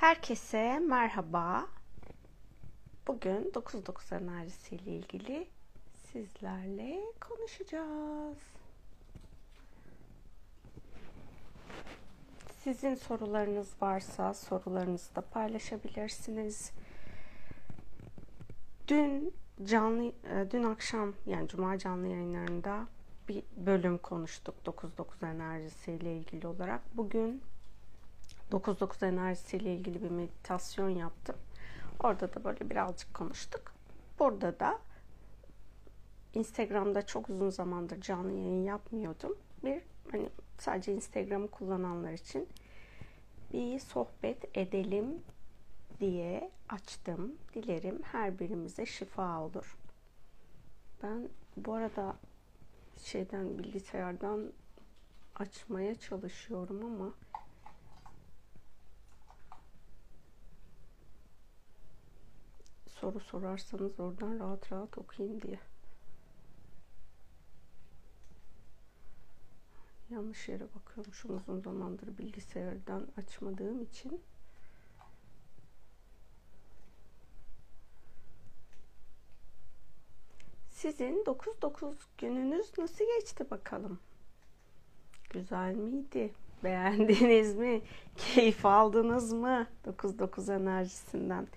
Herkese 0.00 0.78
merhaba. 0.78 1.66
Bugün 3.06 3.54
99 3.54 4.12
enerjisi 4.12 4.76
ile 4.76 4.90
ilgili 4.90 5.48
sizlerle 5.94 7.00
konuşacağız. 7.20 8.38
Sizin 12.58 12.94
sorularınız 12.94 13.82
varsa 13.82 14.34
sorularınızı 14.34 15.14
da 15.14 15.20
paylaşabilirsiniz. 15.20 16.72
Dün 18.88 19.34
canlı 19.64 20.04
e, 20.04 20.50
dün 20.50 20.62
akşam 20.62 21.14
yani 21.26 21.48
cuma 21.48 21.78
canlı 21.78 22.06
yayınlarında 22.06 22.86
bir 23.28 23.42
bölüm 23.56 23.98
konuştuk 23.98 24.54
99 24.66 25.22
enerjisi 25.22 25.92
ile 25.92 26.16
ilgili 26.16 26.46
olarak. 26.46 26.80
Bugün 26.96 27.42
99 28.50 29.02
enerjisiyle 29.02 29.74
ilgili 29.74 30.02
bir 30.02 30.10
meditasyon 30.10 30.88
yaptım. 30.88 31.36
Orada 32.00 32.34
da 32.34 32.44
böyle 32.44 32.70
birazcık 32.70 33.14
konuştuk. 33.14 33.72
Burada 34.18 34.60
da 34.60 34.78
Instagram'da 36.34 37.06
çok 37.06 37.30
uzun 37.30 37.50
zamandır 37.50 38.00
canlı 38.00 38.32
yayın 38.32 38.64
yapmıyordum. 38.64 39.36
Bir 39.64 39.82
hani 40.10 40.28
sadece 40.58 40.92
Instagram'ı 40.94 41.48
kullananlar 41.48 42.12
için 42.12 42.48
bir 43.52 43.78
sohbet 43.78 44.56
edelim 44.58 45.22
diye 46.00 46.50
açtım. 46.68 47.34
Dilerim 47.54 48.02
her 48.02 48.38
birimize 48.38 48.86
şifa 48.86 49.40
olur. 49.40 49.76
Ben 51.02 51.28
bu 51.56 51.74
arada 51.74 52.16
şeyden 52.98 53.58
bilgisayardan 53.58 54.52
açmaya 55.34 55.94
çalışıyorum 55.94 56.84
ama 56.84 57.12
soru 63.00 63.20
sorarsanız 63.20 64.00
oradan 64.00 64.40
rahat 64.40 64.72
rahat 64.72 64.98
okuyayım 64.98 65.42
diye. 65.42 65.58
Yanlış 70.10 70.48
yere 70.48 70.64
bakıyormuşum 70.74 71.36
uzun 71.36 71.60
zamandır 71.60 72.18
bilgisayardan 72.18 73.08
açmadığım 73.16 73.82
için. 73.82 74.22
Sizin 80.70 81.24
9-9 81.24 81.94
gününüz 82.18 82.78
nasıl 82.78 83.04
geçti 83.04 83.50
bakalım? 83.50 84.00
Güzel 85.30 85.74
miydi? 85.74 86.34
Beğendiniz 86.64 87.56
mi? 87.56 87.82
Keyif 88.16 88.66
aldınız 88.66 89.32
mı? 89.32 89.66
9-9 89.86 90.54
enerjisinden. 90.54 91.48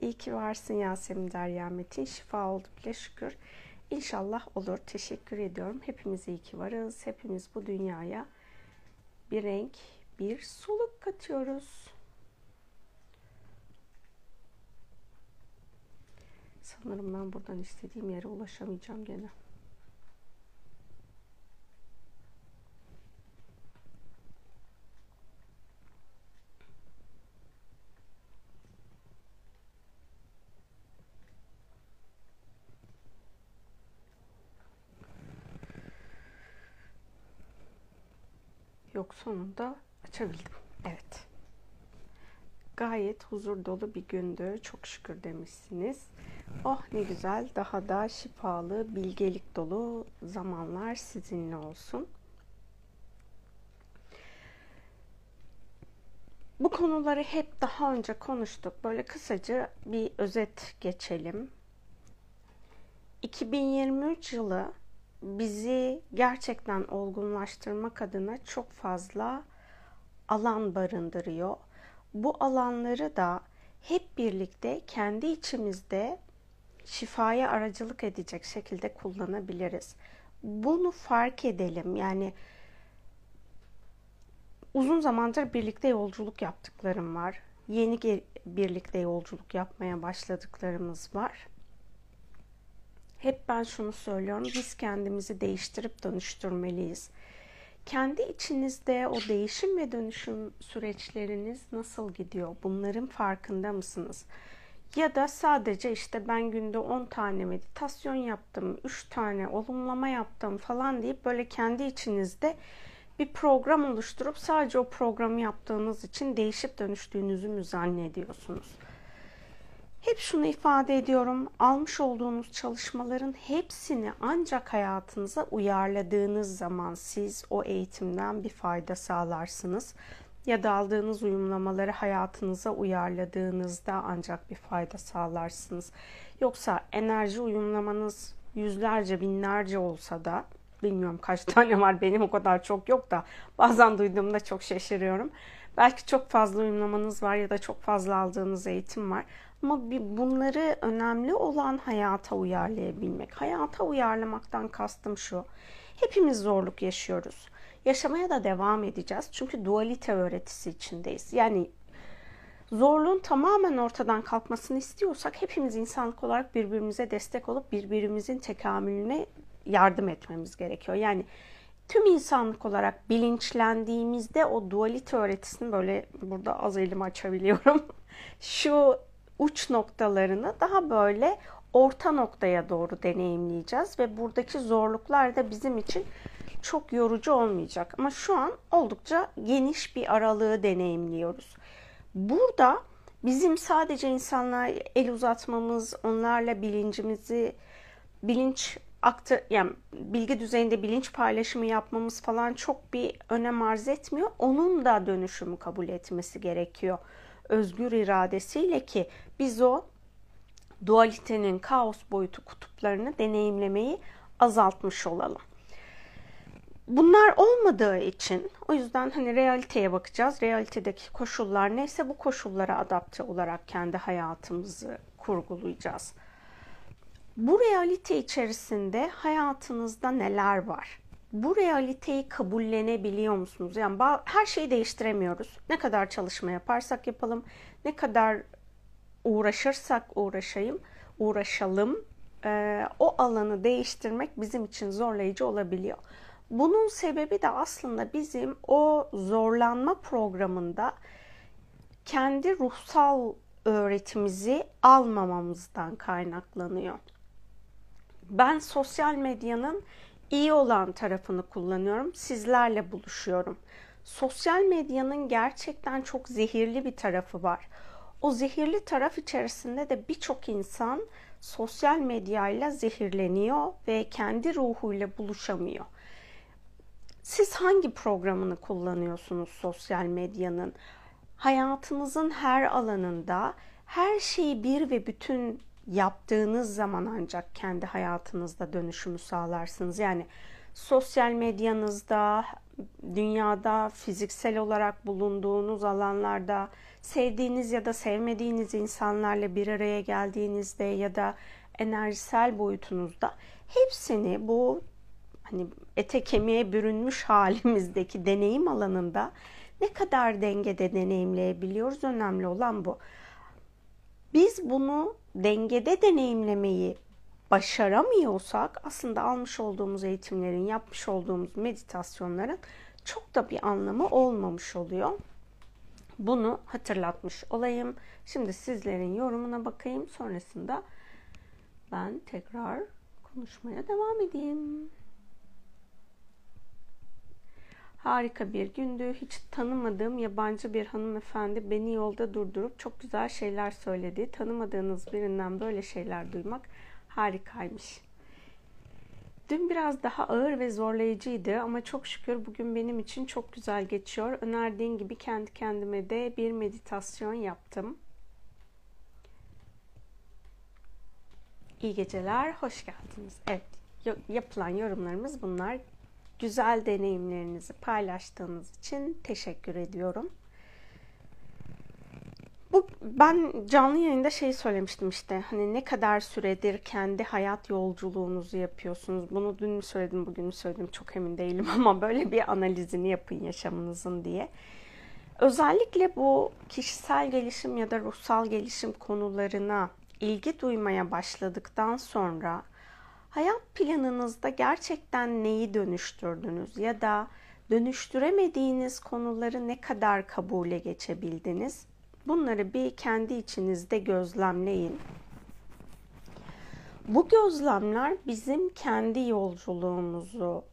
İyi 0.00 0.12
ki 0.12 0.34
varsın 0.34 0.74
Yasemin 0.74 1.30
Derya 1.30 1.70
Metin. 1.70 2.04
Şifa 2.04 2.48
oldu 2.48 2.68
bile 2.78 2.94
şükür. 2.94 3.36
İnşallah 3.90 4.56
olur. 4.56 4.78
Teşekkür 4.78 5.38
ediyorum. 5.38 5.80
Hepimiz 5.86 6.28
iyi 6.28 6.38
ki 6.38 6.58
varız. 6.58 7.06
Hepimiz 7.06 7.48
bu 7.54 7.66
dünyaya 7.66 8.26
bir 9.30 9.42
renk, 9.42 9.72
bir 10.18 10.42
soluk 10.42 11.00
katıyoruz. 11.00 11.88
Sanırım 16.62 17.14
ben 17.14 17.32
buradan 17.32 17.60
istediğim 17.60 18.10
yere 18.10 18.28
ulaşamayacağım 18.28 19.04
gene. 19.04 19.28
Yok 38.98 39.07
sonunda 39.24 39.76
açabildim. 40.08 40.52
Evet. 40.84 41.26
Gayet 42.76 43.24
huzur 43.24 43.64
dolu 43.64 43.94
bir 43.94 44.04
gündü. 44.08 44.58
Çok 44.62 44.86
şükür 44.86 45.22
demişsiniz. 45.22 46.06
Oh 46.64 46.82
ne 46.92 47.02
güzel. 47.02 47.48
Daha 47.56 47.88
da 47.88 48.08
şifalı, 48.08 48.96
bilgelik 48.96 49.56
dolu 49.56 50.06
zamanlar 50.22 50.94
sizinle 50.94 51.56
olsun. 51.56 52.08
Bu 56.60 56.70
konuları 56.70 57.22
hep 57.22 57.60
daha 57.60 57.92
önce 57.94 58.12
konuştuk. 58.12 58.84
Böyle 58.84 59.02
kısaca 59.02 59.70
bir 59.86 60.12
özet 60.18 60.74
geçelim. 60.80 61.50
2023 63.22 64.32
yılı 64.32 64.72
bizi 65.22 66.02
gerçekten 66.14 66.84
olgunlaştırmak 66.84 68.02
adına 68.02 68.44
çok 68.44 68.72
fazla 68.72 69.44
alan 70.28 70.74
barındırıyor. 70.74 71.56
Bu 72.14 72.36
alanları 72.40 73.16
da 73.16 73.40
hep 73.80 74.18
birlikte 74.18 74.80
kendi 74.86 75.26
içimizde 75.26 76.18
şifaya 76.84 77.50
aracılık 77.50 78.04
edecek 78.04 78.44
şekilde 78.44 78.94
kullanabiliriz. 78.94 79.96
Bunu 80.42 80.90
fark 80.90 81.44
edelim. 81.44 81.96
Yani 81.96 82.32
uzun 84.74 85.00
zamandır 85.00 85.52
birlikte 85.52 85.88
yolculuk 85.88 86.42
yaptıklarım 86.42 87.16
var. 87.16 87.42
Yeni 87.68 88.22
birlikte 88.46 88.98
yolculuk 88.98 89.54
yapmaya 89.54 90.02
başladıklarımız 90.02 91.14
var 91.14 91.48
hep 93.18 93.48
ben 93.48 93.62
şunu 93.62 93.92
söylüyorum. 93.92 94.44
Biz 94.44 94.74
kendimizi 94.74 95.40
değiştirip 95.40 96.02
dönüştürmeliyiz. 96.02 97.10
Kendi 97.86 98.22
içinizde 98.22 99.08
o 99.08 99.16
değişim 99.28 99.78
ve 99.78 99.92
dönüşüm 99.92 100.52
süreçleriniz 100.60 101.60
nasıl 101.72 102.12
gidiyor? 102.12 102.56
Bunların 102.62 103.06
farkında 103.06 103.72
mısınız? 103.72 104.24
Ya 104.96 105.14
da 105.14 105.28
sadece 105.28 105.92
işte 105.92 106.28
ben 106.28 106.50
günde 106.50 106.78
10 106.78 107.06
tane 107.06 107.44
meditasyon 107.44 108.14
yaptım, 108.14 108.78
3 108.84 109.08
tane 109.08 109.48
olumlama 109.48 110.08
yaptım 110.08 110.56
falan 110.56 111.02
deyip 111.02 111.24
böyle 111.24 111.48
kendi 111.48 111.82
içinizde 111.82 112.56
bir 113.18 113.32
program 113.32 113.84
oluşturup 113.84 114.38
sadece 114.38 114.78
o 114.78 114.88
programı 114.88 115.40
yaptığınız 115.40 116.04
için 116.04 116.36
değişip 116.36 116.78
dönüştüğünüzü 116.78 117.48
mü 117.48 117.64
zannediyorsunuz? 117.64 118.74
Hep 120.00 120.18
şunu 120.18 120.46
ifade 120.46 120.96
ediyorum. 120.96 121.48
Almış 121.58 122.00
olduğunuz 122.00 122.52
çalışmaların 122.52 123.34
hepsini 123.46 124.12
ancak 124.20 124.72
hayatınıza 124.72 125.46
uyarladığınız 125.50 126.58
zaman 126.58 126.94
siz 126.94 127.44
o 127.50 127.62
eğitimden 127.64 128.44
bir 128.44 128.48
fayda 128.48 128.96
sağlarsınız. 128.96 129.94
Ya 130.46 130.62
da 130.62 130.72
aldığınız 130.72 131.22
uyumlamaları 131.22 131.90
hayatınıza 131.90 132.70
uyarladığınızda 132.70 133.92
ancak 134.06 134.50
bir 134.50 134.54
fayda 134.54 134.98
sağlarsınız. 134.98 135.92
Yoksa 136.40 136.80
enerji 136.92 137.40
uyumlamanız 137.40 138.34
yüzlerce 138.54 139.20
binlerce 139.20 139.78
olsa 139.78 140.24
da 140.24 140.44
bilmiyorum 140.82 141.18
kaç 141.22 141.44
tane 141.44 141.80
var 141.80 142.00
benim 142.00 142.22
o 142.22 142.30
kadar 142.30 142.62
çok 142.62 142.88
yok 142.88 143.10
da 143.10 143.24
bazen 143.58 143.98
duyduğumda 143.98 144.40
çok 144.40 144.62
şaşırıyorum. 144.62 145.30
Belki 145.76 146.06
çok 146.06 146.30
fazla 146.30 146.60
uyumlamanız 146.60 147.22
var 147.22 147.36
ya 147.36 147.50
da 147.50 147.58
çok 147.58 147.82
fazla 147.82 148.16
aldığınız 148.16 148.66
eğitim 148.66 149.10
var. 149.10 149.24
Ama 149.62 149.90
bunları 149.90 150.76
önemli 150.82 151.34
olan 151.34 151.78
hayata 151.78 152.36
uyarlayabilmek. 152.36 153.34
Hayata 153.34 153.84
uyarlamaktan 153.84 154.68
kastım 154.68 155.18
şu. 155.18 155.44
Hepimiz 155.96 156.40
zorluk 156.40 156.82
yaşıyoruz. 156.82 157.48
Yaşamaya 157.84 158.30
da 158.30 158.44
devam 158.44 158.84
edeceğiz. 158.84 159.28
Çünkü 159.32 159.64
dualite 159.64 160.12
öğretisi 160.12 160.70
içindeyiz. 160.70 161.32
Yani 161.32 161.70
zorluğun 162.72 163.18
tamamen 163.18 163.76
ortadan 163.76 164.22
kalkmasını 164.22 164.78
istiyorsak 164.78 165.42
hepimiz 165.42 165.76
insanlık 165.76 166.24
olarak 166.24 166.54
birbirimize 166.54 167.10
destek 167.10 167.48
olup 167.48 167.72
birbirimizin 167.72 168.38
tekamülüne 168.38 169.26
yardım 169.66 170.08
etmemiz 170.08 170.56
gerekiyor. 170.56 170.96
Yani 170.96 171.24
tüm 171.88 172.06
insanlık 172.06 172.64
olarak 172.64 173.10
bilinçlendiğimizde 173.10 174.44
o 174.44 174.70
dualite 174.70 175.16
öğretisini 175.16 175.72
böyle 175.72 176.06
burada 176.22 176.62
az 176.62 176.76
elimi 176.76 177.04
açabiliyorum. 177.04 177.82
Şu 178.40 178.98
uç 179.38 179.70
noktalarını 179.70 180.54
daha 180.60 180.90
böyle 180.90 181.38
orta 181.72 182.12
noktaya 182.12 182.68
doğru 182.68 183.02
deneyimleyeceğiz 183.02 183.98
ve 183.98 184.16
buradaki 184.16 184.58
zorluklar 184.58 185.36
da 185.36 185.50
bizim 185.50 185.78
için 185.78 186.04
çok 186.62 186.92
yorucu 186.92 187.32
olmayacak. 187.32 187.94
Ama 187.98 188.10
şu 188.10 188.36
an 188.36 188.52
oldukça 188.70 189.30
geniş 189.44 189.96
bir 189.96 190.14
aralığı 190.14 190.62
deneyimliyoruz. 190.62 191.56
Burada 192.14 192.82
bizim 193.22 193.58
sadece 193.58 194.08
insanlar 194.08 194.72
el 194.94 195.10
uzatmamız, 195.10 195.94
onlarla 196.04 196.62
bilincimizi 196.62 197.56
bilinç 198.22 198.78
aktı 199.02 199.44
yani 199.50 199.72
bilgi 199.92 200.40
düzeyinde 200.40 200.82
bilinç 200.82 201.12
paylaşımı 201.12 201.66
yapmamız 201.66 202.22
falan 202.22 202.54
çok 202.54 202.92
bir 202.92 203.16
önem 203.28 203.62
arz 203.62 203.88
etmiyor. 203.88 204.30
Onun 204.38 204.84
da 204.84 205.06
dönüşümü 205.06 205.56
kabul 205.56 205.88
etmesi 205.88 206.40
gerekiyor 206.40 206.98
özgür 207.48 207.92
iradesiyle 207.92 208.86
ki 208.86 209.08
biz 209.38 209.62
o 209.62 209.84
dualitenin 210.86 211.58
kaos 211.58 211.98
boyutu 212.10 212.44
kutuplarını 212.44 213.18
deneyimlemeyi 213.18 213.98
azaltmış 214.40 215.06
olalım. 215.06 215.42
Bunlar 216.88 217.34
olmadığı 217.36 217.98
için 217.98 218.50
o 218.68 218.74
yüzden 218.74 219.10
hani 219.10 219.34
realiteye 219.34 219.92
bakacağız. 219.92 220.42
Realitedeki 220.42 221.12
koşullar 221.12 221.76
neyse 221.76 222.08
bu 222.08 222.16
koşullara 222.18 222.78
adapte 222.78 223.22
olarak 223.22 223.68
kendi 223.68 223.96
hayatımızı 223.96 224.98
kurgulayacağız. 225.18 226.12
Bu 227.36 227.60
realite 227.60 228.18
içerisinde 228.18 229.08
hayatınızda 229.08 230.10
neler 230.10 230.64
var? 230.64 231.00
Bu 231.32 231.56
realiteyi 231.56 232.28
kabullenebiliyor 232.28 233.36
musunuz? 233.36 233.76
Yani 233.76 233.98
her 234.24 234.46
şeyi 234.46 234.70
değiştiremiyoruz. 234.70 235.58
Ne 235.70 235.78
kadar 235.78 236.10
çalışma 236.10 236.50
yaparsak 236.50 237.06
yapalım, 237.06 237.44
ne 237.84 237.96
kadar 237.96 238.42
uğraşırsak 239.24 240.16
uğraşayım, 240.16 240.80
uğraşalım, 241.18 242.04
e, 242.44 242.82
o 242.98 243.14
alanı 243.18 243.64
değiştirmek 243.64 244.40
bizim 244.40 244.64
için 244.64 244.90
zorlayıcı 244.90 245.46
olabiliyor. 245.46 245.98
Bunun 246.50 246.88
sebebi 246.88 247.42
de 247.42 247.48
aslında 247.48 248.12
bizim 248.12 248.56
o 248.68 249.08
zorlanma 249.12 249.94
programında 249.94 250.94
kendi 252.04 252.58
ruhsal 252.58 253.32
öğretimizi 253.64 254.66
almamamızdan 254.82 255.96
kaynaklanıyor. 255.96 256.98
Ben 258.30 258.58
sosyal 258.58 259.14
medyanın 259.14 259.82
iyi 260.30 260.52
olan 260.52 260.92
tarafını 260.92 261.42
kullanıyorum. 261.42 262.14
Sizlerle 262.14 262.92
buluşuyorum. 262.92 263.58
Sosyal 264.04 264.62
medyanın 264.62 265.28
gerçekten 265.28 266.02
çok 266.02 266.28
zehirli 266.28 266.84
bir 266.84 266.96
tarafı 266.96 267.42
var. 267.42 267.68
O 268.22 268.30
zehirli 268.30 268.84
taraf 268.84 269.18
içerisinde 269.18 269.90
de 269.90 270.08
birçok 270.08 270.48
insan 270.48 271.00
sosyal 271.40 271.98
medyayla 271.98 272.70
zehirleniyor 272.70 273.72
ve 273.88 274.08
kendi 274.10 274.54
ruhuyla 274.54 275.18
buluşamıyor. 275.18 275.84
Siz 277.22 277.54
hangi 277.54 277.90
programını 277.90 278.56
kullanıyorsunuz 278.56 279.48
sosyal 279.48 280.04
medyanın? 280.04 280.72
Hayatınızın 281.36 282.30
her 282.30 282.62
alanında 282.62 283.54
her 283.86 284.20
şeyi 284.20 284.64
bir 284.64 284.90
ve 284.90 285.06
bütün 285.06 285.60
yaptığınız 285.88 286.74
zaman 286.74 287.06
ancak 287.06 287.54
kendi 287.54 287.86
hayatınızda 287.86 288.72
dönüşümü 288.72 289.18
sağlarsınız. 289.18 289.98
Yani 289.98 290.26
sosyal 290.74 291.32
medyanızda, 291.32 292.44
dünyada, 293.14 293.88
fiziksel 293.88 294.58
olarak 294.58 295.06
bulunduğunuz 295.06 295.84
alanlarda, 295.84 296.68
sevdiğiniz 297.02 297.72
ya 297.72 297.84
da 297.84 297.92
sevmediğiniz 297.92 298.74
insanlarla 298.74 299.54
bir 299.54 299.68
araya 299.68 300.00
geldiğinizde 300.00 300.84
ya 300.84 301.14
da 301.14 301.34
enerjisel 301.78 302.58
boyutunuzda 302.58 303.34
hepsini 303.68 304.48
bu 304.48 304.80
hani 305.42 305.66
ete 305.96 306.24
kemiğe 306.24 306.72
bürünmüş 306.72 307.24
halimizdeki 307.28 308.26
deneyim 308.26 308.68
alanında 308.68 309.32
ne 309.80 309.92
kadar 309.92 310.40
dengede 310.40 310.92
deneyimleyebiliyoruz 310.92 312.04
önemli 312.04 312.46
olan 312.46 312.84
bu. 312.84 312.98
Biz 314.34 314.70
bunu 314.70 315.14
dengede 315.44 316.02
deneyimlemeyi 316.02 316.96
başaramıyorsak 317.50 318.80
aslında 318.84 319.22
almış 319.22 319.60
olduğumuz 319.60 320.04
eğitimlerin, 320.04 320.66
yapmış 320.66 321.08
olduğumuz 321.08 321.56
meditasyonların 321.56 322.58
çok 323.04 323.34
da 323.34 323.50
bir 323.50 323.66
anlamı 323.66 324.06
olmamış 324.06 324.76
oluyor. 324.76 325.18
Bunu 326.18 326.60
hatırlatmış 326.66 327.44
olayım. 327.50 327.96
Şimdi 328.26 328.52
sizlerin 328.52 329.14
yorumuna 329.14 329.64
bakayım. 329.64 330.08
Sonrasında 330.08 330.82
ben 331.92 332.20
tekrar 332.26 332.82
konuşmaya 333.34 333.88
devam 333.88 334.20
edeyim. 334.20 334.90
Harika 337.98 338.52
bir 338.52 338.74
gündü. 338.74 339.14
Hiç 339.20 339.38
tanımadığım 339.50 340.18
yabancı 340.18 340.74
bir 340.74 340.86
hanımefendi 340.86 341.70
beni 341.70 341.94
yolda 341.94 342.34
durdurup 342.34 342.78
çok 342.78 343.00
güzel 343.00 343.28
şeyler 343.28 343.70
söyledi. 343.70 344.30
Tanımadığınız 344.30 345.12
birinden 345.12 345.60
böyle 345.60 345.82
şeyler 345.82 346.32
duymak 346.32 346.68
harikaymış. 347.08 348.00
Dün 349.48 349.70
biraz 349.70 350.02
daha 350.02 350.24
ağır 350.24 350.58
ve 350.58 350.70
zorlayıcıydı 350.70 351.60
ama 351.60 351.84
çok 351.84 352.06
şükür 352.06 352.46
bugün 352.46 352.74
benim 352.74 352.98
için 352.98 353.26
çok 353.26 353.52
güzel 353.52 353.84
geçiyor. 353.84 354.38
Önerdiğin 354.40 354.98
gibi 354.98 355.14
kendi 355.16 355.52
kendime 355.52 356.10
de 356.10 356.34
bir 356.36 356.52
meditasyon 356.52 357.32
yaptım. 357.34 357.98
İyi 361.82 361.94
geceler, 361.94 362.52
hoş 362.52 362.84
geldiniz. 362.84 363.36
Evet, 363.48 363.64
yapılan 364.28 364.68
yorumlarımız 364.68 365.42
bunlar. 365.42 365.78
Güzel 366.38 366.86
deneyimlerinizi 366.86 367.72
paylaştığınız 367.72 368.78
için 368.78 369.20
teşekkür 369.24 369.74
ediyorum. 369.74 370.30
Bu 372.72 372.86
ben 373.02 373.52
canlı 373.66 373.98
yayında 373.98 374.30
şey 374.30 374.52
söylemiştim 374.52 375.08
işte 375.08 375.44
hani 375.50 375.74
ne 375.74 375.84
kadar 375.84 376.20
süredir 376.20 376.78
kendi 376.78 377.22
hayat 377.22 377.70
yolculuğunuzu 377.70 378.56
yapıyorsunuz. 378.56 379.30
Bunu 379.30 379.58
dün 379.58 379.70
mü 379.70 379.82
söyledim 379.82 380.26
bugün 380.26 380.44
mü 380.44 380.52
söyledim 380.52 380.86
çok 380.86 381.16
emin 381.16 381.38
değilim 381.38 381.66
ama 381.74 382.00
böyle 382.00 382.32
bir 382.32 382.52
analizini 382.52 383.08
yapın 383.08 383.44
yaşamınızın 383.44 384.24
diye. 384.24 384.48
Özellikle 385.40 386.16
bu 386.16 386.52
kişisel 386.68 387.30
gelişim 387.30 387.76
ya 387.76 387.90
da 387.90 388.00
ruhsal 388.00 388.46
gelişim 388.46 388.92
konularına 388.92 389.90
ilgi 390.20 390.60
duymaya 390.60 391.10
başladıktan 391.10 391.96
sonra 391.96 392.62
hayat 393.30 393.62
planınızda 393.74 394.48
gerçekten 394.48 395.44
neyi 395.44 395.74
dönüştürdünüz 395.74 396.76
ya 396.76 397.00
da 397.00 397.28
dönüştüremediğiniz 397.70 399.00
konuları 399.00 399.68
ne 399.68 399.80
kadar 399.80 400.26
kabule 400.26 400.78
geçebildiniz? 400.78 401.86
Bunları 402.26 402.72
bir 402.72 402.96
kendi 402.96 403.34
içinizde 403.34 403.98
gözlemleyin. 403.98 404.98
Bu 407.08 407.28
gözlemler 407.28 408.16
bizim 408.26 408.68
kendi 408.68 409.20
yolculuğumuzu 409.20 410.64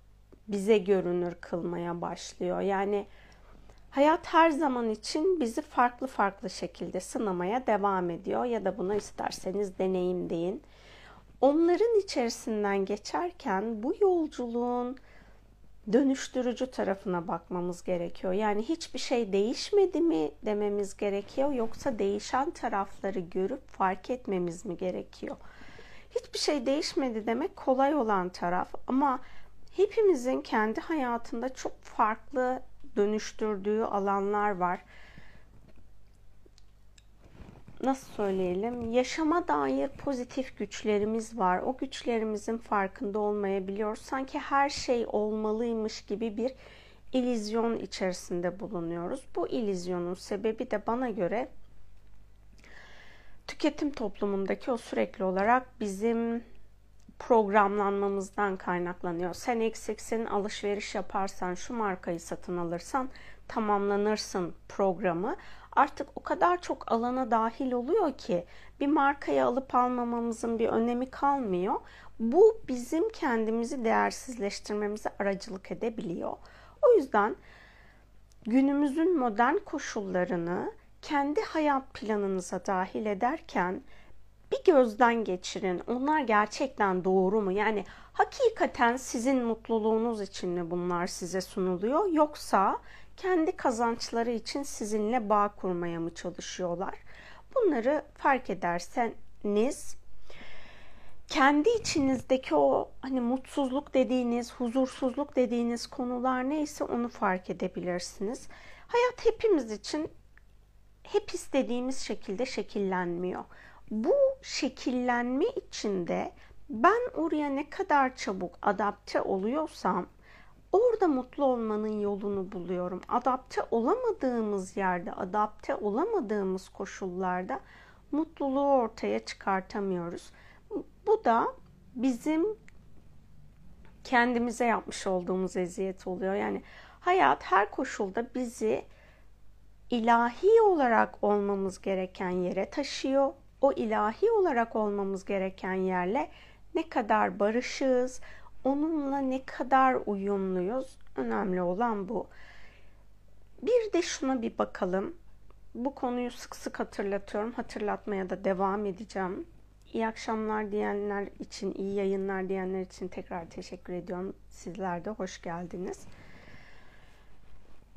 bize 0.48 0.78
görünür 0.78 1.36
kılmaya 1.42 2.01
başlıyor. 2.01 2.62
Yani 2.62 3.08
hayat 3.90 4.34
her 4.34 4.50
zaman 4.50 4.90
için 4.90 5.40
bizi 5.40 5.62
farklı 5.62 6.08
farklı 6.08 6.50
şekilde 6.50 7.00
sınamaya 7.00 7.68
devam 7.68 8.10
ediyor 8.10 8.46
ya 8.46 8.65
da 8.65 8.77
buna 8.77 8.96
isterseniz 8.96 9.80
deneyim 9.80 10.30
deyin. 10.30 10.62
Onların 11.42 12.00
içerisinden 12.00 12.86
geçerken 12.86 13.84
bu 13.84 13.96
yolculuğun 14.01 14.98
dönüştürücü 15.94 16.72
tarafına 16.72 17.27
bakmamız 17.27 17.84
gerekiyor. 17.84 18.34
Yani 18.34 18.63
hiçbir 18.63 19.00
şey 19.00 19.34
değişmedi 19.34 20.01
mi 20.01 20.32
dememiz 20.46 20.98
gerekiyor 20.98 21.51
yoksa 21.51 22.00
değişen 22.00 22.51
tarafları 22.51 23.20
görüp 23.20 23.68
fark 23.68 24.10
etmemiz 24.10 24.65
mi 24.65 24.77
gerekiyor? 24.77 25.38
Hiçbir 26.15 26.39
şey 26.39 26.65
değişmedi 26.65 27.25
demek 27.25 27.56
kolay 27.56 27.96
olan 27.96 28.30
taraf 28.30 28.74
ama 28.88 29.20
hepimizin 29.72 30.42
kendi 30.42 30.82
hayatında 30.82 31.54
çok 31.54 31.82
farklı 31.82 32.62
dönüştürdüğü 32.96 33.84
alanlar 33.84 34.58
var 34.58 34.80
nasıl 37.84 38.13
söyleyelim 38.13 38.91
yaşama 38.91 39.48
dair 39.48 39.88
pozitif 39.88 40.58
güçlerimiz 40.58 41.38
var. 41.38 41.60
O 41.60 41.77
güçlerimizin 41.77 42.58
farkında 42.58 43.20
olmayabiliyoruz. 43.20 44.01
Sanki 44.01 44.39
her 44.39 44.70
şey 44.70 45.05
olmalıymış 45.08 46.01
gibi 46.01 46.38
bir 46.38 46.51
ilizyon 47.13 47.77
içerisinde 47.77 48.60
bulunuyoruz. 48.60 49.25
Bu 49.36 49.48
ilizyonun 49.48 50.13
sebebi 50.13 50.72
de 50.72 50.88
bana 50.88 51.10
göre 51.10 51.50
tüketim 53.48 53.91
toplumundaki 53.91 54.72
o 54.72 54.77
sürekli 54.77 55.24
olarak 55.24 55.79
bizim 55.79 56.44
programlanmamızdan 57.20 58.58
kaynaklanıyor. 58.58 59.34
Sen 59.34 59.60
eksiksin, 59.60 60.25
alışveriş 60.25 60.96
yaparsan, 60.96 61.53
şu 61.53 61.74
markayı 61.74 62.20
satın 62.20 62.58
alırsan 62.58 63.10
tamamlanırsın 63.48 64.53
programı 64.70 65.36
artık 65.75 66.08
o 66.15 66.24
kadar 66.24 66.62
çok 66.62 66.91
alana 66.91 67.32
dahil 67.32 67.72
oluyor 67.72 68.17
ki 68.17 68.46
bir 68.79 68.88
markayı 68.88 69.46
alıp 69.46 69.75
almamamızın 69.75 70.60
bir 70.60 70.67
önemi 70.67 71.10
kalmıyor. 71.10 71.75
Bu 72.20 72.62
bizim 72.67 73.10
kendimizi 73.10 73.86
değersizleştirmemize 73.86 75.10
aracılık 75.20 75.72
edebiliyor. 75.72 76.38
O 76.82 76.91
yüzden 76.98 77.36
günümüzün 78.44 79.20
modern 79.20 79.58
koşullarını 79.58 80.72
kendi 81.01 81.41
hayat 81.41 81.94
planınıza 81.94 82.65
dahil 82.65 83.05
ederken 83.05 83.82
bir 84.51 84.72
gözden 84.72 85.24
geçirin. 85.24 85.82
Onlar 85.88 86.20
gerçekten 86.20 87.03
doğru 87.03 87.41
mu? 87.41 87.51
Yani 87.51 87.86
hakikaten 88.13 88.98
sizin 88.98 89.44
mutluluğunuz 89.44 90.22
için 90.22 90.50
mi 90.50 90.72
bunlar 90.72 91.08
size 91.08 91.41
sunuluyor? 91.41 92.05
Yoksa 92.12 92.79
kendi 93.17 93.57
kazançları 93.57 94.31
için 94.31 94.63
sizinle 94.63 95.29
bağ 95.29 95.55
kurmaya 95.55 96.00
mı 96.00 96.13
çalışıyorlar? 96.13 96.95
Bunları 97.55 98.05
fark 98.17 98.50
ederseniz 98.50 99.95
kendi 101.27 101.69
içinizdeki 101.69 102.55
o 102.55 102.91
hani 103.01 103.22
mutsuzluk 103.22 103.93
dediğiniz, 103.93 104.53
huzursuzluk 104.53 105.36
dediğiniz 105.36 105.88
konular 105.88 106.50
neyse 106.50 106.84
onu 106.84 107.10
fark 107.10 107.50
edebilirsiniz. 107.50 108.48
Hayat 108.88 109.25
hepimiz 109.25 109.72
için 109.72 110.12
hep 111.03 111.34
istediğimiz 111.34 112.00
şekilde 112.00 112.45
şekillenmiyor. 112.45 113.43
Bu 113.91 114.13
şekillenme 114.41 115.45
içinde 115.45 116.31
ben 116.69 117.10
oraya 117.13 117.50
ne 117.50 117.69
kadar 117.69 118.15
çabuk 118.15 118.60
adapte 118.62 119.22
oluyorsam 119.22 120.07
orada 120.75 121.08
mutlu 121.08 121.46
olmanın 121.46 122.00
yolunu 122.00 122.51
buluyorum. 122.51 123.01
Adapte 123.10 123.62
olamadığımız 123.72 124.77
yerde, 124.77 125.13
adapte 125.13 125.75
olamadığımız 125.75 126.70
koşullarda 126.70 127.60
mutluluğu 128.12 128.72
ortaya 128.72 129.20
çıkartamıyoruz. 129.20 130.32
Bu 131.08 131.25
da 131.25 131.48
bizim 131.96 132.46
kendimize 134.03 134.65
yapmış 134.65 135.08
olduğumuz 135.08 135.58
eziyet 135.58 136.08
oluyor. 136.08 136.36
Yani 136.36 136.62
hayat 137.00 137.44
her 137.44 137.72
koşulda 137.72 138.27
bizi 138.36 138.86
ilahi 139.89 140.62
olarak 140.62 141.24
olmamız 141.24 141.82
gereken 141.82 142.29
yere 142.29 142.70
taşıyor. 142.70 143.34
O 143.62 143.72
ilahi 143.72 144.32
olarak 144.32 144.75
olmamız 144.75 145.25
gereken 145.25 145.74
yerle 145.74 146.29
ne 146.75 146.89
kadar 146.89 147.39
barışığız, 147.39 148.22
onunla 148.65 149.17
ne 149.17 149.45
kadar 149.45 149.98
uyumluyuz 150.05 150.98
önemli 151.15 151.62
olan 151.62 152.10
bu. 152.10 152.27
Bir 153.62 153.93
de 153.93 154.01
şuna 154.01 154.41
bir 154.41 154.57
bakalım. 154.57 155.15
Bu 155.75 155.95
konuyu 155.95 156.31
sık 156.31 156.55
sık 156.55 156.79
hatırlatıyorum. 156.79 157.51
Hatırlatmaya 157.51 158.29
da 158.29 158.43
devam 158.43 158.86
edeceğim. 158.86 159.48
İyi 159.93 160.07
akşamlar 160.07 160.72
diyenler 160.72 161.29
için, 161.39 161.74
iyi 161.74 161.93
yayınlar 161.93 162.50
diyenler 162.50 162.81
için 162.81 163.07
tekrar 163.07 163.50
teşekkür 163.50 163.93
ediyorum. 163.93 164.36
Sizler 164.50 165.05
de 165.05 165.10
hoş 165.10 165.41
geldiniz. 165.41 166.07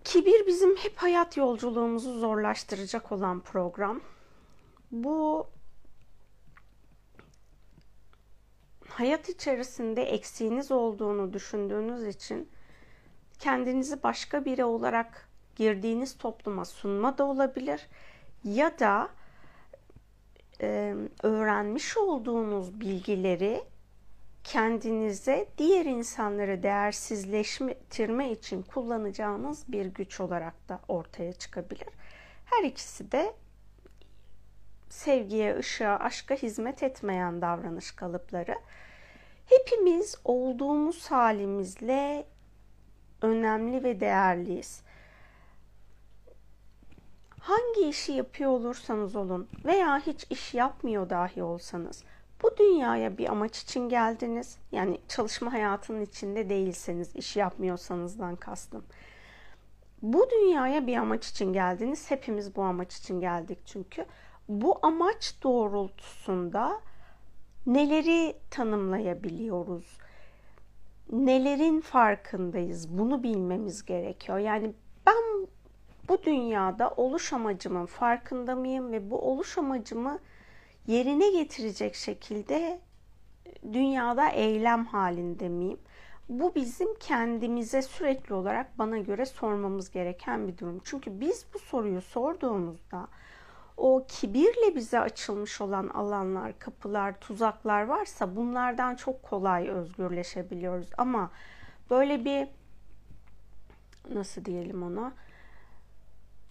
Kibir 0.05 0.47
bizim 0.47 0.77
hep 0.77 0.97
hayat 0.97 1.37
yolculuğumuzu 1.37 2.19
zorlaştıracak 2.19 3.13
olan 3.13 3.41
program. 3.41 4.01
Bu 4.93 5.47
hayat 8.89 9.29
içerisinde 9.29 10.03
eksiğiniz 10.03 10.73
olduğunu 10.73 11.33
düşündüğünüz 11.33 12.07
için 12.07 12.49
kendinizi 13.39 14.03
başka 14.03 14.45
biri 14.45 14.65
olarak 14.65 15.29
girdiğiniz 15.57 16.19
topluma 16.19 16.65
sunma 16.65 17.19
da 17.19 17.25
olabilir 17.25 17.89
ya 18.45 18.79
da 18.79 19.09
e, 20.61 20.95
öğrenmiş 21.23 21.97
olduğunuz 21.97 22.81
bilgileri 22.81 23.65
kendinize 24.45 25.49
diğer 25.59 25.85
insanları 25.85 26.63
değersizleştirme 26.63 28.33
için 28.33 28.63
kullanacağınız 28.63 29.73
bir 29.73 29.87
güç 29.87 30.21
olarak 30.21 30.69
da 30.69 30.81
ortaya 30.89 31.33
çıkabilir. 31.33 31.89
Her 32.45 32.65
ikisi 32.65 33.13
de 33.13 33.35
sevgiye, 34.89 35.57
ışığa, 35.59 35.97
aşka 35.97 36.35
hizmet 36.35 36.83
etmeyen 36.83 37.41
davranış 37.41 37.91
kalıpları. 37.91 38.55
Hepimiz 39.47 40.17
olduğumuz 40.25 41.11
halimizle 41.11 42.27
önemli 43.23 43.85
ve 43.85 44.01
değerliyiz. 44.01 44.83
Hangi 47.41 47.89
işi 47.89 48.13
yapıyor 48.13 48.51
olursanız 48.51 49.17
olun 49.17 49.49
veya 49.65 49.99
hiç 49.99 50.27
iş 50.31 50.55
yapmıyor 50.55 51.11
dahi 51.11 51.43
olsanız 51.43 52.05
bu 52.43 52.57
dünyaya 52.57 53.19
bir 53.19 53.29
amaç 53.29 53.63
için 53.63 53.89
geldiniz. 53.89 54.59
Yani 54.73 55.01
çalışma 55.09 55.53
hayatının 55.53 56.01
içinde 56.01 56.49
değilseniz, 56.49 57.17
iş 57.17 57.37
yapmıyorsanızdan 57.37 58.37
kastım. 58.37 58.85
Bu 60.03 60.31
dünyaya 60.31 60.87
bir 60.87 60.97
amaç 60.97 61.29
için 61.29 61.53
geldiniz. 61.53 62.11
Hepimiz 62.11 62.57
bu 62.57 62.63
amaç 62.63 62.97
için 62.97 63.21
geldik 63.21 63.59
çünkü. 63.67 64.07
Bu 64.49 64.79
amaç 64.83 65.35
doğrultusunda 65.43 66.81
neleri 67.67 68.37
tanımlayabiliyoruz? 68.51 69.99
Nelerin 71.13 71.81
farkındayız? 71.81 72.99
Bunu 72.99 73.23
bilmemiz 73.23 73.85
gerekiyor. 73.85 74.39
Yani 74.39 74.73
ben 75.07 75.47
bu 76.09 76.23
dünyada 76.23 76.91
oluş 76.91 77.33
amacımın 77.33 77.87
farkında 77.87 78.55
mıyım 78.55 78.93
ve 78.93 79.11
bu 79.11 79.21
oluş 79.21 79.59
amacımı 79.59 80.19
yerine 80.87 81.31
getirecek 81.31 81.95
şekilde 81.95 82.81
dünyada 83.73 84.29
eylem 84.29 84.85
halinde 84.85 85.49
miyim? 85.49 85.79
Bu 86.29 86.55
bizim 86.55 86.95
kendimize 86.95 87.83
sürekli 87.83 88.35
olarak 88.35 88.79
bana 88.79 88.99
göre 88.99 89.27
sormamız 89.27 89.91
gereken 89.91 90.49
bir 90.49 90.59
durum. 90.59 90.81
Çünkü 90.85 91.21
biz 91.21 91.47
bu 91.55 91.59
soruyu 91.59 92.01
sorduğumuzda 92.01 93.09
o 93.79 94.05
kibirle 94.09 94.77
bize 94.77 95.01
açılmış 95.01 95.61
olan 95.61 95.89
alanlar, 95.89 96.59
kapılar, 96.59 97.21
tuzaklar 97.21 97.83
varsa 97.83 98.37
bunlardan 98.37 98.95
çok 98.95 99.23
kolay 99.23 99.69
özgürleşebiliyoruz. 99.69 100.89
Ama 100.99 101.31
böyle 101.91 102.25
bir 102.25 102.49
nasıl 104.15 104.45
diyelim 104.45 104.83
ona 104.83 105.13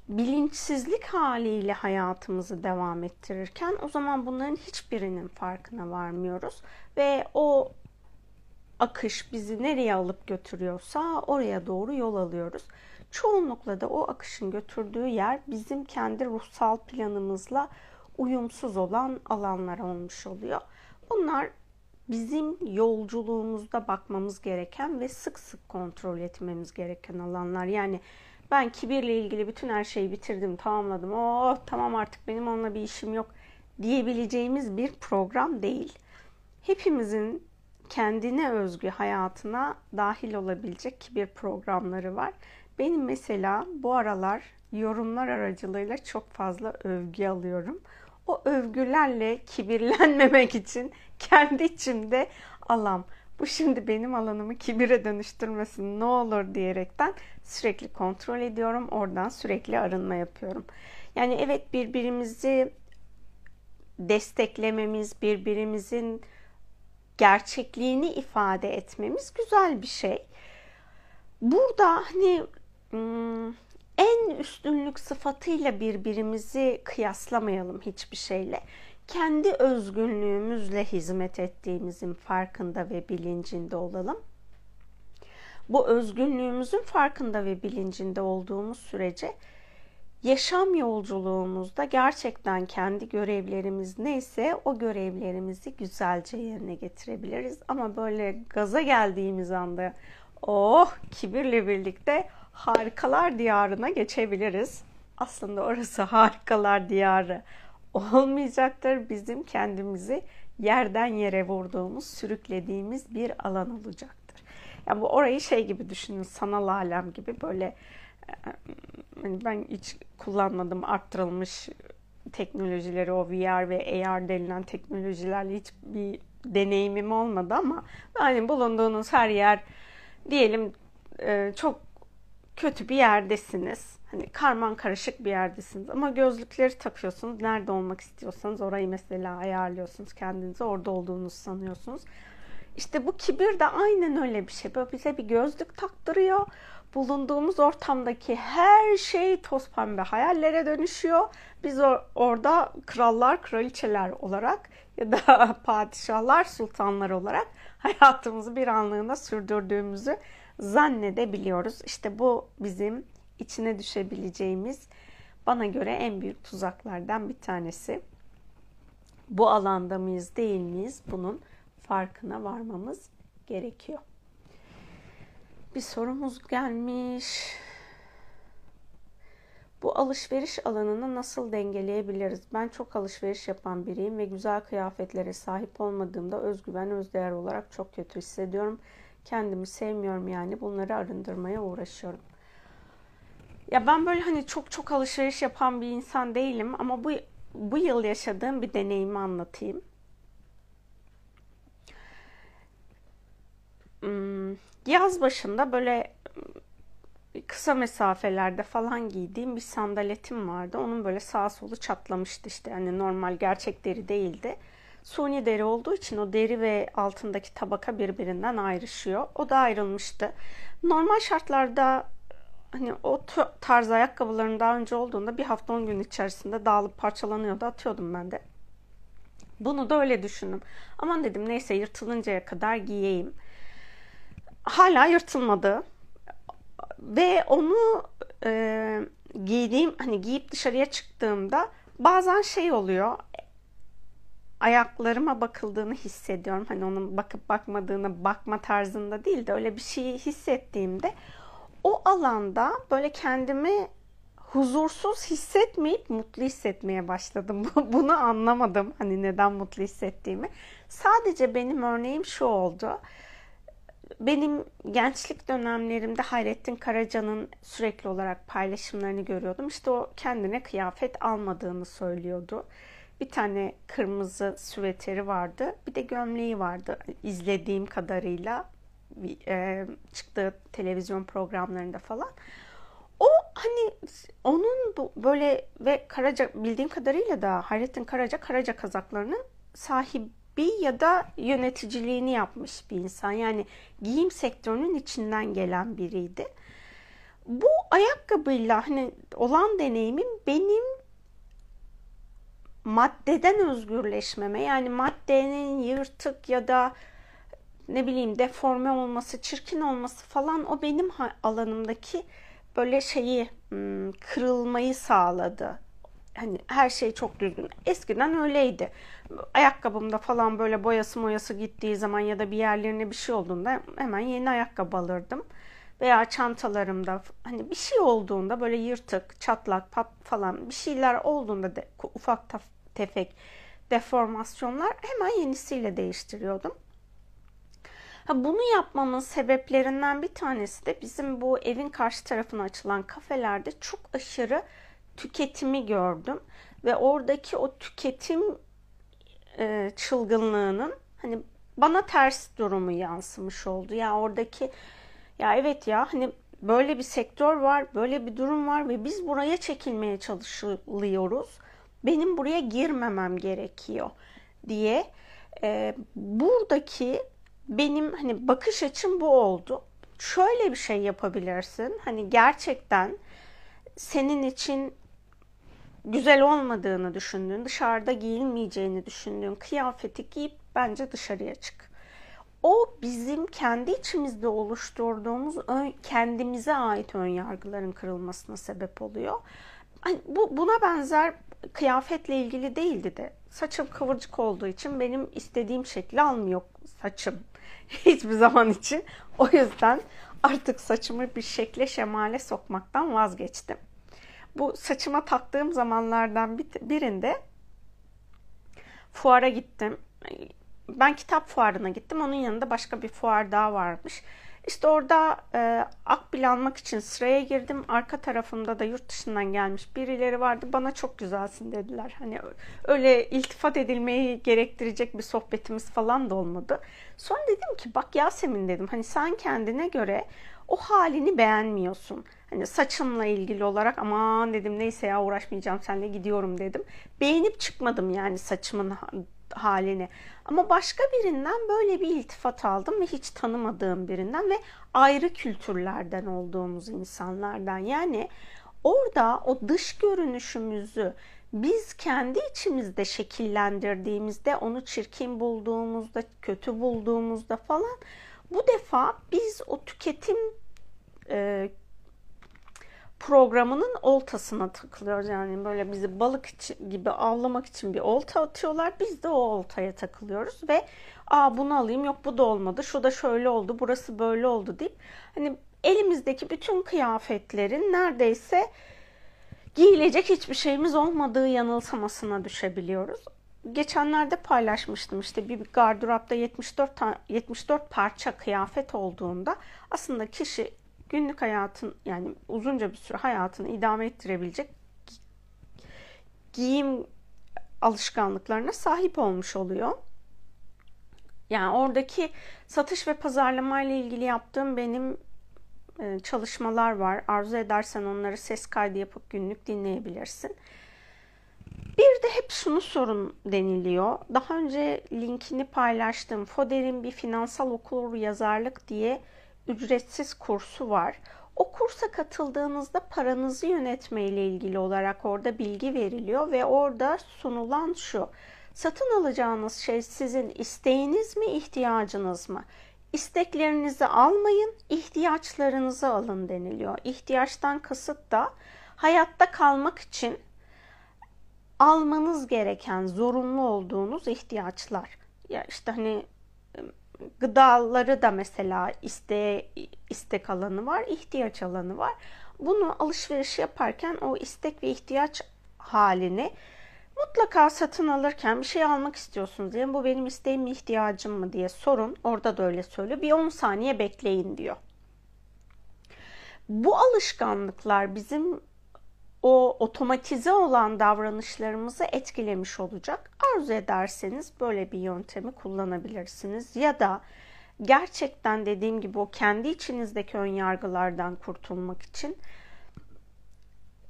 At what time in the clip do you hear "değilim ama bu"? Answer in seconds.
196.35-197.11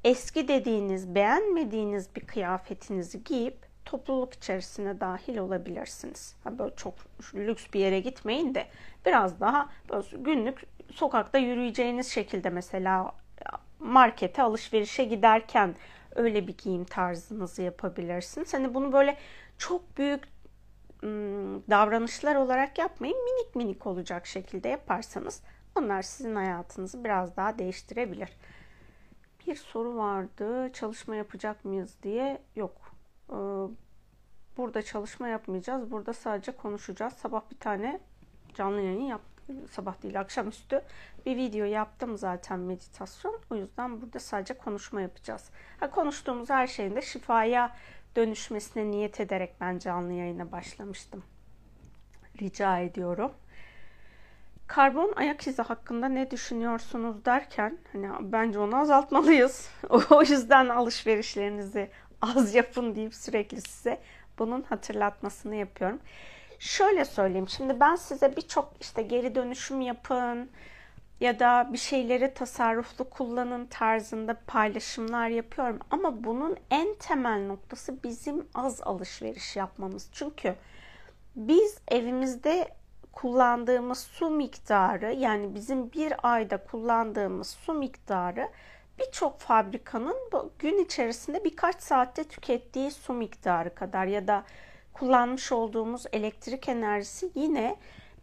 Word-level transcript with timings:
eski 0.04 0.48
dediğiniz, 0.48 1.16
beğenmediğiniz 1.16 2.16
bir 2.16 2.22
kıyafetinizi 2.22 3.24
giyip 3.24 3.58
topluluk 3.86 4.34
içerisine 4.34 5.00
dahil 5.00 5.38
olabilirsiniz. 5.38 6.36
Böyle 6.46 6.76
çok 6.76 6.94
lüks 7.34 7.66
bir 7.74 7.80
yere 7.80 8.00
gitmeyin 8.00 8.56
de 8.56 8.66
biraz 9.06 9.40
daha 9.40 9.70
böyle 9.90 10.18
günlük 10.18 10.64
sokakta 10.92 11.38
yürüyeceğiniz 11.38 12.08
şekilde 12.08 12.50
mesela 12.50 13.12
markete 13.80 14.42
alışverişe 14.42 15.04
giderken 15.04 15.76
öyle 16.16 16.48
bir 16.48 16.58
giyim 16.58 16.86
tarzınızı 16.86 17.62
yapabilirsiniz. 17.62 18.54
Hani 18.54 18.74
bunu 18.74 18.94
böyle 18.94 19.18
çok 19.58 19.98
büyük 19.98 20.24
davranışlar 21.70 22.36
olarak 22.36 22.78
yapmayın. 22.78 23.18
Minik 23.26 23.56
minik 23.56 23.88
olacak 23.88 24.28
şekilde 24.28 24.70
yaparsanız 24.70 25.44
onlar 25.76 26.02
sizin 26.02 26.36
hayatınızı 26.36 27.04
biraz 27.04 27.38
daha 27.38 27.60
değiştirebilir. 27.60 28.30
Bir 29.48 29.56
soru 29.56 29.98
vardı. 29.98 30.72
Çalışma 30.74 31.16
yapacak 31.16 31.66
mıyız 31.66 31.98
diye. 32.04 32.42
Yok. 32.56 32.92
Burada 34.58 34.82
çalışma 34.82 35.28
yapmayacağız. 35.28 35.92
Burada 35.92 36.14
sadece 36.14 36.52
konuşacağız. 36.52 37.14
Sabah 37.14 37.42
bir 37.52 37.60
tane 37.60 38.00
canlı 38.54 38.82
yayın 38.82 39.02
yaptık 39.02 39.37
sabah 39.72 40.04
değil 40.04 40.20
akşamüstü 40.20 40.82
bir 41.26 41.38
video 41.38 41.66
yaptım 41.66 42.18
zaten 42.18 42.60
meditasyon. 42.60 43.40
O 43.50 43.56
yüzden 43.56 44.02
burada 44.02 44.20
sadece 44.20 44.54
konuşma 44.54 45.02
yapacağız. 45.02 45.50
Ha, 45.80 45.90
konuştuğumuz 45.90 46.50
her 46.50 46.68
şeyin 46.68 46.96
de 46.96 47.02
şifaya 47.02 47.76
dönüşmesine 48.16 48.92
niyet 48.92 49.20
ederek 49.20 49.56
ben 49.62 49.80
canlı 49.80 50.14
yayına 50.14 50.52
başlamıştım. 50.52 51.24
Rica 52.42 52.80
ediyorum. 52.80 53.32
Karbon 54.68 55.14
ayak 55.16 55.48
izi 55.48 55.62
hakkında 55.62 56.08
ne 56.08 56.32
düşünüyorsunuz 56.32 57.26
derken 57.26 57.78
hani 57.94 58.10
bence 58.22 58.60
onu 58.60 58.78
azaltmalıyız. 58.78 59.70
o 60.10 60.22
yüzden 60.22 60.70
alışverişlerinizi 60.70 61.90
az 62.22 62.56
yapın 62.56 62.96
deyip 62.96 63.16
sürekli 63.16 63.62
size 63.62 64.02
bunun 64.40 64.62
hatırlatmasını 64.62 65.56
yapıyorum. 65.56 66.00
Şöyle 66.60 67.06
söyleyeyim. 67.06 67.50
Şimdi 67.50 67.80
ben 67.80 67.96
size 67.96 68.36
birçok 68.36 68.74
işte 68.80 69.02
geri 69.02 69.36
dönüşüm 69.36 69.82
yapın 69.82 70.50
ya 71.20 71.40
da 71.40 71.70
bir 71.74 71.78
şeyleri 71.78 72.34
tasarruflu 72.34 73.10
kullanın 73.10 73.66
tarzında 73.66 74.38
paylaşımlar 74.48 75.30
yapıyorum. 75.30 75.80
Ama 75.92 76.24
bunun 76.24 76.58
en 76.72 76.96
temel 76.96 77.46
noktası 77.46 78.04
bizim 78.04 78.48
az 78.56 78.82
alışveriş 78.82 79.56
yapmamız. 79.56 80.10
Çünkü 80.12 80.56
biz 81.36 81.78
evimizde 81.88 82.68
kullandığımız 83.12 84.00
su 84.00 84.30
miktarı 84.30 85.14
yani 85.14 85.56
bizim 85.56 85.92
bir 85.92 86.14
ayda 86.24 86.58
kullandığımız 86.58 87.50
su 87.50 87.74
miktarı 87.74 88.50
birçok 89.00 89.40
fabrikanın 89.40 90.18
gün 90.60 90.86
içerisinde 90.86 91.44
birkaç 91.44 91.82
saatte 91.82 92.24
tükettiği 92.24 92.92
su 92.92 93.14
miktarı 93.14 93.76
kadar 93.76 94.06
ya 94.06 94.28
da 94.28 94.44
kullanmış 95.00 95.52
olduğumuz 95.52 96.06
elektrik 96.14 96.70
enerjisi 96.70 97.32
yine 97.36 97.78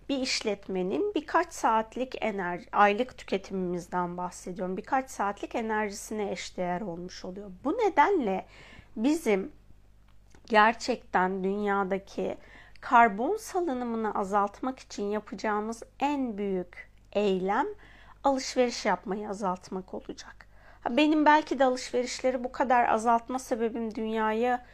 bir 0.08 0.18
işletmenin 0.18 1.14
birkaç 1.14 1.52
saatlik 1.52 2.14
enerji, 2.20 2.66
aylık 2.72 3.18
tüketimimizden 3.18 4.16
bahsediyorum. 4.16 4.76
Birkaç 4.76 5.10
saatlik 5.10 5.54
enerjisine 5.54 6.30
eşdeğer 6.30 6.80
olmuş 6.80 7.24
oluyor. 7.24 7.50
Bu 7.64 7.72
nedenle 7.72 8.46
bizim 8.96 9.52
gerçekten 10.46 11.44
dünyadaki 11.44 12.36
karbon 12.80 13.36
salınımını 13.36 14.14
azaltmak 14.14 14.78
için 14.78 15.02
yapacağımız 15.02 15.82
en 16.00 16.38
büyük 16.38 16.90
eylem 17.12 17.66
alışveriş 18.24 18.84
yapmayı 18.84 19.28
azaltmak 19.28 19.94
olacak. 19.94 20.46
Benim 20.90 21.26
belki 21.26 21.58
de 21.58 21.64
alışverişleri 21.64 22.44
bu 22.44 22.52
kadar 22.52 22.88
azaltma 22.88 23.38
sebebim 23.38 23.94
dünyaya 23.94 24.64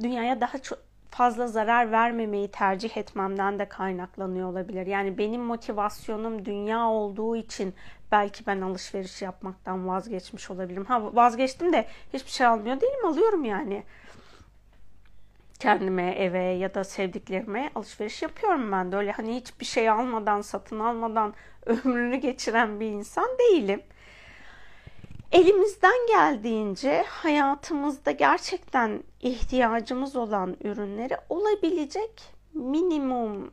dünyaya 0.00 0.40
daha 0.40 0.58
çok 0.58 0.78
fazla 1.10 1.46
zarar 1.46 1.92
vermemeyi 1.92 2.48
tercih 2.48 2.96
etmemden 2.96 3.58
de 3.58 3.68
kaynaklanıyor 3.68 4.48
olabilir. 4.48 4.86
Yani 4.86 5.18
benim 5.18 5.42
motivasyonum 5.42 6.44
dünya 6.44 6.88
olduğu 6.88 7.36
için 7.36 7.74
belki 8.12 8.46
ben 8.46 8.60
alışveriş 8.60 9.22
yapmaktan 9.22 9.88
vazgeçmiş 9.88 10.50
olabilirim. 10.50 10.84
Ha 10.84 11.14
vazgeçtim 11.14 11.72
de 11.72 11.86
hiçbir 12.12 12.30
şey 12.30 12.46
almıyor 12.46 12.80
değilim 12.80 13.06
alıyorum 13.06 13.44
yani. 13.44 13.82
Kendime, 15.58 16.10
eve 16.10 16.42
ya 16.42 16.74
da 16.74 16.84
sevdiklerime 16.84 17.70
alışveriş 17.74 18.22
yapıyorum 18.22 18.72
ben 18.72 18.92
de. 18.92 18.96
Öyle 18.96 19.12
hani 19.12 19.36
hiçbir 19.36 19.64
şey 19.64 19.90
almadan, 19.90 20.40
satın 20.40 20.80
almadan 20.80 21.34
ömrünü 21.66 22.16
geçiren 22.16 22.80
bir 22.80 22.86
insan 22.86 23.28
değilim 23.38 23.82
elimizden 25.34 26.06
geldiğince 26.08 27.04
hayatımızda 27.08 28.10
gerçekten 28.10 29.02
ihtiyacımız 29.24 30.16
olan 30.16 30.56
ürünleri 30.64 31.16
olabilecek 31.28 32.22
minimum 32.54 33.52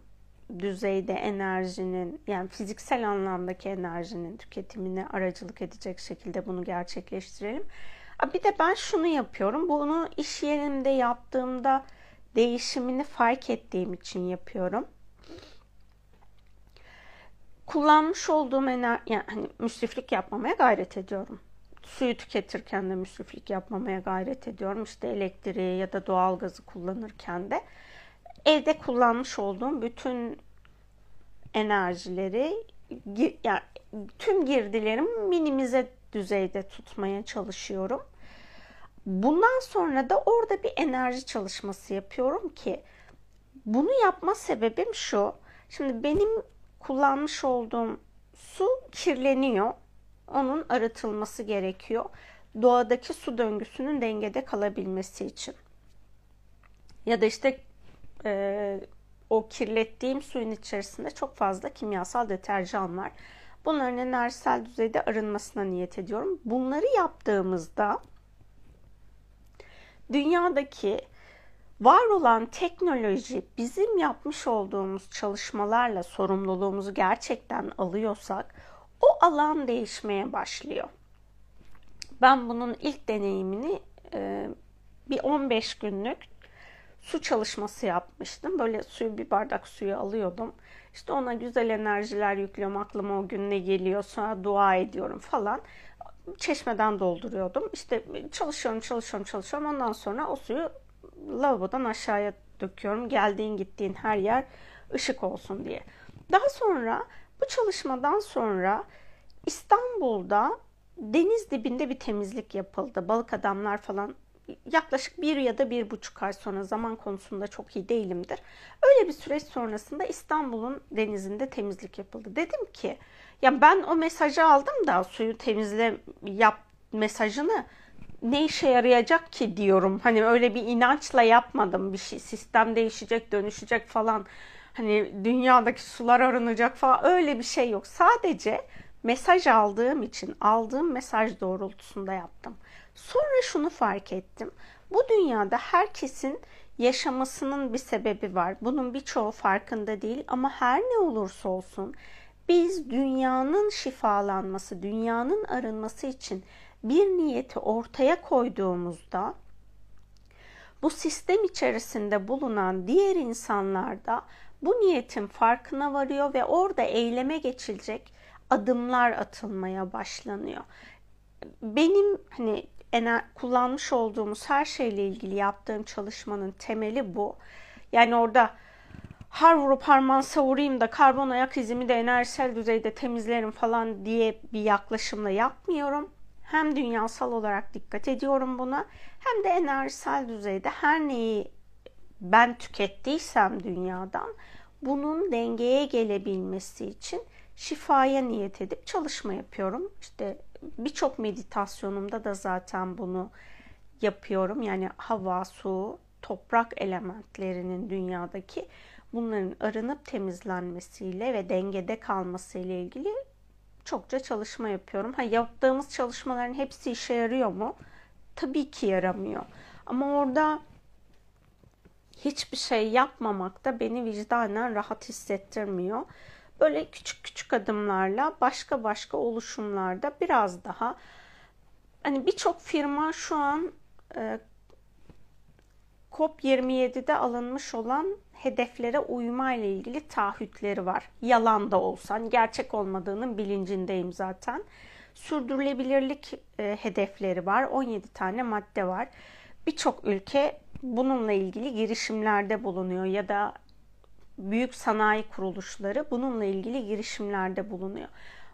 düzeyde 0.59 1.13
enerjinin 1.13 2.21
yani 2.27 2.49
fiziksel 2.49 3.09
anlamdaki 3.09 3.69
enerjinin 3.69 4.37
tüketimine 4.37 5.07
aracılık 5.07 5.61
edecek 5.61 5.99
şekilde 5.99 6.45
bunu 6.45 6.63
gerçekleştirelim. 6.63 7.63
Bir 8.33 8.43
de 8.43 8.55
ben 8.59 8.73
şunu 8.73 9.07
yapıyorum. 9.07 9.69
Bunu 9.69 10.09
iş 10.17 10.43
yerimde 10.43 10.89
yaptığımda 10.89 11.85
değişimini 12.35 13.03
fark 13.03 13.49
ettiğim 13.49 13.93
için 13.93 14.27
yapıyorum. 14.27 14.87
Kullanmış 17.65 18.29
olduğum 18.29 18.69
enerji 18.69 19.03
yani 19.07 19.23
hani 19.27 19.49
müsriflik 19.59 20.11
yapmamaya 20.11 20.53
gayret 20.53 20.97
ediyorum 20.97 21.39
suyu 21.97 22.17
tüketirken 22.17 22.89
de 22.89 22.95
müsriflik 22.95 23.49
yapmamaya 23.49 23.99
gayret 23.99 24.47
ediyorum. 24.47 24.83
İşte 24.83 25.07
elektriği 25.07 25.77
ya 25.77 25.93
da 25.93 26.07
doğalgazı 26.07 26.65
kullanırken 26.65 27.51
de 27.51 27.61
evde 28.45 28.77
kullanmış 28.77 29.39
olduğum 29.39 29.81
bütün 29.81 30.37
enerjileri 31.53 32.53
yani 33.43 33.59
tüm 34.19 34.45
girdilerimi 34.45 35.27
minimize 35.27 35.87
düzeyde 36.13 36.63
tutmaya 36.63 37.25
çalışıyorum. 37.25 38.01
Bundan 39.05 39.59
sonra 39.61 40.09
da 40.09 40.17
orada 40.25 40.63
bir 40.63 40.73
enerji 40.77 41.25
çalışması 41.25 41.93
yapıyorum 41.93 42.49
ki 42.49 42.83
bunu 43.65 43.91
yapma 44.03 44.35
sebebim 44.35 44.95
şu. 44.95 45.33
Şimdi 45.69 46.03
benim 46.03 46.29
kullanmış 46.79 47.43
olduğum 47.43 47.99
su 48.33 48.67
kirleniyor 48.91 49.73
onun 50.33 50.65
arıtılması 50.69 51.43
gerekiyor. 51.43 52.05
Doğadaki 52.61 53.13
su 53.13 53.37
döngüsünün 53.37 54.01
dengede 54.01 54.45
kalabilmesi 54.45 55.25
için. 55.25 55.55
Ya 57.05 57.21
da 57.21 57.25
işte 57.25 57.59
e, 58.25 58.81
o 59.29 59.47
kirlettiğim 59.47 60.21
suyun 60.21 60.51
içerisinde 60.51 61.11
çok 61.11 61.35
fazla 61.35 61.69
kimyasal 61.69 62.29
deterjan 62.29 62.97
var. 62.97 63.11
Bunların 63.65 63.97
enerjisel 63.97 64.65
düzeyde 64.65 65.05
arınmasına 65.05 65.63
niyet 65.63 65.99
ediyorum. 65.99 66.39
Bunları 66.45 66.85
yaptığımızda 66.97 67.99
dünyadaki 70.13 71.01
var 71.81 72.05
olan 72.05 72.45
teknoloji 72.45 73.45
bizim 73.57 73.97
yapmış 73.97 74.47
olduğumuz 74.47 75.09
çalışmalarla 75.09 76.03
sorumluluğumuzu 76.03 76.93
gerçekten 76.93 77.71
alıyorsak 77.77 78.55
o 79.01 79.25
alan 79.25 79.67
değişmeye 79.67 80.33
başlıyor. 80.33 80.87
Ben 82.21 82.49
bunun 82.49 82.75
ilk 82.79 83.07
deneyimini 83.07 83.79
e, 84.13 84.49
bir 85.09 85.19
15 85.23 85.75
günlük 85.75 86.17
su 87.01 87.21
çalışması 87.21 87.85
yapmıştım. 87.85 88.59
Böyle 88.59 88.83
suyu 88.83 89.17
bir 89.17 89.29
bardak 89.29 89.67
suyu 89.67 89.97
alıyordum. 89.97 90.55
İşte 90.93 91.13
ona 91.13 91.33
güzel 91.33 91.69
enerjiler 91.69 92.35
yüklüyorum. 92.35 92.77
Aklıma 92.77 93.19
o 93.19 93.27
gün 93.27 93.49
ne 93.49 93.59
geliyor 93.59 94.03
sonra 94.03 94.43
dua 94.43 94.75
ediyorum 94.75 95.19
falan. 95.19 95.61
Çeşmeden 96.37 96.99
dolduruyordum. 96.99 97.69
İşte 97.73 98.03
çalışıyorum, 98.31 98.81
çalışıyorum, 98.81 99.25
çalışıyorum. 99.25 99.69
Ondan 99.69 99.91
sonra 99.91 100.27
o 100.27 100.35
suyu 100.35 100.71
lavabodan 101.27 101.85
aşağıya 101.85 102.33
döküyorum. 102.59 103.09
Geldiğin 103.09 103.57
gittiğin 103.57 103.93
her 103.93 104.17
yer 104.17 104.43
ışık 104.93 105.23
olsun 105.23 105.65
diye. 105.65 105.83
Daha 106.31 106.49
sonra 106.49 107.05
bu 107.41 107.47
çalışmadan 107.47 108.19
sonra 108.19 108.83
İstanbul'da 109.45 110.59
deniz 110.97 111.51
dibinde 111.51 111.89
bir 111.89 111.99
temizlik 111.99 112.55
yapıldı. 112.55 113.07
Balık 113.07 113.33
adamlar 113.33 113.77
falan 113.77 114.15
yaklaşık 114.71 115.21
bir 115.21 115.37
ya 115.37 115.57
da 115.57 115.69
bir 115.69 115.91
buçuk 115.91 116.23
ay 116.23 116.33
sonra 116.33 116.63
zaman 116.63 116.95
konusunda 116.95 117.47
çok 117.47 117.75
iyi 117.75 117.89
değilimdir. 117.89 118.39
Öyle 118.83 119.07
bir 119.07 119.13
süreç 119.13 119.43
sonrasında 119.43 120.03
İstanbul'un 120.03 120.81
denizinde 120.91 121.49
temizlik 121.49 121.97
yapıldı. 121.97 122.35
Dedim 122.35 122.65
ki 122.73 122.97
ya 123.41 123.61
ben 123.61 123.83
o 123.83 123.95
mesajı 123.95 124.45
aldım 124.45 124.87
da 124.87 125.03
suyu 125.03 125.37
temizle 125.37 125.97
yap 126.23 126.57
mesajını 126.91 127.65
ne 128.21 128.45
işe 128.45 128.69
yarayacak 128.69 129.31
ki 129.31 129.57
diyorum. 129.57 129.99
Hani 130.03 130.25
öyle 130.25 130.55
bir 130.55 130.63
inançla 130.63 131.21
yapmadım 131.21 131.93
bir 131.93 131.97
şey. 131.97 132.19
Sistem 132.19 132.75
değişecek, 132.75 133.31
dönüşecek 133.31 133.87
falan 133.87 134.25
hani 134.73 135.11
dünyadaki 135.23 135.83
sular 135.83 136.19
arınacak 136.19 136.77
falan 136.77 137.05
öyle 137.05 137.39
bir 137.39 137.43
şey 137.43 137.69
yok. 137.69 137.87
Sadece 137.87 138.61
mesaj 139.03 139.47
aldığım 139.47 140.03
için 140.03 140.35
aldığım 140.41 140.91
mesaj 140.91 141.39
doğrultusunda 141.41 142.13
yaptım. 142.13 142.55
Sonra 142.95 143.41
şunu 143.43 143.69
fark 143.69 144.13
ettim. 144.13 144.51
Bu 144.91 145.03
dünyada 145.09 145.57
herkesin 145.57 146.39
yaşamasının 146.77 147.73
bir 147.73 147.77
sebebi 147.77 148.35
var. 148.35 148.55
Bunun 148.61 148.93
birçoğu 148.93 149.31
farkında 149.31 150.01
değil 150.01 150.23
ama 150.27 150.49
her 150.49 150.79
ne 150.79 150.97
olursa 150.97 151.49
olsun 151.49 151.95
biz 152.49 152.89
dünyanın 152.89 153.69
şifalanması, 153.69 154.83
dünyanın 154.83 155.43
arınması 155.43 156.07
için 156.07 156.43
bir 156.83 157.05
niyeti 157.05 157.59
ortaya 157.59 158.21
koyduğumuzda 158.21 159.33
bu 160.81 160.89
sistem 160.89 161.43
içerisinde 161.43 162.27
bulunan 162.27 162.87
diğer 162.87 163.15
insanlar 163.15 164.05
da 164.05 164.25
bu 164.61 164.71
niyetin 164.71 165.27
farkına 165.27 165.93
varıyor 165.93 166.33
ve 166.33 166.45
orada 166.45 166.81
eyleme 166.81 167.37
geçilecek 167.37 168.13
adımlar 168.49 169.11
atılmaya 169.11 169.93
başlanıyor. 169.93 170.63
Benim 171.61 172.21
hani 172.29 172.67
kullanmış 173.35 173.93
olduğumuz 173.93 174.49
her 174.49 174.65
şeyle 174.65 175.07
ilgili 175.07 175.35
yaptığım 175.35 175.83
çalışmanın 175.83 176.51
temeli 176.51 177.15
bu. 177.15 177.35
Yani 177.91 178.15
orada 178.15 178.53
har 179.29 179.55
vurup 179.55 179.83
harman 179.83 180.21
savurayım 180.21 180.81
da 180.81 180.89
karbon 180.89 181.29
ayak 181.29 181.57
izimi 181.57 181.89
de 181.89 181.93
enerjisel 181.93 182.55
düzeyde 182.55 182.93
temizlerim 182.93 183.51
falan 183.51 184.05
diye 184.05 184.41
bir 184.53 184.61
yaklaşımla 184.61 185.29
yapmıyorum. 185.29 186.09
Hem 186.43 186.75
dünyasal 186.75 187.31
olarak 187.31 187.73
dikkat 187.73 188.07
ediyorum 188.07 188.59
buna 188.59 188.85
hem 189.19 189.43
de 189.43 189.49
enerjisel 189.49 190.29
düzeyde 190.29 190.69
her 190.69 190.99
neyi 190.99 191.51
ben 192.21 192.57
tükettiysem 192.57 193.63
dünyadan 193.63 194.33
bunun 194.81 195.31
dengeye 195.31 195.85
gelebilmesi 195.85 196.85
için 196.85 197.23
şifaya 197.55 198.21
niyet 198.21 198.61
edip 198.61 198.87
çalışma 198.87 199.33
yapıyorum. 199.33 199.91
İşte 200.01 200.37
birçok 200.77 201.19
meditasyonumda 201.19 202.23
da 202.23 202.33
zaten 202.33 202.97
bunu 202.97 203.29
yapıyorum. 204.01 204.61
Yani 204.61 204.89
hava, 204.97 205.45
su, 205.45 205.99
toprak 206.21 206.81
elementlerinin 206.81 207.89
dünyadaki 207.89 208.67
bunların 209.13 209.55
arınıp 209.59 210.05
temizlenmesiyle 210.05 211.33
ve 211.33 211.49
dengede 211.49 211.99
kalması 211.99 212.57
ile 212.57 212.81
ilgili 212.81 213.09
çokça 213.85 214.19
çalışma 214.19 214.69
yapıyorum. 214.69 215.13
Ha 215.13 215.21
yaptığımız 215.21 215.89
çalışmaların 215.89 216.53
hepsi 216.53 216.91
işe 216.91 217.13
yarıyor 217.13 217.49
mu? 217.49 217.75
Tabii 218.35 218.71
ki 218.71 218.85
yaramıyor. 218.85 219.45
Ama 219.85 220.05
orada 220.05 220.59
hiçbir 222.25 222.57
şey 222.57 222.89
yapmamak 222.89 223.65
da 223.65 223.79
beni 223.79 224.05
vicdanen 224.05 224.75
rahat 224.75 225.09
hissettirmiyor. 225.09 226.01
Böyle 226.59 226.89
küçük 226.91 227.23
küçük 227.23 227.53
adımlarla 227.53 228.33
başka 228.41 228.83
başka 228.83 229.17
oluşumlarda 229.17 230.13
biraz 230.21 230.63
daha 230.63 230.95
hani 232.03 232.25
birçok 232.25 232.61
firma 232.61 233.13
şu 233.13 233.35
an 233.35 233.71
e, 234.15 234.39
COP27'de 236.11 237.15
alınmış 237.15 237.75
olan 237.75 238.17
hedeflere 238.33 238.99
uyma 238.99 239.53
ile 239.53 239.73
ilgili 239.73 240.07
taahhütleri 240.07 240.85
var. 240.85 241.09
Yalan 241.21 241.71
da 241.71 241.81
olsa, 241.81 242.13
hani 242.13 242.29
gerçek 242.29 242.73
olmadığının 242.73 243.37
bilincindeyim 243.37 244.13
zaten. 244.13 244.63
Sürdürülebilirlik 245.13 246.33
e, 246.59 246.77
hedefleri 246.81 247.45
var. 247.45 247.63
17 247.63 248.07
tane 248.07 248.43
madde 248.43 248.87
var. 248.87 249.07
Birçok 249.67 250.05
ülke 250.07 250.59
bununla 250.83 251.31
ilgili 251.31 251.73
girişimlerde 251.73 252.63
bulunuyor 252.63 253.05
ya 253.05 253.27
da 253.27 253.53
büyük 254.37 254.75
sanayi 254.75 255.23
kuruluşları 255.23 256.05
bununla 256.11 256.45
ilgili 256.45 256.85
girişimlerde 256.85 257.71
bulunuyor. 257.71 258.07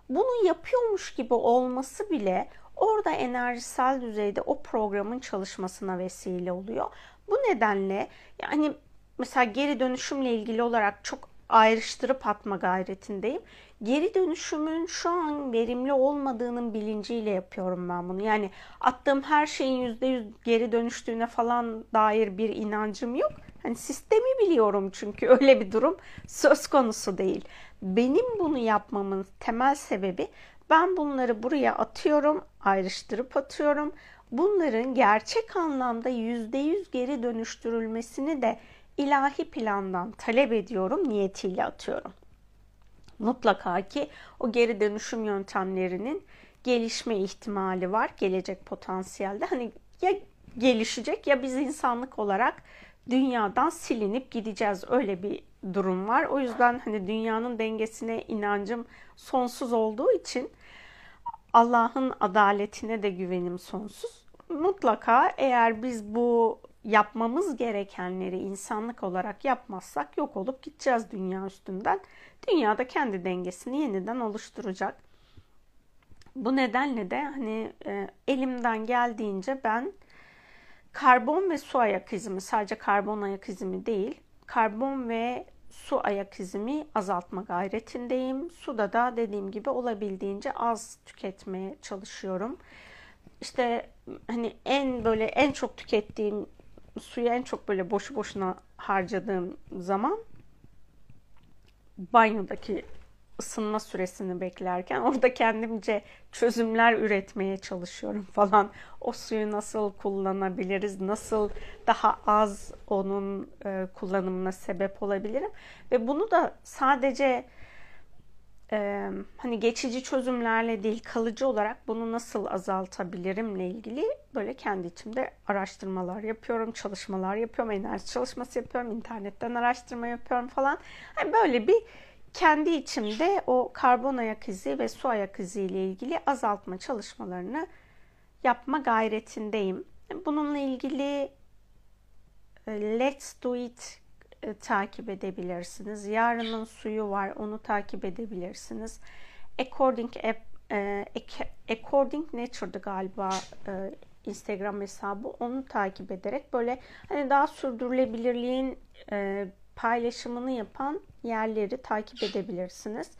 Bunu 0.10 0.46
yapıyormuş 0.48 1.16
gibi 1.16 1.34
olması 1.34 2.10
bile 2.10 2.50
orada 2.76 3.12
enerjisel 3.12 4.02
düzeyde 4.02 4.42
o 4.42 4.62
programın 4.62 5.20
çalışmasına 5.20 5.98
vesile 5.98 6.52
oluyor. 6.52 6.86
Bu 7.28 7.36
nedenle 7.36 8.08
yani 8.42 8.74
mesela 9.18 9.44
geri 9.44 9.80
dönüşümle 9.80 10.34
ilgili 10.34 10.64
olarak 10.64 11.04
çok 11.04 11.30
ayrıştırıp 11.50 12.28
atma 12.28 12.56
gayretindeyim. 12.56 13.42
Geri 13.84 14.14
dönüşümün 14.14 14.86
şu 14.86 15.10
an 15.10 15.54
verimli 15.54 15.94
olmadığının 15.94 16.74
bilinciyle 16.74 17.30
yapıyorum 17.30 17.90
ben 17.90 18.10
bunu. 18.10 18.24
Yani 18.24 18.52
attığım 18.82 19.22
her 19.24 19.46
şeyin 19.48 19.82
%100 19.82 20.24
geri 20.44 20.72
dönüştüğüne 20.72 21.28
falan 21.28 21.86
dair 21.94 22.38
bir 22.38 22.50
inancım 22.50 23.16
yok. 23.16 23.32
Hani 23.64 23.76
sistemi 23.76 24.40
biliyorum 24.42 24.90
çünkü 24.94 25.28
öyle 25.42 25.62
bir 25.62 25.72
durum 25.72 25.98
söz 26.28 26.68
konusu 26.68 27.18
değil. 27.18 27.46
Benim 27.82 28.40
bunu 28.40 28.58
yapmamın 28.58 29.26
temel 29.40 29.76
sebebi 29.76 30.28
ben 30.70 30.98
bunları 30.98 31.44
buraya 31.44 31.76
atıyorum, 31.76 32.44
ayrıştırıp 32.62 33.38
atıyorum. 33.38 33.92
Bunların 34.32 34.94
gerçek 34.94 35.56
anlamda 35.56 36.10
%100 36.10 36.92
geri 36.92 37.24
dönüştürülmesini 37.24 38.42
de 38.42 38.60
ilahi 38.98 39.50
plandan 39.52 40.12
talep 40.12 40.54
ediyorum, 40.54 41.10
niyetiyle 41.10 41.66
atıyorum. 41.66 42.14
Mutlaka 43.20 43.82
ki 43.82 44.10
o 44.40 44.52
geri 44.52 44.80
dönüşüm 44.80 45.26
yöntemlerinin 45.26 46.24
gelişme 46.64 47.18
ihtimali 47.18 47.92
var, 47.92 48.10
gelecek 48.18 48.66
potansiyelde. 48.66 49.46
Hani 49.46 49.72
ya 50.02 50.12
gelişecek 50.58 51.28
ya 51.28 51.44
biz 51.44 51.56
insanlık 51.56 52.20
olarak 52.20 52.64
dünyadan 53.10 53.70
silinip 53.70 54.32
gideceğiz. 54.32 54.84
Öyle 54.90 55.24
bir 55.24 55.44
durum 55.74 56.08
var. 56.08 56.26
O 56.26 56.40
yüzden 56.40 56.80
hani 56.80 57.08
dünyanın 57.08 57.60
dengesine 57.60 58.24
inancım 58.28 58.86
sonsuz 59.16 59.74
olduğu 59.74 60.12
için 60.12 60.52
Allah'ın 61.54 62.14
adaletine 62.20 63.04
de 63.04 63.10
güvenim 63.10 63.60
sonsuz. 63.60 64.26
Mutlaka 64.50 65.34
eğer 65.38 65.84
biz 65.84 66.16
bu 66.16 66.60
yapmamız 66.88 67.56
gerekenleri 67.56 68.38
insanlık 68.38 69.04
olarak 69.04 69.46
yapmazsak 69.46 70.18
yok 70.18 70.38
olup 70.38 70.64
gideceğiz 70.64 71.12
dünya 71.12 71.46
üstünden. 71.46 72.00
Dünya 72.48 72.78
da 72.78 72.88
kendi 72.88 73.26
dengesini 73.26 73.82
yeniden 73.82 74.20
oluşturacak. 74.20 74.98
Bu 76.36 76.56
nedenle 76.56 77.12
de 77.12 77.24
hani 77.24 77.74
e, 77.86 78.08
elimden 78.28 78.86
geldiğince 78.86 79.62
ben 79.64 79.94
karbon 80.92 81.50
ve 81.50 81.58
su 81.58 81.80
ayak 81.80 82.14
izimi 82.14 82.42
sadece 82.42 82.76
karbon 82.76 83.22
ayak 83.22 83.50
izimi 83.50 83.86
değil 83.86 84.22
karbon 84.46 85.10
ve 85.10 85.46
su 85.70 86.00
ayak 86.04 86.40
izimi 86.40 86.88
azaltma 86.96 87.42
gayretindeyim. 87.42 88.52
Suda 88.52 88.94
da 88.94 89.14
dediğim 89.18 89.52
gibi 89.52 89.70
olabildiğince 89.70 90.52
az 90.52 90.98
tüketmeye 91.06 91.76
çalışıyorum. 91.82 92.58
İşte 93.42 93.90
hani 94.28 94.56
en 94.66 95.06
böyle 95.06 95.26
en 95.26 95.52
çok 95.52 95.78
tükettiğim 95.78 96.46
suyu 97.00 97.28
en 97.28 97.44
çok 97.44 97.68
böyle 97.68 97.92
boşu 97.92 98.16
boşuna 98.16 98.56
harcadığım 98.78 99.58
zaman 99.72 100.18
banyodaki 101.98 102.86
ısınma 103.40 103.80
süresini 103.80 104.42
beklerken 104.42 105.02
orada 105.02 105.34
kendimce 105.34 106.02
çözümler 106.32 106.94
üretmeye 106.94 107.58
çalışıyorum 107.58 108.24
falan. 108.34 108.72
O 109.02 109.12
suyu 109.12 109.52
nasıl 109.52 109.92
kullanabiliriz? 109.92 111.02
Nasıl 111.02 111.50
daha 111.88 112.20
az 112.28 112.74
onun 112.88 113.50
e, 113.66 113.88
kullanımına 113.94 114.52
sebep 114.52 115.04
olabilirim? 115.04 115.52
Ve 115.92 116.08
bunu 116.08 116.32
da 116.32 116.56
sadece 116.64 117.46
e, 118.72 119.10
hani 119.38 119.60
geçici 119.60 120.04
çözümlerle 120.04 120.84
değil 120.84 121.04
kalıcı 121.04 121.48
olarak 121.48 121.88
bunu 121.88 122.12
nasıl 122.12 122.46
azaltabilirimle 122.46 123.68
ilgili 123.68 124.06
böyle 124.36 124.54
kendi 124.54 124.88
içimde 124.88 125.32
araştırmalar 125.48 126.24
yapıyorum, 126.24 126.72
çalışmalar 126.72 127.36
yapıyorum, 127.36 127.72
enerji 127.72 128.06
çalışması 128.06 128.60
yapıyorum, 128.60 128.92
internetten 128.92 129.56
araştırma 129.56 130.08
yapıyorum 130.08 130.48
falan. 130.48 130.78
Yani 131.18 131.34
böyle 131.34 131.68
bir 131.68 131.84
kendi 132.34 132.70
içimde 132.70 133.42
o 133.48 133.72
karbon 133.74 134.18
ayak 134.18 134.50
izi 134.50 134.80
ve 134.80 134.88
su 134.88 135.08
ayak 135.10 135.40
izi 135.40 135.62
ile 135.62 135.86
ilgili 135.86 136.20
azaltma 136.26 136.78
çalışmalarını 136.78 137.68
yapma 138.44 138.80
gayretindeyim. 138.80 139.84
Bununla 140.26 140.58
ilgili 140.58 141.32
Let's 142.68 143.44
Do 143.44 143.56
It 143.56 144.00
e, 144.44 144.54
takip 144.54 145.10
edebilirsiniz. 145.10 146.08
Yarının 146.08 146.64
suyu 146.64 147.10
var, 147.10 147.34
onu 147.36 147.60
takip 147.60 148.06
edebilirsiniz. 148.06 149.00
According 149.60 150.18
App, 150.24 150.40
e, 150.72 151.06
According 151.70 152.34
Nature'dı 152.34 152.80
galiba 152.80 153.30
e, 153.68 153.92
Instagram 154.26 154.82
hesabı. 154.82 155.28
Onu 155.28 155.66
takip 155.66 156.12
ederek 156.12 156.54
böyle 156.54 156.80
hani 157.10 157.30
daha 157.30 157.48
sürdürülebilirliğin 157.48 158.80
e, 159.12 159.48
paylaşımını 159.76 160.52
yapan 160.52 161.02
yerleri 161.24 161.82
takip 161.82 162.24
edebilirsiniz. 162.24 163.12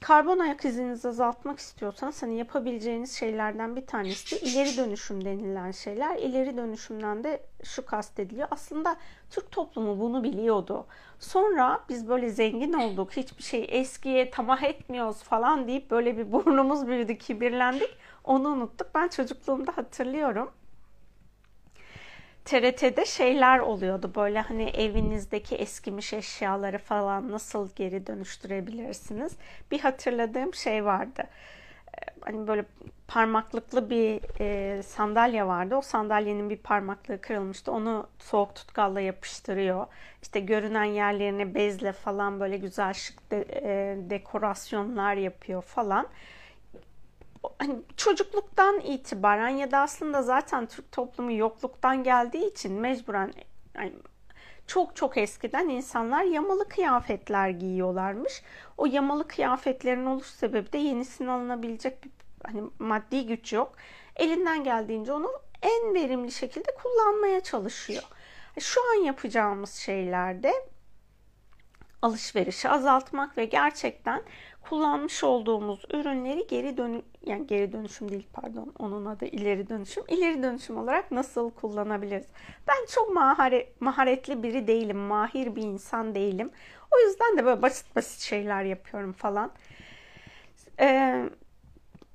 Karbon 0.00 0.38
ayak 0.38 0.64
izinizi 0.64 1.08
azaltmak 1.08 1.58
istiyorsanız 1.58 2.22
hani 2.22 2.38
yapabileceğiniz 2.38 3.12
şeylerden 3.12 3.76
bir 3.76 3.86
tanesi 3.86 4.36
de 4.36 4.40
ileri 4.40 4.76
dönüşüm 4.76 5.24
denilen 5.24 5.70
şeyler. 5.70 6.16
İleri 6.18 6.56
dönüşümden 6.56 7.24
de 7.24 7.42
şu 7.64 7.86
kastediliyor. 7.86 8.48
Aslında 8.50 8.96
Türk 9.30 9.50
toplumu 9.50 10.00
bunu 10.00 10.24
biliyordu. 10.24 10.86
Sonra 11.18 11.80
biz 11.88 12.08
böyle 12.08 12.30
zengin 12.30 12.72
olduk, 12.72 13.12
hiçbir 13.12 13.42
şey 13.42 13.66
eskiye 13.68 14.30
tamah 14.30 14.62
etmiyoruz 14.62 15.22
falan 15.22 15.68
deyip 15.68 15.90
böyle 15.90 16.18
bir 16.18 16.32
burnumuz 16.32 16.86
büyüdü, 16.86 17.18
kibirlendik. 17.18 17.96
Onu 18.24 18.48
unuttuk. 18.48 18.88
Ben 18.94 19.08
çocukluğumda 19.08 19.76
hatırlıyorum. 19.76 20.50
TRT'de 22.46 23.04
şeyler 23.04 23.58
oluyordu 23.58 24.12
böyle 24.16 24.40
hani 24.40 24.62
evinizdeki 24.70 25.56
eskimiş 25.56 26.12
eşyaları 26.12 26.78
falan 26.78 27.32
nasıl 27.32 27.68
geri 27.76 28.06
dönüştürebilirsiniz. 28.06 29.32
Bir 29.70 29.80
hatırladığım 29.80 30.54
şey 30.54 30.84
vardı. 30.84 31.24
Ee, 31.98 32.00
hani 32.20 32.48
böyle 32.48 32.64
parmaklıklı 33.08 33.90
bir 33.90 34.20
e, 34.40 34.82
sandalye 34.82 35.46
vardı. 35.46 35.76
O 35.76 35.80
sandalyenin 35.80 36.50
bir 36.50 36.56
parmaklığı 36.56 37.20
kırılmıştı. 37.20 37.72
Onu 37.72 38.06
soğuk 38.18 38.54
tutkalla 38.54 39.00
yapıştırıyor. 39.00 39.86
İşte 40.22 40.40
görünen 40.40 40.84
yerlerine 40.84 41.54
bezle 41.54 41.92
falan 41.92 42.40
böyle 42.40 42.56
güzel 42.56 42.92
şık 42.94 43.30
de, 43.30 43.44
e, 43.62 43.96
dekorasyonlar 44.10 45.14
yapıyor 45.14 45.62
falan 45.62 46.08
hani 47.58 47.82
çocukluktan 47.96 48.80
itibaren 48.80 49.48
ya 49.48 49.70
da 49.70 49.78
aslında 49.78 50.22
zaten 50.22 50.66
Türk 50.66 50.92
toplumu 50.92 51.32
yokluktan 51.32 52.04
geldiği 52.04 52.50
için 52.50 52.72
mecburen 52.72 53.32
yani 53.74 53.92
çok 54.66 54.96
çok 54.96 55.16
eskiden 55.16 55.68
insanlar 55.68 56.24
yamalı 56.24 56.68
kıyafetler 56.68 57.48
giyiyorlarmış. 57.48 58.42
O 58.78 58.86
yamalı 58.86 59.28
kıyafetlerin 59.28 60.06
oluş 60.06 60.26
sebebi 60.26 60.72
de 60.72 60.78
yenisini 60.78 61.30
alınabilecek 61.30 62.04
bir 62.04 62.10
hani 62.44 62.62
maddi 62.78 63.26
güç 63.26 63.52
yok. 63.52 63.72
Elinden 64.16 64.64
geldiğince 64.64 65.12
onu 65.12 65.30
en 65.62 65.94
verimli 65.94 66.32
şekilde 66.32 66.74
kullanmaya 66.82 67.40
çalışıyor. 67.40 68.02
Şu 68.60 68.80
an 68.90 69.04
yapacağımız 69.04 69.74
şeylerde 69.74 70.52
alışverişi 72.02 72.68
azaltmak 72.68 73.38
ve 73.38 73.44
gerçekten 73.44 74.22
kullanmış 74.68 75.24
olduğumuz 75.24 75.84
ürünleri 75.92 76.46
geri 76.46 76.76
dönü 76.76 77.02
yani 77.26 77.46
geri 77.46 77.72
dönüşüm 77.72 78.08
değil 78.08 78.26
pardon 78.32 78.74
onun 78.78 79.06
adı 79.06 79.24
ileri 79.24 79.68
dönüşüm. 79.68 80.04
İleri 80.08 80.42
dönüşüm 80.42 80.78
olarak 80.78 81.10
nasıl 81.10 81.50
kullanabiliriz? 81.50 82.26
Ben 82.68 82.86
çok 82.94 83.14
maharet, 83.14 83.80
maharetli 83.80 84.42
biri 84.42 84.66
değilim. 84.66 84.96
Mahir 84.96 85.56
bir 85.56 85.62
insan 85.62 86.14
değilim. 86.14 86.50
O 86.94 86.98
yüzden 86.98 87.38
de 87.38 87.44
böyle 87.44 87.62
basit 87.62 87.96
basit 87.96 88.20
şeyler 88.20 88.64
yapıyorum 88.64 89.12
falan. 89.12 89.50
Ee, 90.80 91.24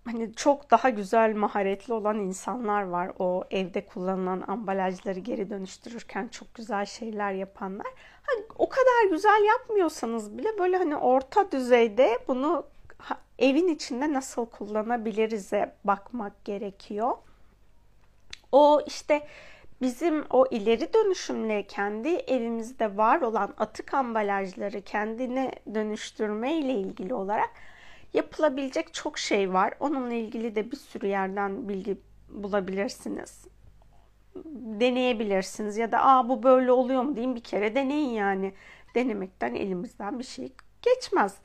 hani 0.06 0.34
çok 0.36 0.72
daha 0.72 0.90
güzel 0.90 1.36
maharetli 1.36 1.94
olan 1.94 2.20
insanlar 2.20 2.84
var. 2.84 3.12
O 3.20 3.44
evde 3.52 3.86
kullanılan 3.86 4.44
ambalajları 4.48 5.20
geri 5.20 5.50
dönüştürürken 5.50 6.28
çok 6.28 6.56
güzel 6.56 6.86
şeyler 6.86 7.32
yapanlar. 7.32 7.88
Hani 8.24 8.46
o 8.58 8.70
kadar 8.70 9.10
güzel 9.12 9.44
yapmıyorsanız 9.48 10.38
bile 10.38 10.60
böyle 10.60 10.78
hani 10.78 10.96
orta 10.96 11.52
düzeyde 11.52 12.20
bunu 12.28 12.66
evin 13.40 13.68
içinde 13.68 14.14
nasıl 14.14 14.46
kullanabiliriz'e 14.46 15.76
bakmak 15.84 16.46
gerekiyor. 16.46 17.12
O 18.52 18.82
işte 18.88 19.28
bizim 19.82 20.26
o 20.30 20.46
ileri 20.52 20.94
dönüşümle 20.94 21.64
kendi 21.68 22.10
evimizde 22.10 22.98
var 22.98 23.22
olan 23.22 23.54
atık 23.58 23.94
ambalajları 23.94 24.82
kendine 24.82 25.52
dönüştürme 25.74 26.58
ile 26.58 26.74
ilgili 26.74 27.14
olarak 27.14 27.50
yapılabilecek 28.14 28.94
çok 28.94 29.18
şey 29.18 29.54
var. 29.54 29.74
Onunla 29.80 30.14
ilgili 30.14 30.56
de 30.56 30.72
bir 30.72 30.78
sürü 30.78 31.08
yerden 31.08 31.70
bilgi 31.70 31.98
bulabilirsiniz. 32.30 33.48
Deneyebilirsiniz 34.56 35.78
ya 35.78 35.92
da 35.92 36.06
aa 36.06 36.30
bu 36.30 36.44
böyle 36.44 36.72
oluyor 36.72 37.04
mu 37.04 37.16
diyeyim 37.16 37.36
bir 37.36 37.44
kere 37.44 37.76
deneyin 37.76 38.10
yani. 38.10 38.54
Denemekten 38.96 39.56
elimizden 39.56 40.20
bir 40.20 40.24
şey 40.24 40.54
geçmez. 40.82 41.38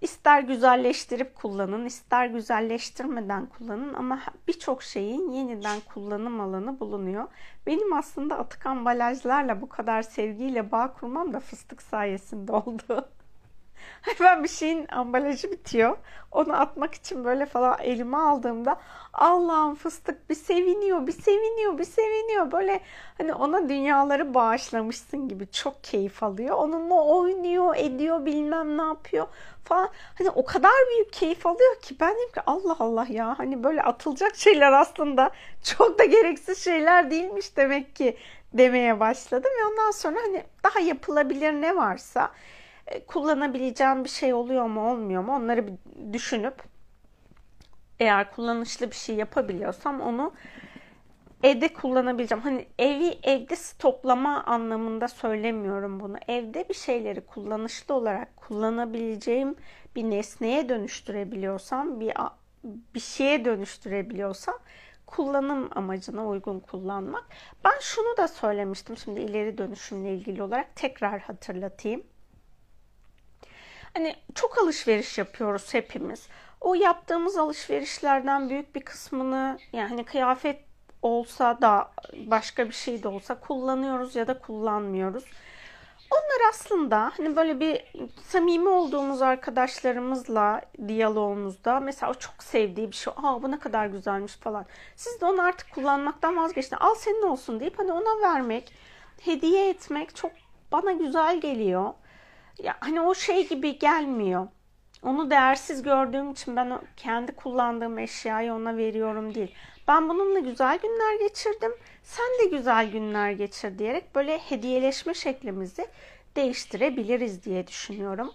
ister 0.00 0.40
güzelleştirip 0.42 1.34
kullanın, 1.34 1.84
ister 1.84 2.26
güzelleştirmeden 2.26 3.46
kullanın 3.46 3.94
ama 3.94 4.20
birçok 4.48 4.82
şeyin 4.82 5.30
yeniden 5.30 5.80
kullanım 5.80 6.40
alanı 6.40 6.80
bulunuyor. 6.80 7.28
Benim 7.66 7.92
aslında 7.92 8.38
atık 8.38 8.66
ambalajlarla 8.66 9.60
bu 9.60 9.68
kadar 9.68 10.02
sevgiyle 10.02 10.72
bağ 10.72 10.92
kurmam 10.92 11.32
da 11.32 11.40
fıstık 11.40 11.82
sayesinde 11.82 12.52
oldu. 12.62 13.08
ben 14.20 14.44
bir 14.44 14.48
şeyin 14.48 14.88
ambalajı 14.88 15.50
bitiyor. 15.50 15.96
Onu 16.32 16.60
atmak 16.60 16.94
için 16.94 17.24
böyle 17.24 17.46
falan 17.46 17.78
elime 17.80 18.16
aldığımda 18.16 18.80
Allah'ım 19.12 19.74
fıstık 19.74 20.30
bir 20.30 20.34
seviniyor, 20.34 21.06
bir 21.06 21.12
seviniyor, 21.12 21.78
bir 21.78 21.84
seviniyor. 21.84 22.52
Böyle 22.52 22.80
hani 23.18 23.34
ona 23.34 23.68
dünyaları 23.68 24.34
bağışlamışsın 24.34 25.28
gibi 25.28 25.50
çok 25.50 25.84
keyif 25.84 26.22
alıyor. 26.22 26.56
Onunla 26.56 27.04
oynuyor, 27.04 27.76
ediyor, 27.76 28.26
bilmem 28.26 28.78
ne 28.78 28.82
yapıyor 28.82 29.26
falan. 29.64 29.88
Hani 30.18 30.30
o 30.30 30.44
kadar 30.44 30.72
büyük 30.90 31.12
keyif 31.12 31.46
alıyor 31.46 31.80
ki 31.80 31.96
ben 32.00 32.14
dedim 32.14 32.32
ki 32.34 32.40
Allah 32.46 32.76
Allah 32.78 33.06
ya 33.08 33.38
hani 33.38 33.64
böyle 33.64 33.82
atılacak 33.82 34.36
şeyler 34.36 34.72
aslında 34.72 35.30
çok 35.64 35.98
da 35.98 36.04
gereksiz 36.04 36.64
şeyler 36.64 37.10
değilmiş 37.10 37.56
demek 37.56 37.96
ki 37.96 38.16
demeye 38.54 39.00
başladım. 39.00 39.50
Ve 39.60 39.64
ondan 39.72 39.90
sonra 39.90 40.18
hani 40.22 40.44
daha 40.64 40.80
yapılabilir 40.80 41.52
ne 41.52 41.76
varsa 41.76 42.30
kullanabileceğim 43.06 44.04
bir 44.04 44.08
şey 44.08 44.34
oluyor 44.34 44.66
mu 44.66 44.90
olmuyor 44.90 45.22
mu 45.24 45.36
onları 45.36 45.66
bir 45.66 45.74
düşünüp 46.12 46.62
eğer 48.00 48.32
kullanışlı 48.32 48.90
bir 48.90 48.96
şey 48.96 49.16
yapabiliyorsam 49.16 50.00
onu 50.00 50.32
evde 51.42 51.72
kullanabileceğim. 51.72 52.44
Hani 52.44 52.66
evi 52.78 53.18
evde 53.22 53.56
stoplama 53.56 54.44
anlamında 54.44 55.08
söylemiyorum 55.08 56.00
bunu. 56.00 56.16
Evde 56.28 56.68
bir 56.68 56.74
şeyleri 56.74 57.20
kullanışlı 57.20 57.94
olarak 57.94 58.36
kullanabileceğim 58.36 59.56
bir 59.96 60.04
nesneye 60.04 60.68
dönüştürebiliyorsam, 60.68 62.00
bir 62.00 62.12
bir 62.94 63.00
şeye 63.00 63.44
dönüştürebiliyorsam 63.44 64.58
kullanım 65.06 65.68
amacına 65.74 66.28
uygun 66.28 66.60
kullanmak. 66.60 67.24
Ben 67.64 67.80
şunu 67.80 68.16
da 68.16 68.28
söylemiştim 68.28 68.96
şimdi 68.96 69.20
ileri 69.20 69.58
dönüşümle 69.58 70.14
ilgili 70.14 70.42
olarak 70.42 70.76
tekrar 70.76 71.20
hatırlatayım. 71.20 72.02
Hani 73.94 74.16
çok 74.34 74.58
alışveriş 74.58 75.18
yapıyoruz 75.18 75.74
hepimiz. 75.74 76.28
O 76.60 76.74
yaptığımız 76.74 77.36
alışverişlerden 77.36 78.50
büyük 78.50 78.74
bir 78.74 78.80
kısmını 78.80 79.58
yani 79.72 79.88
hani 79.88 80.04
kıyafet 80.04 80.64
olsa 81.02 81.60
da 81.60 81.90
başka 82.14 82.68
bir 82.68 82.74
şey 82.74 83.02
de 83.02 83.08
olsa 83.08 83.40
kullanıyoruz 83.40 84.16
ya 84.16 84.26
da 84.26 84.38
kullanmıyoruz. 84.38 85.24
Onlar 86.10 86.50
aslında 86.50 87.12
hani 87.16 87.36
böyle 87.36 87.60
bir 87.60 87.84
samimi 88.28 88.68
olduğumuz 88.68 89.22
arkadaşlarımızla 89.22 90.60
diyalogumuzda 90.88 91.80
mesela 91.80 92.12
o 92.12 92.14
çok 92.14 92.42
sevdiği 92.42 92.90
bir 92.90 92.96
şey. 92.96 93.12
Aa 93.16 93.42
bu 93.42 93.50
ne 93.50 93.58
kadar 93.58 93.86
güzelmiş 93.86 94.36
falan. 94.36 94.66
Siz 94.96 95.20
de 95.20 95.24
onu 95.24 95.42
artık 95.42 95.74
kullanmaktan 95.74 96.36
vazgeçtin. 96.36 96.76
Al 96.76 96.94
senin 96.94 97.22
olsun 97.22 97.60
deyip 97.60 97.78
hani 97.78 97.92
ona 97.92 98.22
vermek, 98.22 98.72
hediye 99.20 99.68
etmek 99.68 100.16
çok 100.16 100.32
bana 100.72 100.92
güzel 100.92 101.40
geliyor 101.40 101.92
ya 102.62 102.76
hani 102.80 103.00
o 103.00 103.14
şey 103.14 103.48
gibi 103.48 103.78
gelmiyor. 103.78 104.48
Onu 105.02 105.30
değersiz 105.30 105.82
gördüğüm 105.82 106.30
için 106.30 106.56
ben 106.56 106.80
kendi 106.96 107.32
kullandığım 107.32 107.98
eşyayı 107.98 108.54
ona 108.54 108.76
veriyorum 108.76 109.34
değil. 109.34 109.54
Ben 109.88 110.08
bununla 110.08 110.38
güzel 110.38 110.78
günler 110.78 111.28
geçirdim. 111.28 111.72
Sen 112.02 112.26
de 112.42 112.56
güzel 112.56 112.90
günler 112.90 113.30
geçir 113.30 113.78
diyerek 113.78 114.14
böyle 114.14 114.38
hediyeleşme 114.38 115.14
şeklimizi 115.14 115.86
değiştirebiliriz 116.36 117.44
diye 117.44 117.66
düşünüyorum. 117.66 118.32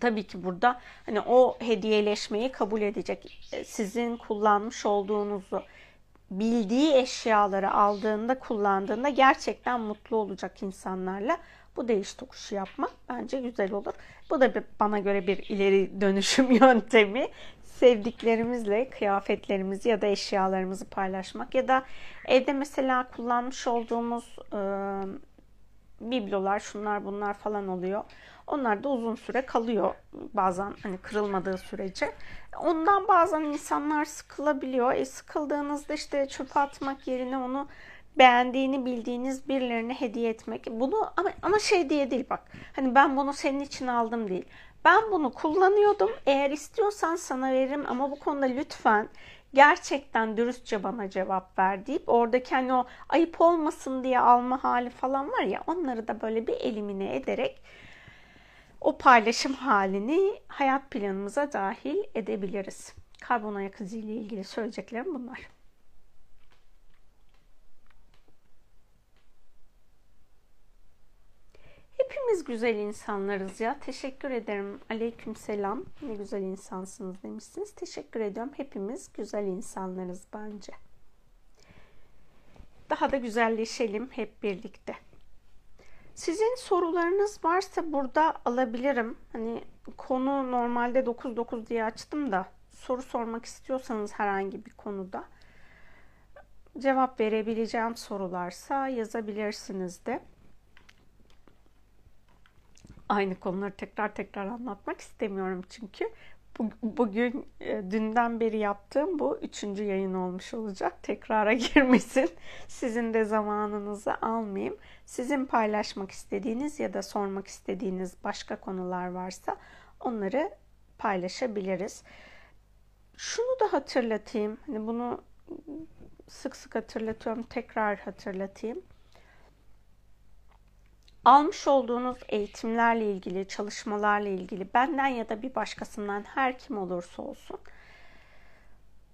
Tabii 0.00 0.26
ki 0.26 0.44
burada 0.44 0.80
hani 1.06 1.20
o 1.20 1.58
hediyeleşmeyi 1.60 2.52
kabul 2.52 2.80
edecek. 2.80 3.48
E, 3.52 3.64
sizin 3.64 4.16
kullanmış 4.16 4.86
olduğunuzu 4.86 5.62
bildiği 6.30 6.94
eşyaları 6.94 7.70
aldığında, 7.70 8.38
kullandığında 8.38 9.08
gerçekten 9.08 9.80
mutlu 9.80 10.16
olacak 10.16 10.62
insanlarla 10.62 11.38
bu 11.76 11.88
değiş 11.88 12.14
tokuşu 12.14 12.54
yapmak 12.54 12.90
bence 13.08 13.40
güzel 13.40 13.72
olur. 13.72 13.92
Bu 14.30 14.40
da 14.40 14.52
bana 14.80 14.98
göre 14.98 15.26
bir 15.26 15.38
ileri 15.48 16.00
dönüşüm 16.00 16.50
yöntemi. 16.60 17.28
Sevdiklerimizle 17.64 18.90
kıyafetlerimizi 18.90 19.88
ya 19.88 20.00
da 20.00 20.06
eşyalarımızı 20.06 20.84
paylaşmak 20.84 21.54
ya 21.54 21.68
da 21.68 21.84
evde 22.26 22.52
mesela 22.52 23.08
kullanmış 23.08 23.66
olduğumuz 23.66 24.38
e, 24.52 24.60
biblolar, 26.00 26.60
şunlar 26.60 27.04
bunlar 27.04 27.34
falan 27.34 27.68
oluyor. 27.68 28.04
Onlar 28.46 28.84
da 28.84 28.88
uzun 28.88 29.14
süre 29.14 29.46
kalıyor 29.46 29.94
bazen 30.12 30.74
hani 30.82 30.98
kırılmadığı 30.98 31.58
sürece. 31.58 32.12
Ondan 32.58 33.08
bazen 33.08 33.40
insanlar 33.40 34.04
sıkılabiliyor. 34.04 34.92
E 34.92 35.04
sıkıldığınızda 35.04 35.94
işte 35.94 36.28
çöpe 36.28 36.60
atmak 36.60 37.08
yerine 37.08 37.38
onu 37.38 37.68
beğendiğini 38.18 38.86
bildiğiniz 38.86 39.48
birilerine 39.48 39.94
hediye 39.94 40.30
etmek. 40.30 40.66
Bunu 40.70 41.12
ama, 41.16 41.30
ama 41.42 41.58
şey 41.58 41.90
diye 41.90 42.10
değil 42.10 42.24
bak. 42.30 42.42
Hani 42.72 42.94
ben 42.94 43.16
bunu 43.16 43.32
senin 43.32 43.60
için 43.60 43.86
aldım 43.86 44.28
değil. 44.28 44.44
Ben 44.84 45.12
bunu 45.12 45.32
kullanıyordum. 45.32 46.10
Eğer 46.26 46.50
istiyorsan 46.50 47.16
sana 47.16 47.52
veririm 47.52 47.84
ama 47.88 48.10
bu 48.10 48.18
konuda 48.18 48.46
lütfen 48.46 49.08
gerçekten 49.54 50.36
dürüstçe 50.36 50.82
bana 50.82 51.10
cevap 51.10 51.58
ver 51.58 51.86
deyip 51.86 52.08
oradaki 52.08 52.54
hani 52.54 52.72
o 52.72 52.86
ayıp 53.08 53.40
olmasın 53.40 54.04
diye 54.04 54.20
alma 54.20 54.64
hali 54.64 54.90
falan 54.90 55.32
var 55.32 55.42
ya 55.42 55.62
onları 55.66 56.08
da 56.08 56.20
böyle 56.20 56.46
bir 56.46 56.54
elimine 56.54 57.16
ederek 57.16 57.62
o 58.80 58.98
paylaşım 58.98 59.52
halini 59.52 60.40
hayat 60.48 60.90
planımıza 60.90 61.52
dahil 61.52 61.96
edebiliriz. 62.14 62.94
Karbon 63.20 63.54
ayak 63.54 63.80
izi 63.80 63.98
ile 63.98 64.12
ilgili 64.12 64.44
söyleyeceklerim 64.44 65.14
bunlar. 65.14 65.55
Hepimiz 72.08 72.44
güzel 72.44 72.74
insanlarız 72.74 73.60
ya. 73.60 73.78
Teşekkür 73.80 74.30
ederim. 74.30 74.80
Aleyküm 74.90 75.36
selam. 75.36 75.84
Ne 76.02 76.14
güzel 76.14 76.42
insansınız 76.42 77.22
demişsiniz. 77.22 77.74
Teşekkür 77.74 78.20
ediyorum. 78.20 78.52
Hepimiz 78.56 79.12
güzel 79.12 79.44
insanlarız 79.44 80.24
bence. 80.34 80.72
Daha 82.90 83.12
da 83.12 83.16
güzelleşelim 83.16 84.08
hep 84.10 84.42
birlikte. 84.42 84.94
Sizin 86.14 86.56
sorularınız 86.56 87.44
varsa 87.44 87.92
burada 87.92 88.34
alabilirim. 88.44 89.16
Hani 89.32 89.64
konu 89.96 90.50
normalde 90.52 90.98
9-9 90.98 91.66
diye 91.66 91.84
açtım 91.84 92.32
da 92.32 92.46
soru 92.70 93.02
sormak 93.02 93.44
istiyorsanız 93.44 94.12
herhangi 94.12 94.66
bir 94.66 94.70
konuda 94.70 95.24
cevap 96.78 97.20
verebileceğim 97.20 97.96
sorularsa 97.96 98.88
yazabilirsiniz 98.88 100.06
de 100.06 100.20
aynı 103.08 103.34
konuları 103.40 103.72
tekrar 103.72 104.14
tekrar 104.14 104.46
anlatmak 104.46 105.00
istemiyorum 105.00 105.62
çünkü. 105.70 106.04
Bugün 106.82 107.46
e, 107.60 107.90
dünden 107.90 108.40
beri 108.40 108.58
yaptığım 108.58 109.18
bu 109.18 109.38
üçüncü 109.42 109.84
yayın 109.84 110.14
olmuş 110.14 110.54
olacak. 110.54 111.02
Tekrara 111.02 111.52
girmesin. 111.52 112.30
Sizin 112.68 113.14
de 113.14 113.24
zamanınızı 113.24 114.14
almayayım. 114.14 114.76
Sizin 115.06 115.46
paylaşmak 115.46 116.10
istediğiniz 116.10 116.80
ya 116.80 116.94
da 116.94 117.02
sormak 117.02 117.46
istediğiniz 117.46 118.14
başka 118.24 118.60
konular 118.60 119.08
varsa 119.08 119.56
onları 120.00 120.50
paylaşabiliriz. 120.98 122.02
Şunu 123.16 123.60
da 123.60 123.72
hatırlatayım. 123.72 124.58
Hani 124.66 124.86
bunu 124.86 125.22
sık 126.28 126.56
sık 126.56 126.74
hatırlatıyorum. 126.74 127.42
Tekrar 127.42 127.98
hatırlatayım 127.98 128.82
almış 131.26 131.68
olduğunuz 131.68 132.16
eğitimlerle 132.28 133.12
ilgili, 133.12 133.48
çalışmalarla 133.48 134.28
ilgili 134.28 134.74
benden 134.74 135.06
ya 135.06 135.28
da 135.28 135.42
bir 135.42 135.54
başkasından 135.54 136.22
her 136.22 136.58
kim 136.58 136.78
olursa 136.78 137.22
olsun 137.22 137.58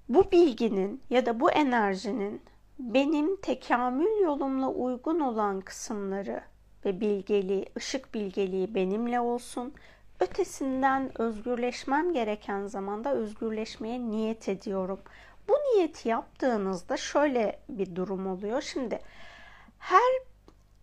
bu 0.09 0.31
bilginin 0.33 1.03
ya 1.11 1.27
da 1.27 1.41
bu 1.41 1.51
enerjinin 1.51 2.43
benim 2.79 3.37
tekamül 3.37 4.21
yolumla 4.23 4.69
uygun 4.69 5.21
olan 5.21 5.61
kısımları 5.61 6.43
ve 6.85 7.01
bilgeliği, 7.01 7.67
ışık 7.77 8.15
bilgeliği 8.15 8.75
benimle 8.75 9.21
olsun. 9.21 9.75
Ötesinden 10.21 11.21
özgürleşmem 11.21 12.13
gereken 12.13 12.67
zamanda 12.67 13.13
özgürleşmeye 13.13 14.01
niyet 14.01 14.49
ediyorum. 14.49 15.01
Bu 15.49 15.53
niyeti 15.53 16.09
yaptığınızda 16.09 16.97
şöyle 16.97 17.61
bir 17.69 17.97
durum 17.97 18.27
oluyor. 18.27 18.63
Şimdi 18.63 19.01
her 19.79 20.13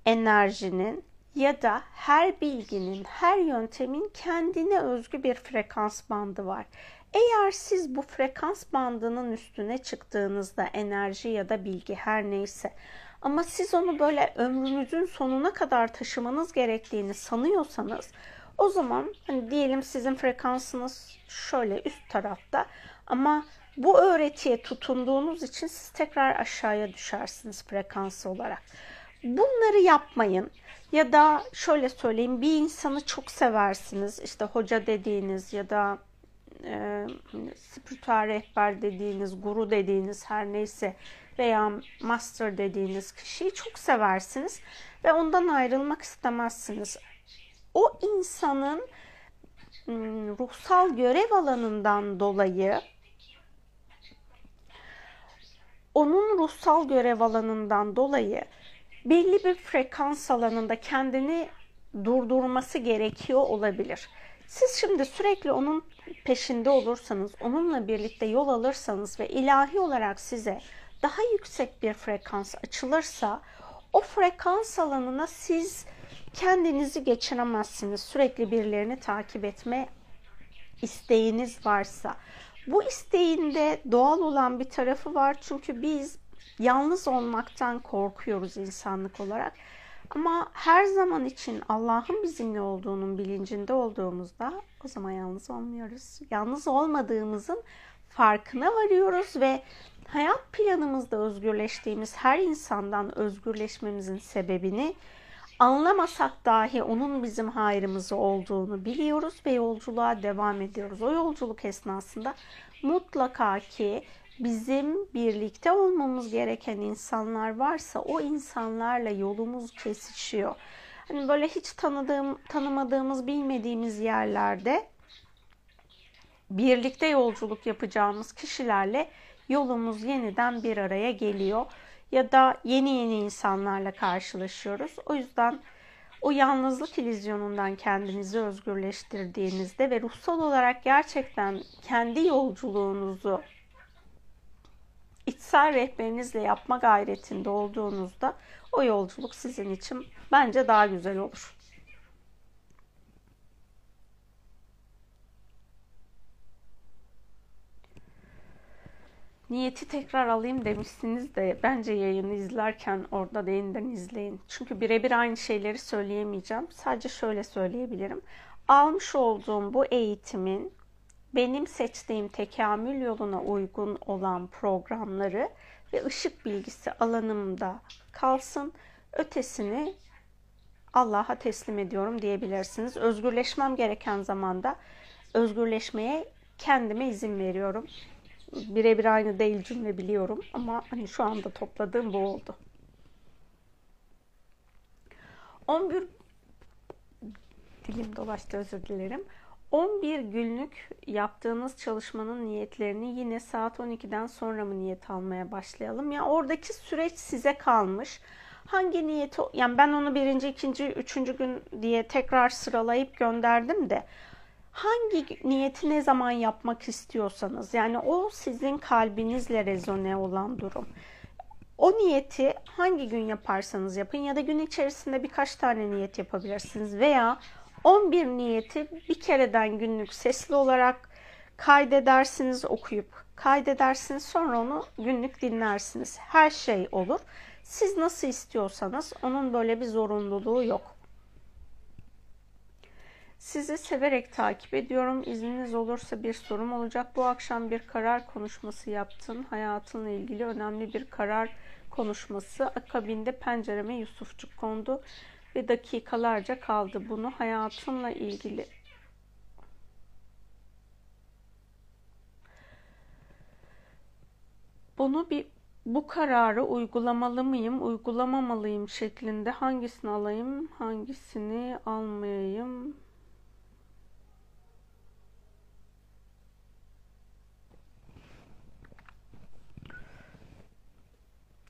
enerjinin 0.06 1.09
ya 1.36 1.62
da 1.62 1.82
her 1.94 2.42
bilginin, 2.42 3.04
her 3.04 3.38
yöntemin 3.38 4.12
kendine 4.14 4.80
özgü 4.80 5.24
bir 5.24 5.36
frekans 5.36 6.10
bandı 6.10 6.46
var. 6.46 6.66
Eğer 7.14 7.52
siz 7.52 7.96
bu 7.96 8.02
frekans 8.02 8.64
bandının 8.74 9.32
üstüne 9.32 9.78
çıktığınızda 9.78 10.64
enerji 10.64 11.30
ya 11.30 11.50
da 11.50 11.66
bilgi 11.66 11.96
her 11.96 12.24
neyse 12.24 12.74
ama 13.22 13.44
siz 13.44 13.74
onu 13.74 14.00
böyle 14.00 14.34
ömrünüzün 14.36 15.06
sonuna 15.06 15.54
kadar 15.54 15.94
taşımanız 15.94 16.54
gerektiğini 16.54 17.14
sanıyorsanız 17.14 18.12
O 18.58 18.70
zaman 18.70 19.14
hani 19.28 19.52
diyelim 19.52 19.84
sizin 19.84 20.16
frekansınız 20.16 21.18
şöyle 21.28 21.82
üst 21.86 22.10
tarafta 22.10 22.66
ama 23.08 23.46
bu 23.78 24.00
öğretiye 24.00 24.62
tutunduğunuz 24.62 25.44
için 25.44 25.68
siz 25.68 25.90
tekrar 25.90 26.40
aşağıya 26.40 26.94
düşersiniz 26.94 27.64
frekans 27.64 28.26
olarak. 28.26 28.62
Bunları 29.24 29.78
yapmayın. 29.84 30.52
Ya 30.92 31.12
da 31.12 31.44
şöyle 31.54 31.90
söyleyeyim 31.90 32.42
bir 32.42 32.58
insanı 32.58 33.06
çok 33.06 33.32
seversiniz. 33.32 34.20
İşte 34.20 34.46
hoca 34.46 34.88
dediğiniz 34.88 35.54
ya 35.54 35.70
da 35.70 35.98
e, 36.64 37.08
spiritüel 37.56 38.28
rehber 38.28 38.82
dediğiniz, 38.82 39.42
guru 39.42 39.70
dediğiniz 39.72 40.26
her 40.30 40.46
neyse 40.46 40.96
veya 41.40 41.72
master 42.02 42.58
dediğiniz 42.58 43.12
kişiyi 43.12 43.54
çok 43.54 43.80
seversiniz 43.80 44.62
ve 45.04 45.14
ondan 45.14 45.48
ayrılmak 45.48 46.02
istemezsiniz. 46.02 46.98
O 47.74 48.00
insanın 48.02 48.88
ruhsal 50.40 50.96
görev 50.96 51.32
alanından 51.32 52.20
dolayı 52.20 52.82
onun 55.94 56.40
ruhsal 56.40 56.88
görev 56.88 57.22
alanından 57.22 57.96
dolayı 57.96 58.46
belli 59.06 59.44
bir 59.44 59.56
frekans 59.56 60.32
alanında 60.32 60.80
kendini 60.80 61.50
durdurması 62.04 62.78
gerekiyor 62.78 63.40
olabilir. 63.40 64.10
Siz 64.48 64.72
şimdi 64.72 65.06
sürekli 65.06 65.52
onun 65.52 65.84
peşinde 66.26 66.70
olursanız, 66.70 67.32
onunla 67.42 67.88
birlikte 67.88 68.26
yol 68.26 68.48
alırsanız 68.48 69.20
ve 69.20 69.30
ilahi 69.30 69.80
olarak 69.80 70.20
size 70.20 70.62
daha 71.02 71.22
yüksek 71.34 71.84
bir 71.84 71.94
frekans 71.94 72.56
açılırsa 72.64 73.42
o 73.94 74.02
frekans 74.02 74.80
alanına 74.80 75.28
siz 75.28 75.86
kendinizi 76.34 77.04
geçiremezsiniz. 77.04 78.02
Sürekli 78.02 78.52
birilerini 78.52 79.00
takip 79.00 79.46
etme 79.46 79.90
isteğiniz 80.82 81.66
varsa. 81.66 82.16
Bu 82.68 82.84
isteğinde 82.84 83.82
doğal 83.92 84.20
olan 84.20 84.60
bir 84.60 84.70
tarafı 84.70 85.16
var. 85.16 85.38
Çünkü 85.42 85.82
biz 85.82 86.18
yalnız 86.60 87.08
olmaktan 87.08 87.80
korkuyoruz 87.80 88.58
insanlık 88.58 89.20
olarak. 89.20 89.54
Ama 90.10 90.48
her 90.54 90.86
zaman 90.86 91.26
için 91.26 91.62
Allah'ın 91.70 92.24
bizimle 92.24 92.62
olduğunun 92.62 93.18
bilincinde 93.18 93.74
olduğumuzda 93.74 94.54
o 94.86 94.88
zaman 94.88 95.12
yalnız 95.12 95.50
olmuyoruz. 95.50 96.20
Yalnız 96.32 96.68
olmadığımızın 96.68 97.64
farkına 98.10 98.66
varıyoruz 98.68 99.36
ve 99.36 99.64
hayat 100.08 100.52
planımızda 100.52 101.18
özgürleştiğimiz 101.18 102.16
her 102.16 102.40
insandan 102.40 103.18
özgürleşmemizin 103.18 104.18
sebebini 104.18 104.96
anlamasak 105.60 106.46
dahi 106.46 106.84
onun 106.84 107.24
bizim 107.24 107.50
hayrımızı 107.50 108.16
olduğunu 108.16 108.86
biliyoruz 108.86 109.42
ve 109.46 109.52
yolculuğa 109.52 110.24
devam 110.24 110.62
ediyoruz. 110.62 111.02
O 111.02 111.12
yolculuk 111.12 111.66
esnasında 111.66 112.34
mutlaka 112.84 113.60
ki 113.60 114.04
bizim 114.40 115.14
birlikte 115.14 115.72
olmamız 115.72 116.32
gereken 116.32 116.78
insanlar 116.78 117.56
varsa 117.56 118.00
o 118.00 118.22
insanlarla 118.22 119.10
yolumuz 119.10 119.72
kesişiyor. 119.72 120.56
Hani 121.08 121.28
böyle 121.28 121.48
hiç 121.48 121.72
tanıdığım, 121.72 122.38
tanımadığımız, 122.50 123.28
bilmediğimiz 123.28 124.00
yerlerde 124.00 124.88
birlikte 126.50 127.08
yolculuk 127.08 127.66
yapacağımız 127.66 128.34
kişilerle 128.34 129.10
yolumuz 129.50 130.04
yeniden 130.04 130.64
bir 130.64 130.78
araya 130.78 131.12
geliyor 131.12 131.66
ya 132.12 132.32
da 132.32 132.58
yeni 132.64 132.90
yeni 132.90 133.16
insanlarla 133.16 133.92
karşılaşıyoruz. 133.92 134.96
O 135.06 135.16
yüzden 135.16 135.60
o 136.22 136.32
yalnızlık 136.32 136.98
ilizyonundan 136.98 137.76
kendinizi 137.76 138.40
özgürleştirdiğinizde 138.40 139.90
ve 139.90 140.02
ruhsal 140.02 140.40
olarak 140.40 140.84
gerçekten 140.84 141.60
kendi 141.82 142.28
yolculuğunuzu 142.28 143.42
içsel 145.30 145.74
rehberinizle 145.74 146.42
yapma 146.42 146.78
gayretinde 146.78 147.50
olduğunuzda 147.50 148.36
o 148.72 148.84
yolculuk 148.84 149.36
sizin 149.36 149.70
için 149.70 150.08
bence 150.32 150.68
daha 150.68 150.86
güzel 150.88 151.18
olur. 151.18 151.56
Niyeti 159.50 159.88
tekrar 159.88 160.28
alayım 160.28 160.66
demişsiniz 160.66 161.36
de 161.36 161.60
bence 161.64 161.94
yayını 161.94 162.34
izlerken 162.34 163.06
orada 163.12 163.46
da 163.46 163.52
yeniden 163.52 163.86
izleyin. 163.86 164.42
Çünkü 164.48 164.82
birebir 164.82 165.20
aynı 165.20 165.38
şeyleri 165.38 165.78
söyleyemeyeceğim. 165.78 166.68
Sadece 166.72 167.10
şöyle 167.10 167.44
söyleyebilirim. 167.44 168.22
Almış 168.68 169.16
olduğum 169.16 169.74
bu 169.74 169.86
eğitimin 169.86 170.74
benim 171.36 171.68
seçtiğim 171.68 172.28
tekamül 172.28 173.02
yoluna 173.02 173.42
uygun 173.42 173.98
olan 174.06 174.48
programları 174.48 175.50
ve 175.94 176.06
ışık 176.06 176.46
bilgisi 176.46 176.92
alanımda 176.92 177.82
kalsın. 178.12 178.74
Ötesini 179.14 179.94
Allah'a 180.94 181.36
teslim 181.36 181.80
ediyorum 181.80 182.22
diyebilirsiniz. 182.22 182.98
Özgürleşmem 182.98 183.76
gereken 183.76 184.22
zamanda 184.22 184.76
özgürleşmeye 185.34 186.28
kendime 186.58 187.10
izin 187.10 187.40
veriyorum. 187.40 187.88
Birebir 188.54 189.06
aynı 189.06 189.40
değil 189.40 189.64
cümle 189.64 189.98
biliyorum 189.98 190.42
ama 190.54 190.84
hani 190.90 191.08
şu 191.08 191.24
anda 191.24 191.50
topladığım 191.50 192.14
bu 192.14 192.18
oldu. 192.18 192.56
11 195.68 196.04
dilim 197.88 198.16
dolaştı 198.16 198.58
özür 198.58 198.84
dilerim. 198.84 199.24
11 199.72 200.20
günlük 200.20 200.90
yaptığınız 201.08 201.78
çalışmanın 201.78 202.48
niyetlerini 202.48 203.20
yine 203.20 203.40
saat 203.40 203.80
12'den 203.80 204.28
sonra 204.28 204.66
mı 204.66 204.80
niyet 204.80 205.10
almaya 205.10 205.52
başlayalım? 205.52 206.12
Ya 206.12 206.18
yani 206.18 206.30
oradaki 206.30 206.74
süreç 206.74 207.14
size 207.14 207.58
kalmış. 207.58 208.22
Hangi 208.66 209.08
niyeti, 209.08 209.42
yani 209.54 209.78
ben 209.78 209.94
onu 209.94 210.16
birinci, 210.16 210.48
ikinci, 210.48 210.88
üçüncü 210.88 211.38
gün 211.38 211.64
diye 211.82 212.08
tekrar 212.08 212.50
sıralayıp 212.50 213.18
gönderdim 213.18 213.90
de 213.90 214.04
hangi 214.72 215.40
niyeti 215.44 215.90
ne 215.90 216.02
zaman 216.02 216.32
yapmak 216.32 216.90
istiyorsanız 216.90 217.74
yani 217.74 218.00
o 218.00 218.30
sizin 218.30 218.78
kalbinizle 218.78 219.66
rezone 219.66 220.16
olan 220.16 220.60
durum. 220.60 220.88
O 221.78 221.92
niyeti 221.92 222.54
hangi 222.66 223.10
gün 223.10 223.26
yaparsanız 223.28 223.98
yapın 223.98 224.18
ya 224.18 224.36
da 224.36 224.42
gün 224.42 224.60
içerisinde 224.60 225.24
birkaç 225.24 225.56
tane 225.56 225.92
niyet 225.92 226.18
yapabilirsiniz 226.18 227.00
veya 227.00 227.40
11 227.84 228.26
niyeti 228.26 228.88
bir 229.10 229.20
kereden 229.20 229.80
günlük 229.80 230.14
sesli 230.14 230.56
olarak 230.56 231.10
kaydedersiniz 231.58 232.66
okuyup 232.66 233.26
kaydedersiniz 233.36 234.26
sonra 234.26 234.60
onu 234.60 234.86
günlük 234.98 235.42
dinlersiniz. 235.42 236.18
Her 236.20 236.50
şey 236.50 236.88
olur. 236.92 237.20
Siz 237.64 237.98
nasıl 237.98 238.28
istiyorsanız 238.28 239.14
onun 239.24 239.54
böyle 239.54 239.82
bir 239.82 239.86
zorunluluğu 239.86 240.64
yok. 240.64 240.96
Sizi 243.38 243.78
severek 243.78 244.34
takip 244.34 244.74
ediyorum. 244.74 245.24
İzniniz 245.26 245.74
olursa 245.74 246.24
bir 246.24 246.34
sorum 246.34 246.74
olacak. 246.74 247.16
Bu 247.16 247.26
akşam 247.26 247.72
bir 247.72 247.80
karar 247.80 248.28
konuşması 248.28 248.90
yaptın. 248.90 249.46
Hayatınla 249.50 250.10
ilgili 250.10 250.46
önemli 250.46 250.94
bir 250.94 251.06
karar 251.06 251.50
konuşması. 251.90 252.66
Akabinde 252.66 253.32
pencereme 253.32 253.94
Yusufçuk 253.94 254.58
kondu 254.58 255.02
ve 255.56 255.68
dakikalarca 255.68 256.60
kaldı. 256.60 257.10
Bunu 257.10 257.32
hayatımla 257.32 258.12
ilgili 258.12 258.68
bunu 264.98 265.30
bir 265.30 265.46
bu 265.86 266.08
kararı 266.08 266.64
uygulamalı 266.64 267.44
mıyım, 267.44 267.88
uygulamamalıyım 267.88 268.90
şeklinde 268.90 269.50
hangisini 269.52 270.12
alayım, 270.12 270.68
hangisini 270.68 271.80
almayayım 271.86 272.96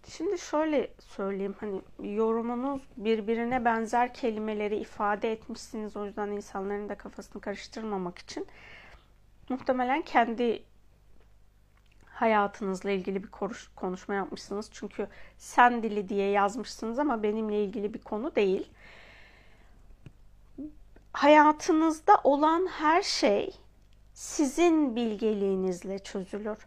Şimdi 0.09 0.37
şöyle 0.39 0.93
söyleyeyim 0.99 1.55
hani 1.59 1.81
yorumunuz 2.15 2.81
birbirine 2.97 3.65
benzer 3.65 4.13
kelimeleri 4.13 4.77
ifade 4.77 5.31
etmişsiniz. 5.31 5.97
O 5.97 6.05
yüzden 6.05 6.27
insanların 6.27 6.89
da 6.89 6.95
kafasını 6.95 7.41
karıştırmamak 7.41 8.17
için 8.17 8.47
muhtemelen 9.49 10.01
kendi 10.01 10.63
hayatınızla 12.05 12.91
ilgili 12.91 13.23
bir 13.23 13.29
konuşma 13.75 14.15
yapmışsınız. 14.15 14.69
Çünkü 14.71 15.07
sen 15.37 15.83
dili 15.83 16.09
diye 16.09 16.29
yazmışsınız 16.29 16.99
ama 16.99 17.23
benimle 17.23 17.63
ilgili 17.63 17.93
bir 17.93 18.01
konu 18.01 18.35
değil. 18.35 18.69
Hayatınızda 21.13 22.21
olan 22.23 22.67
her 22.67 23.01
şey 23.01 23.55
sizin 24.13 24.95
bilgeliğinizle 24.95 25.99
çözülür 25.99 26.57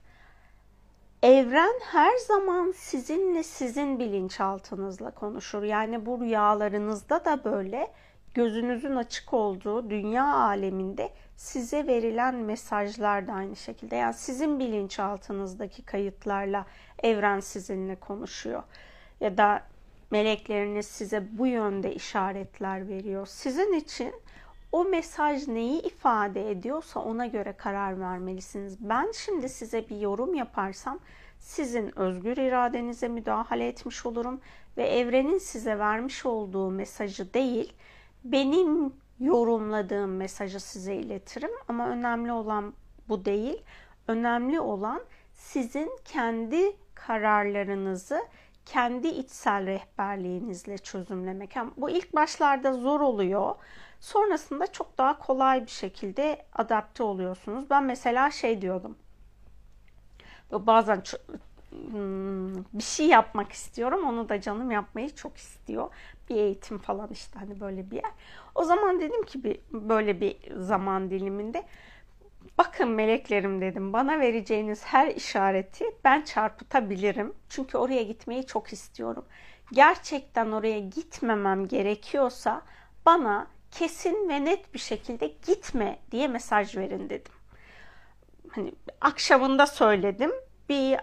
evren 1.22 1.80
her 1.80 2.16
zaman 2.16 2.72
sizinle 2.76 3.42
sizin 3.42 3.98
bilinçaltınızla 3.98 5.10
konuşur. 5.10 5.62
Yani 5.62 6.06
bu 6.06 6.20
rüyalarınızda 6.20 7.24
da 7.24 7.44
böyle, 7.44 7.92
gözünüzün 8.34 8.96
açık 8.96 9.34
olduğu 9.34 9.90
dünya 9.90 10.34
aleminde 10.34 11.10
size 11.36 11.86
verilen 11.86 12.34
mesajlar 12.34 13.28
da 13.28 13.32
aynı 13.32 13.56
şekilde. 13.56 13.96
Yani 13.96 14.14
sizin 14.14 14.58
bilinçaltınızdaki 14.58 15.82
kayıtlarla 15.84 16.66
evren 17.02 17.40
sizinle 17.40 17.96
konuşuyor. 17.96 18.62
Ya 19.20 19.36
da 19.36 19.62
melekleriniz 20.10 20.86
size 20.86 21.38
bu 21.38 21.46
yönde 21.46 21.94
işaretler 21.94 22.88
veriyor. 22.88 23.26
Sizin 23.26 23.72
için 23.72 24.14
o 24.72 24.84
mesaj 24.84 25.48
neyi 25.48 25.82
ifade 25.82 26.50
ediyorsa 26.50 27.00
ona 27.00 27.26
göre 27.26 27.52
karar 27.52 28.00
vermelisiniz. 28.00 28.88
Ben 28.88 29.12
şimdi 29.12 29.48
size 29.48 29.88
bir 29.88 29.96
yorum 29.96 30.34
yaparsam 30.34 30.98
sizin 31.38 31.98
özgür 31.98 32.36
iradenize 32.36 33.08
müdahale 33.08 33.68
etmiş 33.68 34.06
olurum 34.06 34.40
ve 34.76 34.88
evrenin 34.88 35.38
size 35.38 35.78
vermiş 35.78 36.26
olduğu 36.26 36.70
mesajı 36.70 37.34
değil, 37.34 37.72
benim 38.24 38.92
yorumladığım 39.20 40.16
mesajı 40.16 40.60
size 40.60 40.94
iletirim 40.94 41.50
ama 41.68 41.88
önemli 41.88 42.32
olan 42.32 42.74
bu 43.08 43.24
değil. 43.24 43.62
Önemli 44.08 44.60
olan 44.60 45.02
sizin 45.34 45.90
kendi 46.04 46.76
kararlarınızı 46.94 48.22
kendi 48.66 49.08
içsel 49.08 49.66
rehberliğinizle 49.66 50.78
çözümlemek. 50.78 51.56
Yani 51.56 51.70
bu 51.76 51.90
ilk 51.90 52.14
başlarda 52.14 52.72
zor 52.72 53.00
oluyor. 53.00 53.54
Sonrasında 54.02 54.66
çok 54.66 54.98
daha 54.98 55.18
kolay 55.18 55.66
bir 55.66 55.70
şekilde 55.70 56.46
adapte 56.52 57.02
oluyorsunuz. 57.02 57.70
Ben 57.70 57.84
mesela 57.84 58.30
şey 58.30 58.62
diyordum. 58.62 58.96
Bazen 60.52 61.02
hmm, 61.70 62.54
bir 62.56 62.82
şey 62.82 63.06
yapmak 63.06 63.52
istiyorum. 63.52 64.04
Onu 64.04 64.28
da 64.28 64.40
canım 64.40 64.70
yapmayı 64.70 65.14
çok 65.14 65.36
istiyor. 65.36 65.90
Bir 66.30 66.36
eğitim 66.36 66.78
falan 66.78 67.08
işte 67.12 67.38
hani 67.38 67.60
böyle 67.60 67.90
bir 67.90 67.96
yer. 67.96 68.10
O 68.54 68.64
zaman 68.64 69.00
dedim 69.00 69.24
ki 69.24 69.44
bir, 69.44 69.60
böyle 69.72 70.20
bir 70.20 70.36
zaman 70.60 71.10
diliminde 71.10 71.64
bakın 72.58 72.88
meleklerim 72.88 73.60
dedim 73.60 73.92
bana 73.92 74.20
vereceğiniz 74.20 74.84
her 74.84 75.08
işareti 75.08 75.84
ben 76.04 76.22
çarpıtabilirim. 76.22 77.32
Çünkü 77.48 77.78
oraya 77.78 78.02
gitmeyi 78.02 78.46
çok 78.46 78.72
istiyorum. 78.72 79.24
Gerçekten 79.72 80.52
oraya 80.52 80.78
gitmemem 80.78 81.68
gerekiyorsa 81.68 82.62
bana 83.06 83.46
kesin 83.72 84.28
ve 84.28 84.44
net 84.44 84.74
bir 84.74 84.78
şekilde 84.78 85.26
gitme 85.26 85.98
diye 86.10 86.28
mesaj 86.28 86.76
verin 86.76 87.10
dedim. 87.10 87.32
Hani 88.48 88.72
akşamında 89.00 89.66
söyledim. 89.66 90.32
Bir 90.68 90.98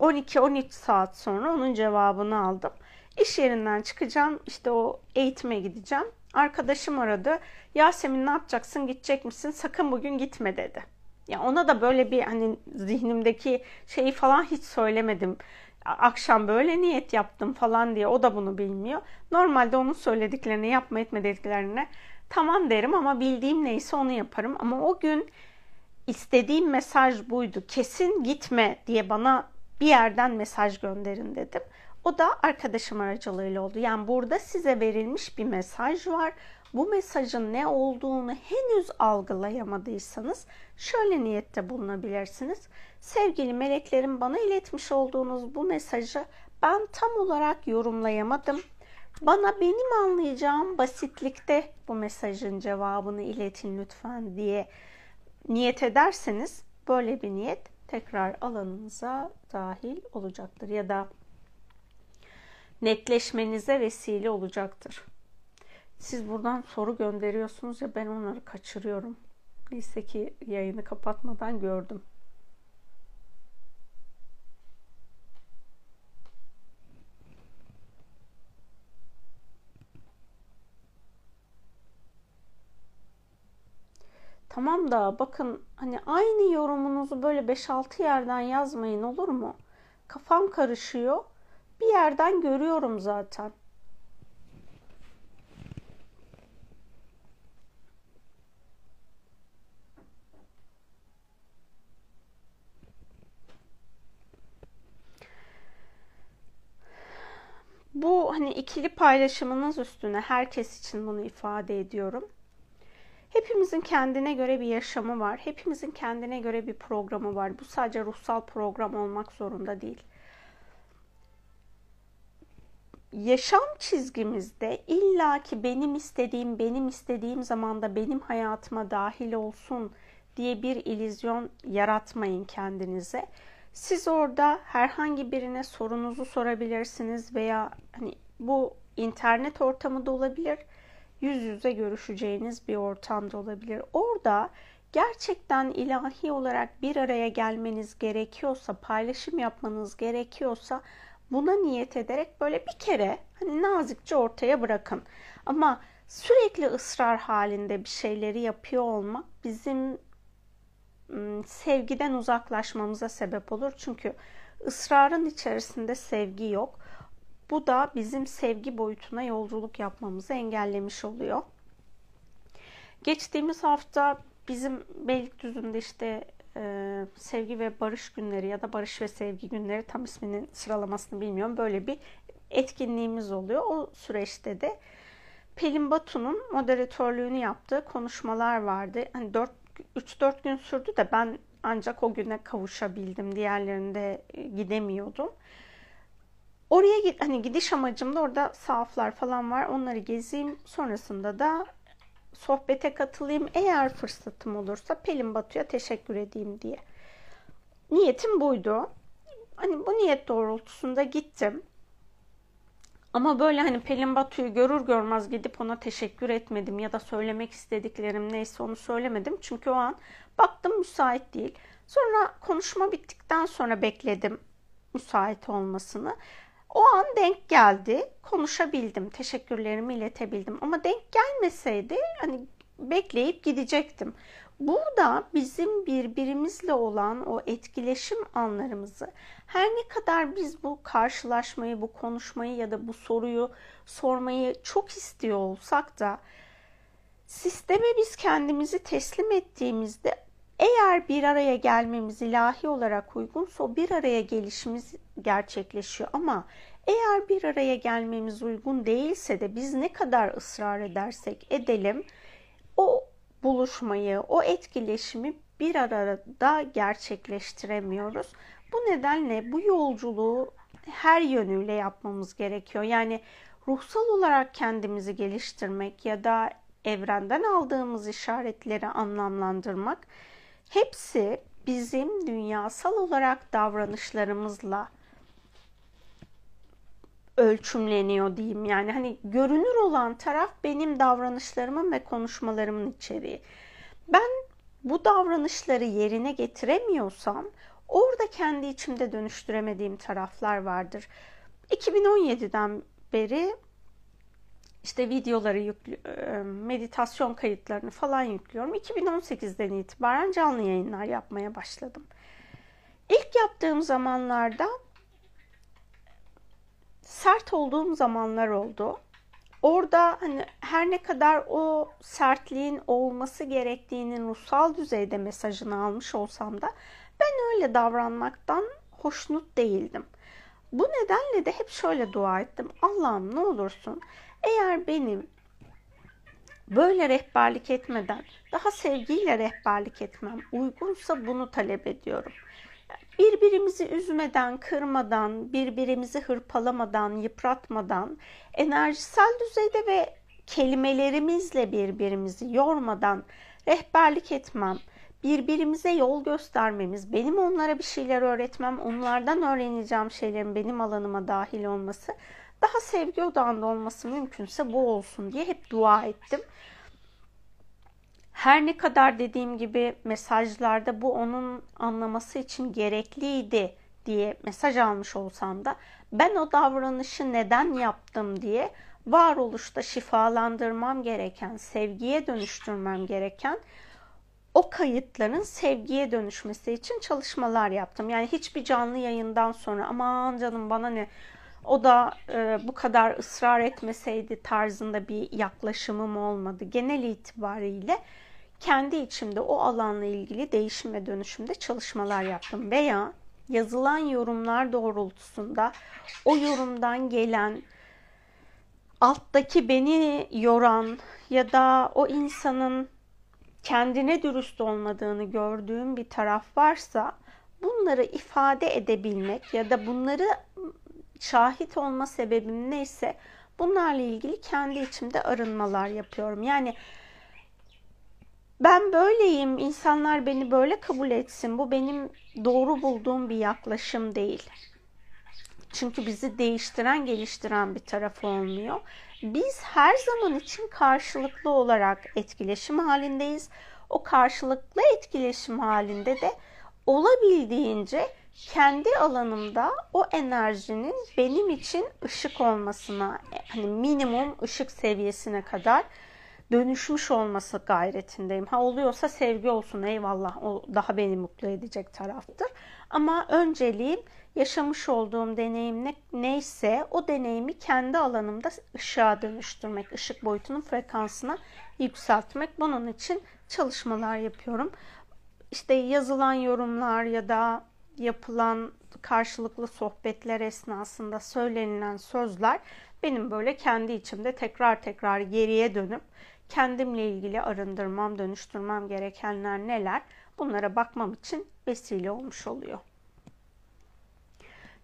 12-13 0.00 0.70
saat 0.70 1.16
sonra 1.18 1.54
onun 1.54 1.74
cevabını 1.74 2.46
aldım. 2.46 2.72
İş 3.22 3.38
yerinden 3.38 3.82
çıkacağım. 3.82 4.40
işte 4.46 4.70
o 4.70 5.00
eğitime 5.14 5.60
gideceğim. 5.60 6.06
Arkadaşım 6.34 6.98
aradı. 6.98 7.38
Yasemin 7.74 8.26
ne 8.26 8.30
yapacaksın? 8.30 8.86
Gidecek 8.86 9.24
misin? 9.24 9.50
Sakın 9.50 9.92
bugün 9.92 10.18
gitme 10.18 10.56
dedi. 10.56 10.84
Ya 11.28 11.42
ona 11.42 11.68
da 11.68 11.80
böyle 11.80 12.10
bir 12.10 12.22
hani 12.22 12.56
zihnimdeki 12.74 13.64
şeyi 13.86 14.12
falan 14.12 14.42
hiç 14.42 14.62
söylemedim. 14.62 15.36
Akşam 15.86 16.48
böyle 16.48 16.80
niyet 16.80 17.12
yaptım 17.12 17.52
falan 17.52 17.96
diye 17.96 18.06
o 18.06 18.22
da 18.22 18.36
bunu 18.36 18.58
bilmiyor. 18.58 19.00
Normalde 19.32 19.76
onun 19.76 19.92
söylediklerini 19.92 20.68
yapma 20.68 21.00
etme 21.00 21.24
dediklerine 21.24 21.88
tamam 22.28 22.70
derim 22.70 22.94
ama 22.94 23.20
bildiğim 23.20 23.64
neyse 23.64 23.96
onu 23.96 24.12
yaparım. 24.12 24.56
Ama 24.58 24.80
o 24.80 25.00
gün 25.00 25.30
istediğim 26.06 26.70
mesaj 26.70 27.30
buydu. 27.30 27.62
Kesin 27.68 28.24
gitme 28.24 28.78
diye 28.86 29.10
bana 29.10 29.48
bir 29.80 29.86
yerden 29.86 30.30
mesaj 30.30 30.80
gönderin 30.80 31.34
dedim. 31.34 31.62
O 32.04 32.18
da 32.18 32.28
arkadaşım 32.42 33.00
aracılığıyla 33.00 33.60
oldu. 33.60 33.78
Yani 33.78 34.08
burada 34.08 34.38
size 34.38 34.80
verilmiş 34.80 35.38
bir 35.38 35.44
mesaj 35.44 36.06
var. 36.06 36.32
Bu 36.74 36.86
mesajın 36.86 37.52
ne 37.52 37.66
olduğunu 37.66 38.32
henüz 38.32 38.90
algılayamadıysanız 38.98 40.46
şöyle 40.76 41.24
niyette 41.24 41.70
bulunabilirsiniz. 41.70 42.68
Sevgili 43.00 43.52
meleklerim 43.52 44.20
bana 44.20 44.38
iletmiş 44.38 44.92
olduğunuz 44.92 45.54
bu 45.54 45.64
mesajı 45.64 46.24
ben 46.62 46.86
tam 46.92 47.10
olarak 47.18 47.66
yorumlayamadım. 47.66 48.60
Bana 49.22 49.60
benim 49.60 49.92
anlayacağım 50.04 50.78
basitlikte 50.78 51.72
bu 51.88 51.94
mesajın 51.94 52.58
cevabını 52.58 53.22
iletin 53.22 53.78
lütfen 53.78 54.36
diye 54.36 54.68
niyet 55.48 55.82
ederseniz 55.82 56.62
böyle 56.88 57.22
bir 57.22 57.30
niyet 57.30 57.88
tekrar 57.88 58.36
alanınıza 58.40 59.32
dahil 59.52 60.00
olacaktır 60.12 60.68
ya 60.68 60.88
da 60.88 61.08
netleşmenize 62.82 63.80
vesile 63.80 64.30
olacaktır. 64.30 65.04
Siz 65.98 66.28
buradan 66.28 66.60
soru 66.60 66.96
gönderiyorsunuz 66.96 67.82
ya 67.82 67.94
ben 67.94 68.06
onları 68.06 68.44
kaçırıyorum. 68.44 69.16
Neyse 69.72 70.04
ki 70.04 70.34
yayını 70.46 70.84
kapatmadan 70.84 71.60
gördüm. 71.60 72.02
Tamam 84.56 84.90
da 84.90 85.18
bakın 85.18 85.62
hani 85.76 86.00
aynı 86.06 86.52
yorumunuzu 86.52 87.22
böyle 87.22 87.48
5-6 87.48 88.02
yerden 88.02 88.40
yazmayın 88.40 89.02
olur 89.02 89.28
mu? 89.28 89.56
Kafam 90.08 90.50
karışıyor. 90.50 91.24
Bir 91.80 91.86
yerden 91.86 92.40
görüyorum 92.40 93.00
zaten. 93.00 93.52
Bu 107.94 108.32
hani 108.34 108.50
ikili 108.52 108.88
paylaşımınız 108.88 109.78
üstüne 109.78 110.20
herkes 110.20 110.80
için 110.80 111.06
bunu 111.06 111.20
ifade 111.20 111.80
ediyorum. 111.80 112.28
Hepimizin 113.36 113.80
kendine 113.80 114.34
göre 114.34 114.60
bir 114.60 114.66
yaşamı 114.66 115.20
var. 115.20 115.38
Hepimizin 115.38 115.90
kendine 115.90 116.40
göre 116.40 116.66
bir 116.66 116.74
programı 116.74 117.34
var. 117.34 117.58
Bu 117.58 117.64
sadece 117.64 118.04
ruhsal 118.04 118.40
program 118.40 118.94
olmak 118.94 119.32
zorunda 119.32 119.80
değil. 119.80 120.02
Yaşam 123.12 123.60
çizgimizde 123.78 124.82
illaki 124.86 125.62
benim 125.62 125.94
istediğim, 125.94 126.58
benim 126.58 126.88
istediğim 126.88 127.42
zamanda 127.42 127.96
benim 127.96 128.20
hayatıma 128.20 128.90
dahil 128.90 129.32
olsun 129.32 129.92
diye 130.36 130.62
bir 130.62 130.76
ilizyon 130.76 131.50
yaratmayın 131.64 132.44
kendinize. 132.44 133.26
Siz 133.72 134.08
orada 134.08 134.60
herhangi 134.64 135.32
birine 135.32 135.64
sorunuzu 135.64 136.24
sorabilirsiniz 136.24 137.34
veya 137.34 137.70
hani 137.92 138.14
bu 138.40 138.74
internet 138.96 139.60
ortamı 139.60 140.06
da 140.06 140.10
olabilir 140.10 140.58
yüz 141.20 141.42
yüze 141.42 141.72
görüşeceğiniz 141.72 142.68
bir 142.68 142.76
ortamda 142.76 143.38
olabilir. 143.38 143.82
Orada 143.92 144.50
gerçekten 144.92 145.70
ilahi 145.70 146.32
olarak 146.32 146.82
bir 146.82 146.96
araya 146.96 147.28
gelmeniz 147.28 147.98
gerekiyorsa, 147.98 148.74
paylaşım 148.74 149.38
yapmanız 149.38 149.96
gerekiyorsa 149.96 150.82
buna 151.30 151.52
niyet 151.52 151.96
ederek 151.96 152.40
böyle 152.40 152.66
bir 152.66 152.78
kere 152.78 153.18
hani 153.40 153.62
nazikçe 153.62 154.16
ortaya 154.16 154.60
bırakın. 154.62 155.02
Ama 155.46 155.80
sürekli 156.08 156.66
ısrar 156.66 157.18
halinde 157.18 157.84
bir 157.84 157.88
şeyleri 157.88 158.40
yapıyor 158.40 158.82
olmak 158.82 159.24
bizim 159.44 159.98
sevgiden 161.46 162.12
uzaklaşmamıza 162.12 163.08
sebep 163.08 163.52
olur. 163.52 163.72
Çünkü 163.76 164.14
ısrarın 164.66 165.26
içerisinde 165.26 165.94
sevgi 165.94 166.44
yok. 166.44 166.78
Bu 167.50 167.66
da 167.66 167.90
bizim 167.94 168.26
sevgi 168.26 168.78
boyutuna 168.78 169.22
yolculuk 169.22 169.78
yapmamızı 169.78 170.32
engellemiş 170.32 171.04
oluyor. 171.04 171.42
Geçtiğimiz 173.04 173.62
hafta 173.64 174.18
bizim 174.48 174.84
Beylikdüzü'nde 174.94 175.78
işte 175.78 176.24
e, 176.56 177.04
sevgi 177.16 177.58
ve 177.58 177.80
barış 177.80 178.12
günleri 178.12 178.46
ya 178.46 178.62
da 178.62 178.72
barış 178.72 179.02
ve 179.02 179.08
sevgi 179.08 179.48
günleri 179.48 179.82
tam 179.82 180.04
isminin 180.04 180.48
sıralamasını 180.52 181.20
bilmiyorum. 181.20 181.56
Böyle 181.56 181.86
bir 181.86 181.98
etkinliğimiz 182.50 183.32
oluyor. 183.32 183.62
O 183.66 183.90
süreçte 183.92 184.60
de 184.60 184.78
Pelin 185.56 185.90
Batu'nun 185.90 186.42
moderatörlüğünü 186.52 187.38
yaptığı 187.38 187.84
konuşmalar 187.84 188.62
vardı. 188.62 189.04
Hani 189.12 189.32
3-4 189.96 190.42
gün 190.42 190.56
sürdü 190.56 190.96
de 190.96 191.08
ben 191.12 191.38
ancak 191.62 192.02
o 192.02 192.14
güne 192.14 192.38
kavuşabildim. 192.44 193.36
Diğerlerinde 193.36 194.22
gidemiyordum. 194.56 195.32
Oraya 196.70 197.14
hani 197.18 197.42
gidiş 197.42 197.72
amacım 197.72 198.16
da 198.16 198.20
orada 198.20 198.52
sahaflar 198.54 199.10
falan 199.10 199.50
var. 199.50 199.66
Onları 199.66 199.98
gezeyim. 199.98 200.58
Sonrasında 200.64 201.38
da 201.38 201.66
sohbete 202.32 202.94
katılayım. 202.94 203.48
Eğer 203.54 203.94
fırsatım 203.94 204.56
olursa 204.56 204.94
Pelin 204.94 205.34
Batu'ya 205.34 205.68
teşekkür 205.68 206.16
edeyim 206.16 206.60
diye. 206.60 206.76
Niyetim 207.90 208.40
buydu. 208.40 208.90
Hani 209.56 209.86
bu 209.86 209.92
niyet 209.92 210.28
doğrultusunda 210.28 211.02
gittim. 211.02 211.62
Ama 213.12 213.38
böyle 213.38 213.60
hani 213.60 213.80
Pelin 213.80 214.14
Batu'yu 214.14 214.54
görür 214.54 214.80
görmez 214.80 215.28
gidip 215.30 215.60
ona 215.60 215.80
teşekkür 215.80 216.30
etmedim 216.30 216.78
ya 216.78 216.92
da 216.92 217.00
söylemek 217.00 217.52
istediklerim 217.52 218.32
neyse 218.32 218.62
onu 218.62 218.76
söylemedim. 218.76 219.38
Çünkü 219.40 219.70
o 219.70 219.74
an 219.74 219.96
baktım 220.38 220.78
müsait 220.78 221.34
değil. 221.34 221.54
Sonra 221.86 222.34
konuşma 222.40 222.92
bittikten 222.92 223.46
sonra 223.46 223.82
bekledim 223.82 224.40
müsait 224.94 225.48
olmasını. 225.48 226.16
O 226.76 226.84
an 226.96 227.06
denk 227.16 227.48
geldi. 227.48 228.10
Konuşabildim. 228.22 229.10
Teşekkürlerimi 229.10 229.94
iletebildim. 229.94 230.58
Ama 230.60 230.84
denk 230.84 231.02
gelmeseydi 231.12 231.96
hani 232.20 232.46
bekleyip 232.78 233.44
gidecektim. 233.44 234.14
Burada 234.60 235.28
bizim 235.34 235.86
birbirimizle 235.86 236.72
olan 236.72 237.26
o 237.26 237.40
etkileşim 237.46 238.18
anlarımızı 238.34 239.10
her 239.46 239.66
ne 239.66 239.88
kadar 239.88 240.36
biz 240.36 240.62
bu 240.62 240.78
karşılaşmayı, 240.82 241.80
bu 241.80 241.92
konuşmayı 241.92 242.56
ya 242.56 242.70
da 242.70 242.88
bu 242.88 242.92
soruyu 242.92 243.50
sormayı 243.86 244.54
çok 244.62 244.90
istiyor 244.90 245.38
olsak 245.38 246.00
da 246.00 246.18
sisteme 247.26 247.86
biz 247.98 248.16
kendimizi 248.16 248.78
teslim 248.78 249.32
ettiğimizde 249.32 250.26
eğer 250.58 251.08
bir 251.08 251.22
araya 251.22 251.56
gelmemiz 251.56 252.22
ilahi 252.22 252.68
olarak 252.68 253.16
uygunsa 253.16 253.64
o 253.64 253.76
bir 253.76 253.90
araya 253.90 254.20
gelişimiz 254.20 254.94
gerçekleşiyor 255.22 256.10
ama 256.12 256.46
eğer 256.86 257.28
bir 257.28 257.44
araya 257.44 257.76
gelmemiz 257.76 258.42
uygun 258.42 258.86
değilse 258.86 259.40
de 259.40 259.54
biz 259.54 259.74
ne 259.74 259.92
kadar 259.92 260.36
ısrar 260.36 260.80
edersek 260.80 261.46
edelim 261.50 262.04
o 262.76 263.04
buluşmayı, 263.42 264.20
o 264.20 264.42
etkileşimi 264.42 265.36
bir 265.60 265.74
arada 265.74 266.62
gerçekleştiremiyoruz. 266.62 268.32
Bu 268.72 268.76
nedenle 268.76 269.52
bu 269.52 269.60
yolculuğu 269.60 270.54
her 270.90 271.20
yönüyle 271.20 271.72
yapmamız 271.72 272.36
gerekiyor. 272.36 272.84
Yani 272.84 273.20
ruhsal 273.68 274.08
olarak 274.18 274.54
kendimizi 274.54 275.16
geliştirmek 275.16 276.04
ya 276.04 276.24
da 276.24 276.50
evrenden 276.84 277.42
aldığımız 277.42 278.08
işaretleri 278.08 278.86
anlamlandırmak 278.86 280.06
hepsi 280.70 281.40
bizim 281.66 282.26
dünyasal 282.26 282.92
olarak 282.92 283.52
davranışlarımızla 283.52 284.88
ölçümleniyor 287.36 288.36
diyeyim. 288.36 288.64
Yani 288.64 288.92
hani 288.92 289.18
görünür 289.24 289.74
olan 289.84 290.18
taraf 290.18 290.50
benim 290.64 290.98
davranışlarımın 290.98 291.92
ve 291.92 292.04
konuşmalarımın 292.04 292.90
içeriği. 292.90 293.42
Ben 294.08 294.46
bu 294.84 295.04
davranışları 295.04 295.84
yerine 295.84 296.32
getiremiyorsam 296.32 297.46
orada 297.88 298.30
kendi 298.30 298.66
içimde 298.66 299.12
dönüştüremediğim 299.12 299.96
taraflar 299.96 300.56
vardır. 300.62 301.08
2017'den 301.70 302.82
beri 303.12 303.56
işte 304.84 305.08
videoları 305.08 305.58
yüklü, 305.58 305.94
e, 305.94 306.42
meditasyon 306.42 307.34
kayıtlarını 307.34 307.90
falan 307.90 308.22
yüklüyorum. 308.22 308.74
2018'den 308.74 309.72
itibaren 309.72 310.32
canlı 310.32 310.62
yayınlar 310.62 311.04
yapmaya 311.04 311.54
başladım. 311.54 312.06
İlk 313.10 313.36
yaptığım 313.36 313.82
zamanlarda 313.82 314.66
sert 317.06 317.52
olduğum 317.54 317.94
zamanlar 317.94 318.48
oldu. 318.48 319.00
Orada 319.62 320.16
hani 320.20 320.46
her 320.60 320.90
ne 320.90 321.02
kadar 321.02 321.44
o 321.48 321.90
sertliğin 322.00 322.80
olması 322.86 323.44
gerektiğinin 323.44 324.28
ruhsal 324.28 324.74
düzeyde 324.74 325.18
mesajını 325.18 325.84
almış 325.84 326.14
olsam 326.14 326.60
da 326.62 326.70
ben 327.20 327.54
öyle 327.54 327.74
davranmaktan 327.74 328.64
hoşnut 328.90 329.56
değildim. 329.56 330.06
Bu 330.72 330.82
nedenle 330.82 331.44
de 331.44 331.52
hep 331.52 331.68
şöyle 331.68 332.12
dua 332.12 332.40
ettim. 332.40 332.68
Allah'ım 332.82 333.34
ne 333.34 333.40
olursun 333.40 334.00
eğer 334.42 334.86
benim 334.86 335.26
böyle 336.68 337.08
rehberlik 337.08 337.70
etmeden 337.70 338.24
daha 338.52 338.70
sevgiyle 338.70 339.38
rehberlik 339.38 340.02
etmem 340.02 340.38
uygunsa 340.52 341.26
bunu 341.26 341.50
talep 341.50 341.86
ediyorum 341.86 342.32
birbirimizi 343.18 343.88
üzmeden, 343.88 344.56
kırmadan, 344.56 345.52
birbirimizi 345.52 346.20
hırpalamadan, 346.20 347.12
yıpratmadan, 347.12 348.18
enerjisel 348.54 349.38
düzeyde 349.40 349.86
ve 349.86 350.14
kelimelerimizle 350.46 351.72
birbirimizi 351.72 352.54
yormadan 352.54 353.24
rehberlik 353.68 354.32
etmem, 354.32 354.78
birbirimize 355.24 355.90
yol 355.90 356.24
göstermemiz, 356.24 357.12
benim 357.12 357.38
onlara 357.38 357.78
bir 357.78 357.84
şeyler 357.84 358.22
öğretmem, 358.22 358.80
onlardan 358.80 359.42
öğreneceğim 359.42 360.10
şeylerin 360.10 360.54
benim 360.54 360.80
alanıma 360.80 361.28
dahil 361.28 361.64
olması, 361.64 362.12
daha 362.62 362.80
sevgi 362.80 363.22
odağında 363.22 363.66
olması 363.66 364.08
mümkünse 364.08 364.72
bu 364.72 364.90
olsun 364.90 365.32
diye 365.32 365.44
hep 365.44 365.70
dua 365.70 366.04
ettim. 366.04 366.40
Her 368.36 368.66
ne 368.66 368.76
kadar 368.76 369.18
dediğim 369.18 369.58
gibi 369.58 369.94
mesajlarda 370.04 371.00
bu 371.00 371.12
onun 371.12 371.62
anlaması 371.76 372.38
için 372.38 372.72
gerekliydi 372.72 373.74
diye 374.06 374.36
mesaj 374.44 374.76
almış 374.76 375.16
olsam 375.16 375.64
da 375.64 375.76
ben 376.12 376.36
o 376.36 376.52
davranışı 376.52 377.32
neden 377.32 377.72
yaptım 377.72 378.42
diye 378.42 378.70
varoluşta 379.06 379.82
şifalandırmam 379.82 381.02
gereken, 381.02 381.56
sevgiye 381.56 382.26
dönüştürmem 382.26 383.06
gereken 383.06 383.58
o 384.54 384.70
kayıtların 384.70 385.42
sevgiye 385.42 386.10
dönüşmesi 386.10 386.72
için 386.72 387.00
çalışmalar 387.00 387.70
yaptım. 387.70 388.10
Yani 388.10 388.26
hiçbir 388.26 388.64
canlı 388.64 388.98
yayından 388.98 389.52
sonra 389.52 389.86
aman 389.86 390.38
canım 390.38 390.70
bana 390.70 390.90
ne 390.90 391.08
o 391.64 391.84
da 391.84 392.12
e, 392.28 392.58
bu 392.64 392.74
kadar 392.74 393.18
ısrar 393.18 393.60
etmeseydi 393.60 394.42
tarzında 394.42 395.08
bir 395.08 395.32
yaklaşımım 395.32 396.16
olmadı. 396.16 396.64
Genel 396.64 397.02
itibariyle 397.02 397.98
kendi 398.60 398.96
içimde 398.96 399.40
o 399.40 399.58
alanla 399.58 400.04
ilgili 400.04 400.52
değişim 400.52 400.92
ve 400.92 401.06
dönüşümde 401.06 401.54
çalışmalar 401.54 402.22
yaptım 402.22 402.70
veya 402.70 403.12
yazılan 403.48 403.98
yorumlar 403.98 404.72
doğrultusunda 404.72 405.72
o 406.24 406.36
yorumdan 406.36 407.08
gelen 407.08 407.62
alttaki 409.00 409.68
beni 409.68 410.28
yoran 410.32 410.98
ya 411.30 411.52
da 411.52 411.92
o 411.94 412.06
insanın 412.06 412.88
kendine 413.62 414.22
dürüst 414.22 414.60
olmadığını 414.60 415.24
gördüğüm 415.24 415.96
bir 415.96 416.08
taraf 416.08 416.56
varsa 416.56 417.12
bunları 417.62 418.02
ifade 418.02 418.76
edebilmek 418.76 419.54
ya 419.54 419.70
da 419.70 419.86
bunları 419.86 420.26
şahit 421.20 421.76
olma 421.76 422.06
sebebim 422.06 422.70
neyse 422.70 423.16
bunlarla 423.58 424.02
ilgili 424.02 424.40
kendi 424.40 424.78
içimde 424.78 425.22
arınmalar 425.22 425.86
yapıyorum. 425.86 426.42
Yani 426.42 426.74
ben 428.60 428.92
böyleyim, 428.92 429.58
insanlar 429.58 430.26
beni 430.26 430.50
böyle 430.50 430.80
kabul 430.80 431.10
etsin. 431.10 431.58
Bu 431.58 431.70
benim 431.70 432.08
doğru 432.44 432.82
bulduğum 432.82 433.28
bir 433.28 433.36
yaklaşım 433.36 434.14
değil. 434.14 434.50
Çünkü 435.72 436.06
bizi 436.06 436.38
değiştiren, 436.38 437.06
geliştiren 437.06 437.74
bir 437.74 437.80
taraf 437.80 438.24
olmuyor. 438.24 438.80
Biz 439.22 439.60
her 439.62 439.94
zaman 439.96 440.38
için 440.38 440.68
karşılıklı 440.68 441.50
olarak 441.50 442.04
etkileşim 442.16 442.78
halindeyiz. 442.78 443.48
O 443.90 444.02
karşılıklı 444.02 444.82
etkileşim 444.96 445.58
halinde 445.58 446.20
de 446.20 446.32
olabildiğince 446.86 448.06
kendi 448.34 448.88
alanımda 449.00 449.72
o 449.92 450.04
enerjinin 450.12 450.94
benim 451.16 451.50
için 451.50 451.86
ışık 452.04 452.40
olmasına, 452.40 453.18
hani 453.48 453.66
minimum 453.66 454.36
ışık 454.42 454.70
seviyesine 454.70 455.42
kadar 455.42 455.84
dönüşmüş 456.52 457.10
olması 457.10 457.58
gayretindeyim. 457.66 458.46
Ha 458.46 458.62
oluyorsa 458.62 459.08
sevgi 459.08 459.50
olsun 459.50 459.82
eyvallah 459.82 460.42
o 460.42 460.62
daha 460.74 460.96
beni 460.96 461.16
mutlu 461.16 461.48
edecek 461.48 461.92
taraftır. 461.92 462.48
Ama 462.90 463.26
önceliğim 463.28 464.00
yaşamış 464.34 464.88
olduğum 464.88 465.36
deneyim 465.36 465.84
ne, 465.84 465.94
neyse 466.12 466.86
o 466.90 467.08
deneyimi 467.08 467.58
kendi 467.58 467.98
alanımda 467.98 468.50
ışığa 468.74 469.22
dönüştürmek, 469.22 469.92
ışık 469.92 470.24
boyutunun 470.24 470.60
frekansına 470.60 471.38
yükseltmek. 471.78 472.60
Bunun 472.60 472.86
için 472.86 473.22
çalışmalar 473.48 474.16
yapıyorum. 474.16 474.72
İşte 475.50 475.74
yazılan 475.74 476.32
yorumlar 476.32 477.04
ya 477.04 477.28
da 477.28 477.64
yapılan 477.98 478.72
karşılıklı 479.02 479.66
sohbetler 479.66 480.40
esnasında 480.40 481.20
söylenilen 481.20 481.96
sözler 481.96 482.60
benim 483.02 483.30
böyle 483.30 483.56
kendi 483.56 483.92
içimde 483.92 484.32
tekrar 484.34 484.82
tekrar 484.82 485.20
geriye 485.20 485.74
dönüp 485.74 486.02
kendimle 486.48 487.08
ilgili 487.10 487.42
arındırmam, 487.42 488.18
dönüştürmem 488.18 488.88
gerekenler 488.88 489.58
neler? 489.58 490.02
Bunlara 490.38 490.76
bakmam 490.76 491.12
için 491.12 491.46
vesile 491.66 492.10
olmuş 492.10 492.46
oluyor. 492.46 492.78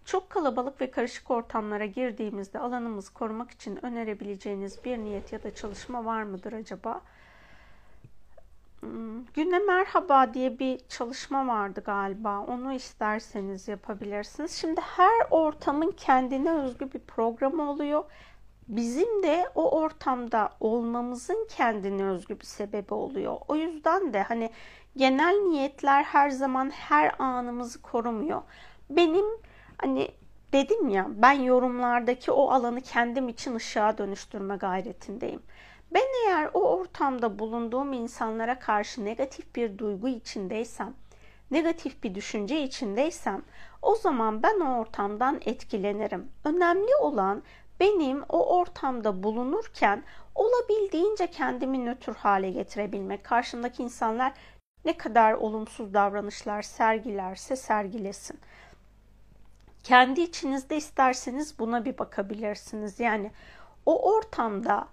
Çok 0.05 0.31
kalabalık 0.31 0.81
ve 0.81 0.91
karışık 0.91 1.31
ortamlara 1.31 1.87
girdiğimizde 1.87 2.59
alanımızı 2.59 3.15
korumak 3.15 3.51
için 3.51 3.85
önerebileceğiniz 3.87 4.85
bir 4.85 4.99
niyet 4.99 5.33
ya 5.33 5.43
da 5.43 5.55
çalışma 5.55 6.05
var 6.05 6.23
mıdır 6.23 6.53
acaba? 6.53 7.01
Hmm, 8.81 9.25
Güne 9.35 9.59
merhaba 9.59 10.35
diye 10.35 10.59
bir 10.59 10.81
çalışma 10.89 11.47
vardı 11.47 11.83
galiba. 11.87 12.41
Onu 12.41 12.73
isterseniz 12.73 13.69
yapabilirsiniz. 13.69 14.53
Şimdi 14.53 14.81
her 14.81 15.27
ortamın 15.31 15.91
kendine 15.91 16.53
özgü 16.53 16.93
bir 16.93 16.99
programı 17.01 17.71
oluyor. 17.71 18.05
Bizim 18.69 19.23
de 19.23 19.49
o 19.55 19.71
ortamda 19.71 20.51
olmamızın 20.61 21.47
kendine 21.51 22.05
özgü 22.05 22.41
bir 22.41 22.45
sebebi 22.45 22.95
oluyor. 22.95 23.37
O 23.49 23.57
yüzden 23.57 24.13
de 24.13 24.23
hani 24.23 24.51
genel 24.97 25.35
niyetler 25.35 26.05
her 26.05 26.31
zaman 26.31 26.71
her 26.71 27.15
anımızı 27.19 27.83
korumuyor. 27.83 28.43
Benim 28.91 29.25
hani 29.79 30.09
dedim 30.53 30.89
ya 30.89 31.07
ben 31.11 31.33
yorumlardaki 31.33 32.33
o 32.33 32.51
alanı 32.51 32.81
kendim 32.81 33.29
için 33.29 33.55
ışığa 33.55 33.99
dönüştürme 33.99 34.57
gayretindeyim. 34.57 35.43
Ben 35.95 36.27
eğer 36.27 36.51
o 36.55 36.61
ortamda 36.61 37.39
bulunduğum 37.39 37.93
insanlara 37.93 38.59
karşı 38.59 39.05
negatif 39.05 39.57
bir 39.57 39.79
duygu 39.79 40.09
içindeysem, 40.09 40.95
negatif 41.51 42.03
bir 42.03 42.15
düşünce 42.15 42.63
içindeysem 42.63 43.43
o 43.83 43.95
zaman 43.95 44.43
ben 44.43 44.61
o 44.61 44.79
ortamdan 44.79 45.41
etkilenirim. 45.47 46.29
Önemli 46.45 46.97
olan 47.01 47.43
benim 47.83 48.25
o 48.29 48.59
ortamda 48.59 49.23
bulunurken 49.23 50.03
olabildiğince 50.35 51.27
kendimi 51.27 51.87
nötr 51.87 52.15
hale 52.15 52.51
getirebilmek. 52.51 53.25
Karşımdaki 53.25 53.83
insanlar 53.83 54.33
ne 54.85 54.97
kadar 54.97 55.33
olumsuz 55.33 55.95
davranışlar 55.95 56.63
sergilerse 56.63 57.57
sergilesin. 57.57 58.41
Kendi 59.83 60.21
içinizde 60.21 60.77
isterseniz 60.77 61.59
buna 61.59 61.85
bir 61.85 61.99
bakabilirsiniz. 61.99 63.01
Yani 63.01 63.31
o 63.87 64.13
ortamda 64.15 64.89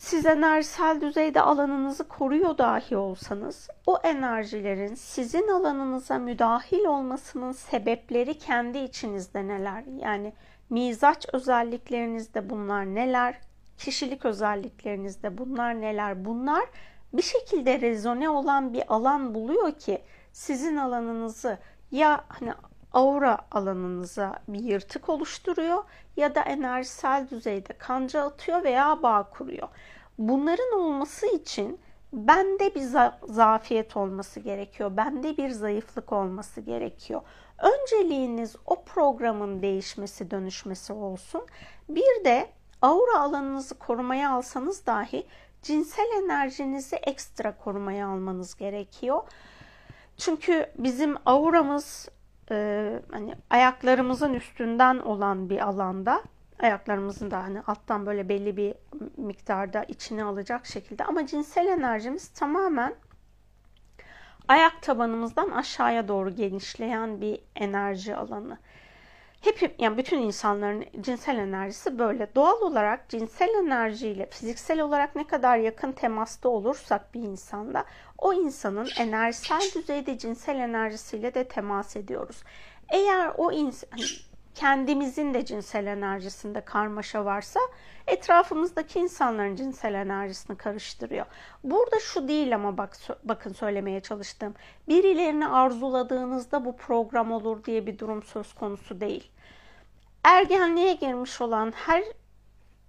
siz 0.00 0.26
enerjisel 0.26 1.00
düzeyde 1.00 1.40
alanınızı 1.40 2.08
koruyor 2.08 2.58
dahi 2.58 2.96
olsanız 2.96 3.68
o 3.86 3.98
enerjilerin 4.02 4.94
sizin 4.94 5.48
alanınıza 5.48 6.18
müdahil 6.18 6.84
olmasının 6.84 7.52
sebepleri 7.52 8.38
kendi 8.38 8.78
içinizde 8.78 9.48
neler? 9.48 9.84
Yani 9.98 10.32
mizaç 10.72 11.26
özelliklerinizde 11.32 12.50
bunlar 12.50 12.84
neler? 12.84 13.40
Kişilik 13.78 14.24
özelliklerinizde 14.24 15.38
bunlar 15.38 15.80
neler? 15.80 16.24
Bunlar 16.24 16.64
bir 17.12 17.22
şekilde 17.22 17.80
rezone 17.80 18.28
olan 18.30 18.72
bir 18.72 18.82
alan 18.88 19.34
buluyor 19.34 19.72
ki 19.72 20.02
sizin 20.32 20.76
alanınızı 20.76 21.58
ya 21.90 22.24
hani 22.28 22.52
aura 22.92 23.38
alanınıza 23.50 24.38
bir 24.48 24.60
yırtık 24.60 25.08
oluşturuyor 25.08 25.84
ya 26.16 26.34
da 26.34 26.40
enerjisel 26.40 27.28
düzeyde 27.30 27.72
kanca 27.72 28.22
atıyor 28.22 28.64
veya 28.64 29.02
bağ 29.02 29.22
kuruyor. 29.22 29.68
Bunların 30.18 30.78
olması 30.78 31.26
için 31.26 31.80
bende 32.12 32.74
bir 32.74 32.80
za- 32.80 33.32
zafiyet 33.32 33.96
olması 33.96 34.40
gerekiyor. 34.40 34.96
Bende 34.96 35.36
bir 35.36 35.50
zayıflık 35.50 36.12
olması 36.12 36.60
gerekiyor. 36.60 37.20
Önceliğiniz 37.62 38.56
o 38.66 38.84
programın 38.84 39.62
değişmesi, 39.62 40.30
dönüşmesi 40.30 40.92
olsun. 40.92 41.46
Bir 41.88 42.24
de 42.24 42.48
aura 42.82 43.20
alanınızı 43.20 43.78
korumaya 43.78 44.30
alsanız 44.30 44.86
dahi 44.86 45.26
cinsel 45.62 46.22
enerjinizi 46.24 46.96
ekstra 46.96 47.56
korumaya 47.56 48.08
almanız 48.08 48.54
gerekiyor. 48.54 49.22
Çünkü 50.16 50.66
bizim 50.78 51.16
auramız 51.26 52.08
e, 52.50 53.00
hani 53.10 53.34
ayaklarımızın 53.50 54.34
üstünden 54.34 54.98
olan 54.98 55.50
bir 55.50 55.58
alanda 55.58 56.22
ayaklarımızın 56.62 57.30
da 57.30 57.42
hani 57.42 57.60
alttan 57.60 58.06
böyle 58.06 58.28
belli 58.28 58.56
bir 58.56 58.74
miktarda 59.16 59.84
içine 59.84 60.24
alacak 60.24 60.66
şekilde 60.66 61.04
ama 61.04 61.26
cinsel 61.26 61.66
enerjimiz 61.66 62.28
tamamen 62.28 62.94
ayak 64.52 64.82
tabanımızdan 64.82 65.50
aşağıya 65.50 66.08
doğru 66.08 66.30
genişleyen 66.36 67.20
bir 67.20 67.38
enerji 67.56 68.16
alanı. 68.16 68.58
Hep 69.40 69.74
yani 69.78 69.96
bütün 69.96 70.18
insanların 70.18 70.84
cinsel 71.00 71.38
enerjisi 71.38 71.98
böyle. 71.98 72.34
Doğal 72.34 72.60
olarak 72.60 73.08
cinsel 73.08 73.48
enerjiyle 73.64 74.26
fiziksel 74.26 74.80
olarak 74.80 75.16
ne 75.16 75.26
kadar 75.26 75.56
yakın 75.56 75.92
temasta 75.92 76.48
olursak 76.48 77.14
bir 77.14 77.20
insanda 77.20 77.84
o 78.18 78.32
insanın 78.32 78.88
enerjisel 78.98 79.60
düzeyde 79.74 80.18
cinsel 80.18 80.56
enerjisiyle 80.56 81.34
de 81.34 81.44
temas 81.44 81.96
ediyoruz. 81.96 82.42
Eğer 82.88 83.32
o 83.36 83.52
insan 83.52 83.88
hani 83.90 84.04
kendimizin 84.54 85.34
de 85.34 85.44
cinsel 85.44 85.86
enerjisinde 85.86 86.60
karmaşa 86.60 87.24
varsa 87.24 87.60
etrafımızdaki 88.06 88.98
insanların 88.98 89.56
cinsel 89.56 89.94
enerjisini 89.94 90.56
karıştırıyor. 90.56 91.26
Burada 91.64 91.98
şu 92.00 92.28
değil 92.28 92.54
ama 92.54 92.78
bak 92.78 92.96
bakın 93.24 93.52
söylemeye 93.52 94.00
çalıştım. 94.00 94.54
Birilerini 94.88 95.48
arzuladığınızda 95.48 96.64
bu 96.64 96.76
program 96.76 97.32
olur 97.32 97.64
diye 97.64 97.86
bir 97.86 97.98
durum 97.98 98.22
söz 98.22 98.54
konusu 98.54 99.00
değil. 99.00 99.30
Ergenliğe 100.24 100.94
girmiş 100.94 101.40
olan 101.40 101.72
her 101.76 102.04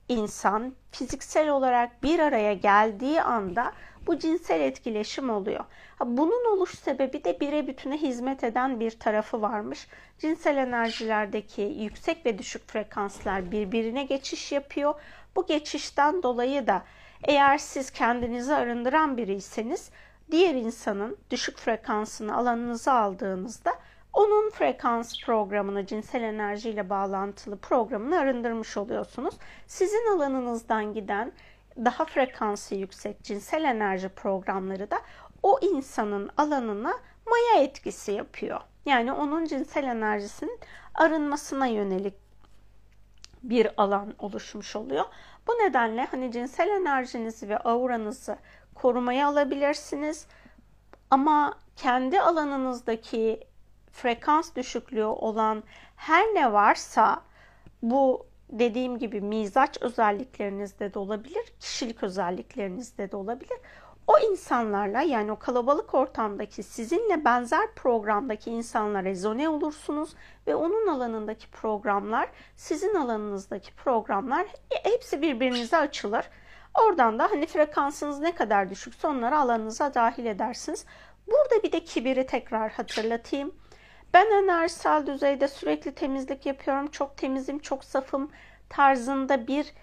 insan 0.10 0.76
fiziksel 0.92 1.50
olarak 1.50 2.04
bir 2.04 2.20
araya 2.20 2.54
geldiği 2.54 3.22
anda 3.22 3.74
bu 4.08 4.20
cinsel 4.20 4.62
etkileşim 4.62 5.30
oluyor. 5.30 5.66
Bunun 6.06 6.56
oluş 6.56 6.76
sebebi 6.76 7.24
de 7.24 7.40
bire 7.40 7.68
bütüne 7.68 7.98
hizmet 7.98 8.44
eden 8.44 8.80
bir 8.80 8.92
tarafı 8.92 9.42
varmış. 9.42 9.88
Cinsel 10.20 10.58
enerjilerdeki 10.58 11.62
yüksek 11.62 12.26
ve 12.26 12.38
düşük 12.38 12.68
frekanslar 12.68 13.52
birbirine 13.52 14.04
geçiş 14.04 14.52
yapıyor. 14.52 14.94
Bu 15.36 15.46
geçişten 15.46 16.24
dolayı 16.24 16.68
da 16.68 16.84
eğer 17.24 17.58
siz 17.58 17.92
kendinizi 17.92 18.54
arındıran 18.54 19.18
biriyseniz 19.18 19.90
diğer 20.32 20.56
insanın 20.56 21.18
düşük 21.32 21.58
frekansını 21.58 22.38
alanınıza 22.38 22.94
aldığınızda 22.94 23.74
onun 24.14 24.50
frekans 24.50 25.22
programını, 25.26 25.86
cinsel 25.86 26.22
enerjiyle 26.22 26.90
bağlantılı 26.90 27.58
programını 27.58 28.20
arındırmış 28.20 28.78
oluyorsunuz. 28.78 29.36
Sizin 29.68 30.16
alanınızdan 30.16 30.94
giden 30.94 31.32
daha 31.78 32.06
frekansı 32.06 32.76
yüksek 32.76 33.24
cinsel 33.24 33.64
enerji 33.64 34.10
programları 34.10 34.92
da 34.92 35.00
o 35.44 35.60
insanın 35.62 36.30
alanına 36.38 36.94
maya 37.28 37.64
etkisi 37.64 38.12
yapıyor. 38.12 38.62
Yani 38.86 39.14
onun 39.14 39.46
cinsel 39.46 39.84
enerjisinin 39.84 40.60
arınmasına 40.96 41.68
yönelik 41.68 42.14
bir 43.44 43.68
alan 43.78 44.14
oluşmuş 44.20 44.76
oluyor. 44.76 45.06
Bu 45.48 45.52
nedenle 45.52 46.06
hani 46.06 46.32
cinsel 46.32 46.68
enerjinizi 46.68 47.50
ve 47.50 47.58
auranızı 47.58 48.38
korumaya 48.76 49.28
alabilirsiniz. 49.28 50.28
Ama 51.12 51.54
kendi 51.76 52.22
alanınızdaki 52.22 53.48
frekans 53.92 54.56
düşüklüğü 54.56 55.06
olan 55.06 55.64
her 55.96 56.24
ne 56.26 56.54
varsa 56.54 57.22
bu 57.82 58.26
dediğim 58.60 59.00
gibi 59.00 59.22
mizaç 59.22 59.78
özelliklerinizde 59.82 60.94
de 60.94 61.00
olabilir, 61.00 61.54
kişilik 61.60 62.04
özelliklerinizde 62.04 63.12
de 63.12 63.16
olabilir. 63.16 63.58
O 64.08 64.20
insanlarla 64.20 65.02
yani 65.02 65.32
o 65.32 65.40
kalabalık 65.40 65.94
ortamdaki 65.94 66.64
sizinle 66.64 67.26
benzer 67.26 67.74
programdaki 67.76 68.52
insanla 68.52 69.04
rezone 69.04 69.50
olursunuz 69.50 70.16
ve 70.48 70.56
onun 70.56 70.88
alanındaki 70.88 71.50
programlar 71.52 72.30
sizin 72.56 72.96
alanınızdaki 72.96 73.76
programlar 73.76 74.48
hepsi 74.70 75.22
birbirinize 75.22 75.78
açılır. 75.78 76.26
Oradan 76.74 77.20
da 77.20 77.24
hani 77.32 77.46
frekansınız 77.46 78.20
ne 78.20 78.36
kadar 78.36 78.70
düşükse 78.70 79.08
onları 79.08 79.38
alanınıza 79.38 79.94
dahil 79.94 80.26
edersiniz. 80.26 80.86
Burada 81.28 81.64
bir 81.64 81.72
de 81.72 81.84
kibiri 81.84 82.26
tekrar 82.26 82.72
hatırlatayım. 82.72 83.56
Ben 84.14 84.44
enerjisel 84.44 85.08
düzeyde 85.08 85.48
sürekli 85.48 85.96
temizlik 85.96 86.46
yapıyorum. 86.46 86.88
Çok 86.88 87.18
temizim, 87.18 87.60
çok 87.60 87.84
safım 87.84 88.30
tarzında 88.70 89.48
bir 89.48 89.74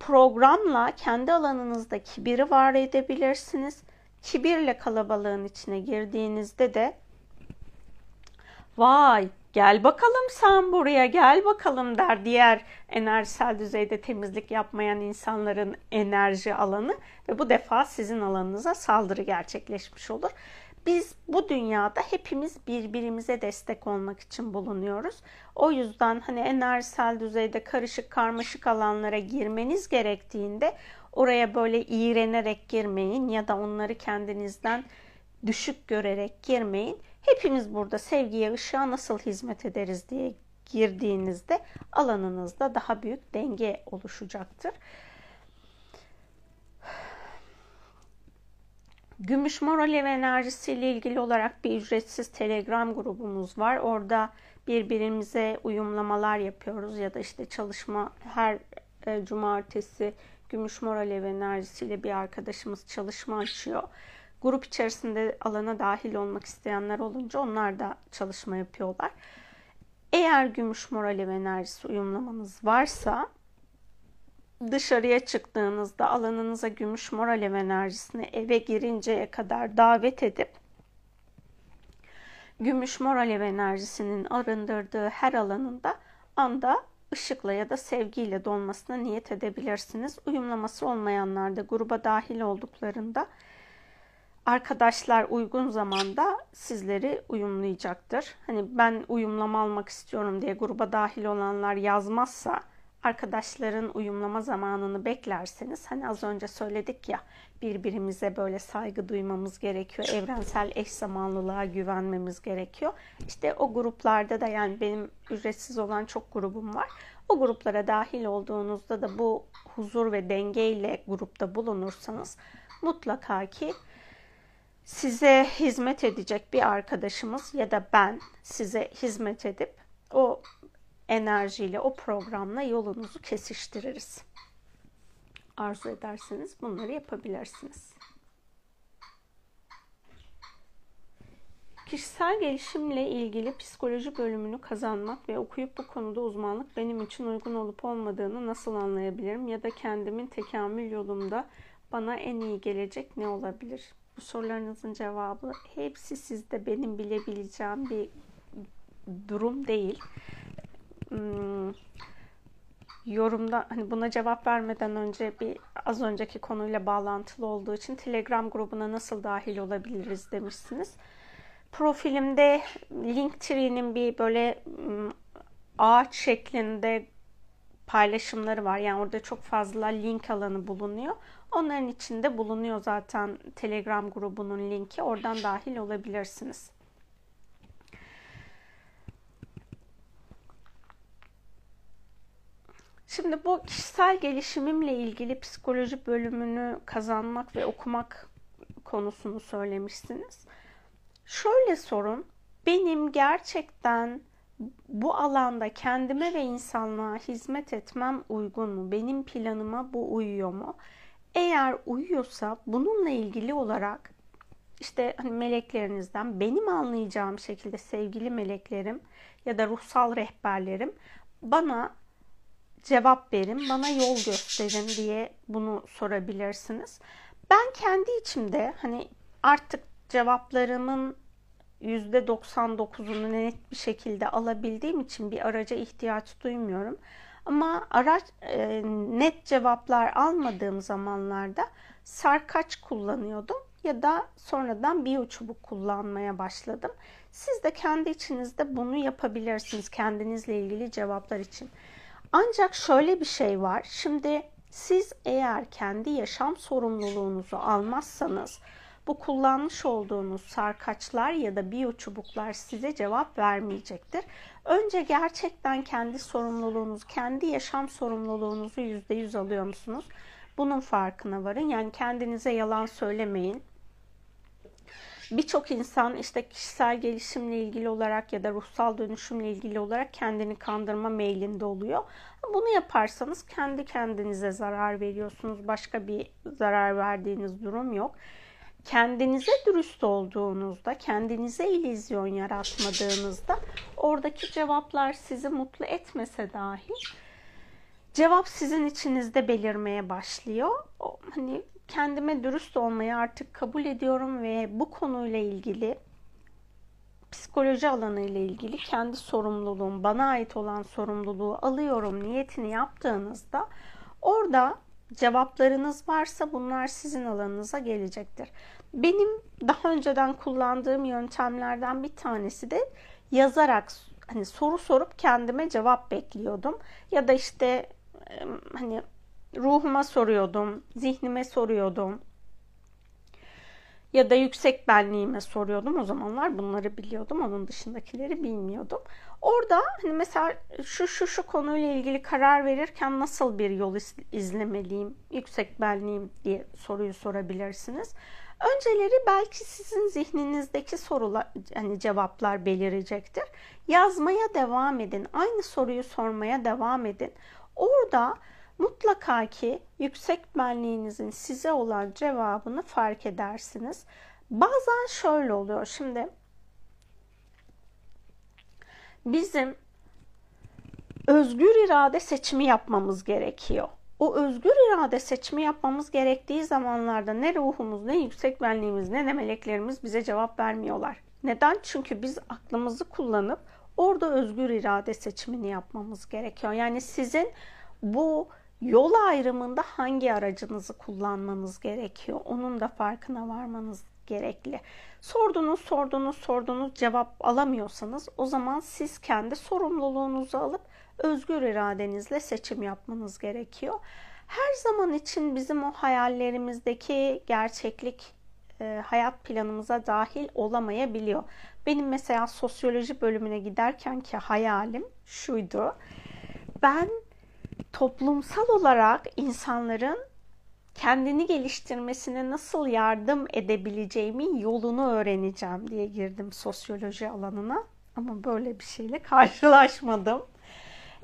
programla 0.00 0.92
kendi 0.96 1.32
alanınızda 1.32 1.98
kibiri 1.98 2.50
var 2.50 2.74
edebilirsiniz. 2.74 3.82
Kibirle 4.22 4.78
kalabalığın 4.78 5.44
içine 5.44 5.80
girdiğinizde 5.80 6.74
de 6.74 6.94
vay 8.78 9.28
gel 9.52 9.84
bakalım 9.84 10.30
sen 10.30 10.72
buraya 10.72 11.06
gel 11.06 11.44
bakalım 11.44 11.98
der 11.98 12.24
diğer 12.24 12.64
enerjisel 12.88 13.58
düzeyde 13.58 14.00
temizlik 14.00 14.50
yapmayan 14.50 15.00
insanların 15.00 15.76
enerji 15.92 16.54
alanı 16.54 16.96
ve 17.28 17.38
bu 17.38 17.50
defa 17.50 17.84
sizin 17.84 18.20
alanınıza 18.20 18.74
saldırı 18.74 19.22
gerçekleşmiş 19.22 20.10
olur. 20.10 20.30
Biz 20.88 21.14
bu 21.28 21.48
dünyada 21.48 22.00
hepimiz 22.00 22.56
birbirimize 22.66 23.40
destek 23.40 23.86
olmak 23.86 24.20
için 24.20 24.54
bulunuyoruz. 24.54 25.16
O 25.54 25.70
yüzden 25.70 26.20
hani 26.20 26.40
enerjisel 26.40 27.20
düzeyde 27.20 27.64
karışık 27.64 28.10
karmaşık 28.10 28.66
alanlara 28.66 29.18
girmeniz 29.18 29.88
gerektiğinde 29.88 30.76
oraya 31.12 31.54
böyle 31.54 31.82
iğrenerek 31.82 32.68
girmeyin 32.68 33.28
ya 33.28 33.48
da 33.48 33.56
onları 33.56 33.98
kendinizden 33.98 34.84
düşük 35.46 35.88
görerek 35.88 36.42
girmeyin. 36.42 36.98
Hepimiz 37.22 37.74
burada 37.74 37.98
sevgiye, 37.98 38.52
ışığa 38.52 38.90
nasıl 38.90 39.18
hizmet 39.18 39.64
ederiz 39.64 40.08
diye 40.08 40.34
girdiğinizde 40.66 41.60
alanınızda 41.92 42.74
daha 42.74 43.02
büyük 43.02 43.34
denge 43.34 43.82
oluşacaktır. 43.86 44.72
Gümüş 49.20 49.62
Mor 49.62 49.78
Alev 49.78 50.04
Enerjisi 50.04 50.72
ile 50.72 50.92
ilgili 50.92 51.20
olarak 51.20 51.64
bir 51.64 51.76
ücretsiz 51.76 52.28
Telegram 52.28 52.94
grubumuz 52.94 53.58
var. 53.58 53.76
Orada 53.76 54.32
birbirimize 54.66 55.58
uyumlamalar 55.64 56.38
yapıyoruz 56.38 56.98
ya 56.98 57.14
da 57.14 57.18
işte 57.18 57.46
çalışma 57.46 58.12
her 58.34 58.58
e, 59.06 59.24
cumartesi 59.24 60.14
Gümüş 60.48 60.82
Mor 60.82 60.96
Alev 60.96 61.24
Enerjisi 61.24 61.86
ile 61.86 62.02
bir 62.02 62.10
arkadaşımız 62.10 62.86
çalışma 62.86 63.38
açıyor. 63.38 63.82
Grup 64.42 64.64
içerisinde 64.64 65.36
alana 65.40 65.78
dahil 65.78 66.14
olmak 66.14 66.44
isteyenler 66.44 66.98
olunca 66.98 67.40
onlar 67.40 67.78
da 67.78 67.94
çalışma 68.12 68.56
yapıyorlar. 68.56 69.10
Eğer 70.12 70.46
gümüş 70.46 70.90
mor 70.90 71.04
alev 71.04 71.28
enerjisi 71.28 71.88
uyumlamanız 71.88 72.64
varsa 72.64 73.28
dışarıya 74.70 75.20
çıktığınızda 75.20 76.10
alanınıza 76.10 76.68
gümüş 76.68 77.12
mor 77.12 77.28
alev 77.28 77.54
enerjisini 77.54 78.24
eve 78.32 78.58
girinceye 78.58 79.30
kadar 79.30 79.76
davet 79.76 80.22
edip 80.22 80.50
gümüş 82.60 83.00
mor 83.00 83.16
alev 83.16 83.40
enerjisinin 83.40 84.24
arındırdığı 84.24 85.08
her 85.08 85.32
alanında 85.32 85.94
anda 86.36 86.82
ışıkla 87.12 87.52
ya 87.52 87.70
da 87.70 87.76
sevgiyle 87.76 88.44
dolmasına 88.44 88.96
niyet 88.96 89.32
edebilirsiniz. 89.32 90.18
Uyumlaması 90.26 90.86
olmayanlar 90.86 91.56
da 91.56 91.60
gruba 91.60 92.04
dahil 92.04 92.40
olduklarında 92.40 93.26
arkadaşlar 94.46 95.26
uygun 95.30 95.68
zamanda 95.68 96.38
sizleri 96.52 97.22
uyumlayacaktır. 97.28 98.34
Hani 98.46 98.78
ben 98.78 99.04
uyumlama 99.08 99.60
almak 99.60 99.88
istiyorum 99.88 100.42
diye 100.42 100.52
gruba 100.52 100.92
dahil 100.92 101.24
olanlar 101.24 101.74
yazmazsa 101.74 102.60
arkadaşların 103.02 103.90
uyumlama 103.94 104.40
zamanını 104.40 105.04
beklerseniz 105.04 105.86
hani 105.86 106.08
az 106.08 106.24
önce 106.24 106.48
söyledik 106.48 107.08
ya 107.08 107.20
birbirimize 107.62 108.36
böyle 108.36 108.58
saygı 108.58 109.08
duymamız 109.08 109.58
gerekiyor. 109.58 110.08
Evrensel 110.12 110.72
eş 110.74 110.90
zamanlılığa 110.90 111.64
güvenmemiz 111.64 112.42
gerekiyor. 112.42 112.92
İşte 113.26 113.54
o 113.54 113.74
gruplarda 113.74 114.40
da 114.40 114.46
yani 114.46 114.80
benim 114.80 115.10
ücretsiz 115.30 115.78
olan 115.78 116.04
çok 116.04 116.32
grubum 116.32 116.74
var. 116.74 116.88
O 117.28 117.38
gruplara 117.38 117.86
dahil 117.86 118.24
olduğunuzda 118.24 119.02
da 119.02 119.18
bu 119.18 119.44
huzur 119.64 120.12
ve 120.12 120.28
dengeyle 120.28 121.02
grupta 121.08 121.54
bulunursanız 121.54 122.36
mutlaka 122.82 123.46
ki 123.46 123.72
size 124.84 125.46
hizmet 125.58 126.04
edecek 126.04 126.52
bir 126.52 126.68
arkadaşımız 126.68 127.54
ya 127.54 127.70
da 127.70 127.86
ben 127.92 128.20
size 128.42 128.90
hizmet 129.02 129.46
edip 129.46 129.74
o 130.12 130.42
enerjiyle, 131.08 131.80
o 131.80 131.94
programla 131.94 132.62
yolunuzu 132.62 133.20
kesiştiririz. 133.22 134.24
Arzu 135.56 135.88
ederseniz 135.88 136.62
bunları 136.62 136.92
yapabilirsiniz. 136.92 137.94
Kişisel 141.86 142.40
gelişimle 142.40 143.08
ilgili 143.08 143.56
psikoloji 143.56 144.18
bölümünü 144.18 144.60
kazanmak 144.60 145.28
ve 145.28 145.38
okuyup 145.38 145.78
bu 145.78 145.86
konuda 145.86 146.20
uzmanlık 146.20 146.76
benim 146.76 147.02
için 147.02 147.26
uygun 147.26 147.54
olup 147.54 147.84
olmadığını 147.84 148.46
nasıl 148.46 148.74
anlayabilirim 148.74 149.48
ya 149.48 149.62
da 149.62 149.70
kendimin 149.70 150.26
tekamül 150.26 150.90
yolumda 150.90 151.48
bana 151.92 152.16
en 152.16 152.40
iyi 152.40 152.60
gelecek 152.60 153.16
ne 153.16 153.28
olabilir? 153.28 153.92
Bu 154.16 154.20
sorularınızın 154.20 154.92
cevabı 154.92 155.52
hepsi 155.74 156.16
sizde 156.16 156.66
benim 156.66 156.98
bilebileceğim 156.98 157.90
bir 157.90 158.08
durum 159.28 159.66
değil. 159.66 159.98
Hmm, 161.08 161.72
yorumda 163.06 163.66
hani 163.68 163.90
buna 163.90 164.10
cevap 164.10 164.46
vermeden 164.46 164.96
önce 164.96 165.32
bir 165.40 165.58
az 165.86 166.02
önceki 166.02 166.38
konuyla 166.38 166.86
bağlantılı 166.86 167.46
olduğu 167.46 167.74
için 167.74 167.96
Telegram 167.96 168.50
grubuna 168.50 168.92
nasıl 168.92 169.22
dahil 169.22 169.58
olabiliriz 169.58 170.32
demişsiniz. 170.32 170.96
Profilimde 171.72 172.62
Linktree'nin 172.92 173.94
bir 173.94 174.18
böyle 174.18 174.62
hmm, 174.64 175.10
ağaç 175.78 176.14
şeklinde 176.14 177.06
paylaşımları 177.86 178.64
var. 178.64 178.78
Yani 178.78 179.00
orada 179.00 179.22
çok 179.22 179.42
fazla 179.42 179.86
link 179.86 180.30
alanı 180.30 180.66
bulunuyor. 180.66 181.16
Onların 181.52 181.88
içinde 181.88 182.38
bulunuyor 182.38 182.82
zaten 182.82 183.38
Telegram 183.56 184.10
grubunun 184.10 184.70
linki. 184.70 185.02
Oradan 185.02 185.42
dahil 185.42 185.76
olabilirsiniz. 185.76 186.70
Şimdi 193.08 193.44
bu 193.44 193.62
kişisel 193.62 194.20
gelişimimle 194.20 194.94
ilgili 194.94 195.40
psikoloji 195.40 196.06
bölümünü 196.06 196.80
kazanmak 196.84 197.56
ve 197.56 197.66
okumak 197.66 198.28
konusunu 198.84 199.40
söylemişsiniz. 199.40 200.46
Şöyle 201.24 201.76
sorun, 201.76 202.26
benim 202.66 203.12
gerçekten 203.12 204.20
bu 204.88 205.14
alanda 205.14 205.74
kendime 205.74 206.34
ve 206.34 206.42
insanlığa 206.42 207.16
hizmet 207.16 207.72
etmem 207.72 208.24
uygun 208.28 208.70
mu? 208.70 208.92
Benim 208.92 209.24
planıma 209.24 209.92
bu 209.92 210.14
uyuyor 210.14 210.52
mu? 210.52 210.76
Eğer 211.34 211.76
uyuyorsa 211.86 212.56
bununla 212.66 213.10
ilgili 213.10 213.54
olarak 213.54 214.10
işte 214.80 215.14
hani 215.16 215.30
meleklerinizden 215.30 216.40
benim 216.40 216.68
anlayacağım 216.68 217.38
şekilde 217.38 217.78
sevgili 217.78 218.30
meleklerim 218.30 219.00
ya 219.46 219.58
da 219.58 219.66
ruhsal 219.66 220.16
rehberlerim 220.16 220.92
bana 221.42 221.97
cevap 222.82 223.32
verin, 223.32 223.68
bana 223.68 223.88
yol 223.88 224.16
gösterin 224.16 224.88
diye 224.88 225.32
bunu 225.48 225.84
sorabilirsiniz. 225.88 227.00
Ben 227.50 227.72
kendi 227.74 228.10
içimde 228.20 228.74
hani 228.82 229.08
artık 229.42 229.84
cevaplarımın 230.08 231.16
%99'unu 231.82 233.32
net 233.32 233.70
bir 233.70 233.76
şekilde 233.76 234.28
alabildiğim 234.28 235.00
için 235.00 235.30
bir 235.30 235.46
araca 235.46 235.76
ihtiyaç 235.76 236.40
duymuyorum. 236.40 236.98
Ama 237.46 237.86
araç 237.90 238.22
e, 238.42 238.82
net 239.08 239.44
cevaplar 239.44 240.12
almadığım 240.14 240.80
zamanlarda 240.80 241.68
sarkaç 242.04 242.76
kullanıyordum 242.76 243.56
ya 243.84 244.02
da 244.02 244.26
sonradan 244.36 245.04
bir 245.04 245.28
çubuk 245.28 245.62
kullanmaya 245.62 246.38
başladım. 246.38 246.90
Siz 247.30 247.62
de 247.62 247.70
kendi 247.70 248.10
içinizde 248.10 248.76
bunu 248.76 248.96
yapabilirsiniz 248.96 249.88
kendinizle 249.88 250.60
ilgili 250.60 250.90
cevaplar 250.90 251.40
için. 251.40 251.70
Ancak 252.32 252.74
şöyle 252.74 253.20
bir 253.20 253.24
şey 253.24 253.62
var. 253.62 253.82
Şimdi 253.90 254.42
siz 254.70 255.12
eğer 255.24 255.70
kendi 255.70 256.10
yaşam 256.10 256.56
sorumluluğunuzu 256.56 257.56
almazsanız 257.56 258.60
bu 259.06 259.18
kullanmış 259.18 259.86
olduğunuz 259.86 260.42
sarkaçlar 260.42 261.32
ya 261.32 261.56
da 261.56 261.70
biyo 261.70 261.92
çubuklar 261.92 262.52
size 262.52 262.94
cevap 262.94 263.38
vermeyecektir. 263.38 264.24
Önce 264.64 265.02
gerçekten 265.02 265.84
kendi 265.84 266.18
sorumluluğunuz, 266.18 267.04
kendi 267.04 267.46
yaşam 267.46 267.88
sorumluluğunuzu 267.88 268.80
%100 268.80 269.38
alıyor 269.38 269.64
musunuz? 269.64 270.04
Bunun 270.58 270.80
farkına 270.80 271.44
varın. 271.44 271.68
Yani 271.68 271.92
kendinize 271.92 272.50
yalan 272.52 272.86
söylemeyin. 272.86 273.62
Birçok 275.30 275.70
insan 275.70 276.16
işte 276.16 276.48
kişisel 276.48 277.00
gelişimle 277.00 277.62
ilgili 277.62 277.88
olarak 277.88 278.32
ya 278.32 278.42
da 278.42 278.50
ruhsal 278.50 278.98
dönüşümle 278.98 279.52
ilgili 279.52 279.80
olarak 279.80 280.14
kendini 280.14 280.56
kandırma 280.56 281.08
meylinde 281.08 281.64
oluyor. 281.64 282.02
Bunu 282.54 282.68
yaparsanız 282.68 283.46
kendi 283.46 283.84
kendinize 283.84 284.52
zarar 284.52 285.00
veriyorsunuz. 285.00 285.68
Başka 285.68 286.06
bir 286.06 286.30
zarar 286.46 286.96
verdiğiniz 286.96 287.64
durum 287.64 287.92
yok 287.92 288.14
kendinize 288.84 289.52
dürüst 289.66 290.04
olduğunuzda, 290.04 290.98
kendinize 290.98 291.68
illüzyon 291.68 292.26
yaratmadığınızda 292.26 293.58
oradaki 293.96 294.52
cevaplar 294.52 295.12
sizi 295.12 295.48
mutlu 295.48 295.84
etmese 295.84 296.52
dahi 296.52 296.92
cevap 298.14 298.48
sizin 298.48 298.86
içinizde 298.86 299.48
belirmeye 299.48 300.08
başlıyor. 300.08 300.70
O, 301.00 301.18
hani 301.34 301.62
kendime 301.88 302.44
dürüst 302.44 302.76
olmayı 302.76 303.16
artık 303.16 303.54
kabul 303.54 303.84
ediyorum 303.84 304.42
ve 304.42 304.68
bu 304.70 304.90
konuyla 304.90 305.38
ilgili 305.38 305.98
psikoloji 307.30 307.88
alanı 307.88 308.20
ile 308.20 308.44
ilgili 308.44 308.76
kendi 308.76 309.16
sorumluluğum, 309.16 310.02
bana 310.04 310.26
ait 310.26 310.56
olan 310.56 310.82
sorumluluğu 310.82 311.58
alıyorum 311.62 312.22
niyetini 312.22 312.70
yaptığınızda 312.70 313.68
orada 314.22 314.78
cevaplarınız 315.14 316.08
varsa 316.08 316.52
bunlar 316.52 316.86
sizin 316.86 317.24
alanınıza 317.24 317.78
gelecektir. 317.78 318.50
Benim 318.94 319.28
daha 319.68 319.92
önceden 319.92 320.32
kullandığım 320.32 321.04
yöntemlerden 321.04 322.02
bir 322.02 322.16
tanesi 322.16 322.70
de 322.70 322.90
yazarak 323.30 323.92
hani 324.26 324.44
soru 324.44 324.78
sorup 324.78 325.18
kendime 325.18 325.68
cevap 325.68 326.10
bekliyordum. 326.10 326.78
Ya 327.10 327.28
da 327.28 327.32
işte 327.32 327.88
hani 328.74 329.02
ruhuma 329.56 330.04
soruyordum, 330.04 330.84
zihnime 330.96 331.44
soruyordum. 331.44 332.20
Ya 334.12 334.30
da 334.30 334.34
yüksek 334.34 334.88
benliğime 334.88 335.40
soruyordum. 335.40 335.98
O 335.98 336.04
zamanlar 336.04 336.58
bunları 336.58 336.96
biliyordum. 336.96 337.42
Onun 337.42 337.68
dışındakileri 337.68 338.42
bilmiyordum. 338.42 339.00
Orada 339.42 339.80
hani 340.02 340.12
mesela 340.12 340.54
şu 340.84 341.08
şu 341.08 341.26
şu 341.26 341.42
konuyla 341.42 341.92
ilgili 341.92 342.22
karar 342.22 342.64
verirken 342.64 343.20
nasıl 343.20 343.58
bir 343.58 343.70
yol 343.70 343.96
izlemeliyim, 344.32 345.14
yüksek 345.30 345.80
benliğim 345.80 346.30
diye 346.44 346.66
soruyu 346.76 347.14
sorabilirsiniz. 347.14 348.14
Önceleri 348.74 349.24
belki 349.26 349.58
sizin 349.58 350.08
zihninizdeki 350.08 350.98
sorular 350.98 351.46
hani 351.74 352.00
cevaplar 352.00 352.66
belirecektir. 352.66 353.44
Yazmaya 353.88 354.54
devam 354.54 355.00
edin. 355.00 355.26
Aynı 355.32 355.62
soruyu 355.62 356.04
sormaya 356.04 356.64
devam 356.64 357.06
edin. 357.06 357.32
Orada 357.76 358.34
mutlaka 358.78 359.46
ki 359.46 359.82
yüksek 359.98 360.56
benliğinizin 360.56 361.30
size 361.30 361.72
olan 361.72 362.12
cevabını 362.14 362.82
fark 362.82 363.26
edersiniz. 363.26 364.04
Bazen 364.50 365.06
şöyle 365.08 365.52
oluyor. 365.52 365.86
Şimdi 365.86 366.28
bizim 369.26 369.76
özgür 371.26 371.86
irade 371.86 372.20
seçimi 372.20 372.64
yapmamız 372.64 373.24
gerekiyor. 373.24 373.88
O 374.18 374.34
özgür 374.34 374.72
irade 374.88 375.20
seçimi 375.20 375.62
yapmamız 375.62 376.10
gerektiği 376.10 376.64
zamanlarda 376.64 377.32
ne 377.32 377.54
ruhumuz, 377.54 378.04
ne 378.04 378.18
yüksek 378.18 378.60
benliğimiz, 378.60 379.08
ne 379.08 379.26
de 379.26 379.32
meleklerimiz 379.32 380.02
bize 380.02 380.24
cevap 380.24 380.60
vermiyorlar. 380.60 381.22
Neden? 381.44 381.78
Çünkü 381.82 382.22
biz 382.22 382.38
aklımızı 382.48 383.04
kullanıp 383.04 383.60
orada 383.96 384.34
özgür 384.34 384.70
irade 384.70 385.14
seçimini 385.14 385.68
yapmamız 385.68 386.28
gerekiyor. 386.28 386.72
Yani 386.72 387.00
sizin 387.00 387.52
bu 388.02 388.48
yol 388.80 389.12
ayrımında 389.28 389.82
hangi 389.86 390.34
aracınızı 390.34 390.92
kullanmanız 390.92 391.80
gerekiyor? 391.80 392.40
Onun 392.44 392.80
da 392.80 392.88
farkına 392.88 393.48
varmanız 393.48 394.04
gerekli. 394.26 394.80
Sordunuz, 395.20 395.80
sordunuz, 395.80 396.36
sordunuz 396.36 396.94
cevap 396.94 397.34
alamıyorsanız 397.40 398.28
o 398.36 398.46
zaman 398.46 398.80
siz 398.80 399.18
kendi 399.18 399.56
sorumluluğunuzu 399.56 400.58
alıp 400.58 400.80
özgür 401.18 401.62
iradenizle 401.62 402.40
seçim 402.40 402.82
yapmanız 402.82 403.38
gerekiyor. 403.38 403.94
Her 404.46 404.74
zaman 404.82 405.12
için 405.12 405.56
bizim 405.56 405.84
o 405.84 405.92
hayallerimizdeki 405.92 407.42
gerçeklik 407.46 408.34
e, 408.80 409.02
hayat 409.06 409.44
planımıza 409.44 410.06
dahil 410.06 410.48
olamayabiliyor. 410.54 411.42
Benim 411.86 412.08
mesela 412.08 412.46
sosyoloji 412.46 413.20
bölümüne 413.20 413.58
giderken 413.58 414.20
ki 414.20 414.36
hayalim 414.36 415.04
şuydu. 415.26 415.96
Ben 416.82 417.08
toplumsal 417.92 418.68
olarak 418.68 419.26
insanların 419.36 420.18
kendini 420.94 421.46
geliştirmesine 421.46 422.50
nasıl 422.50 422.86
yardım 422.86 423.46
edebileceğimin 423.52 424.56
yolunu 424.56 425.10
öğreneceğim 425.10 425.90
diye 425.90 426.06
girdim 426.06 426.52
sosyoloji 426.52 427.28
alanına. 427.28 427.84
Ama 428.16 428.44
böyle 428.44 428.78
bir 428.78 428.84
şeyle 428.84 429.18
karşılaşmadım. 429.22 430.42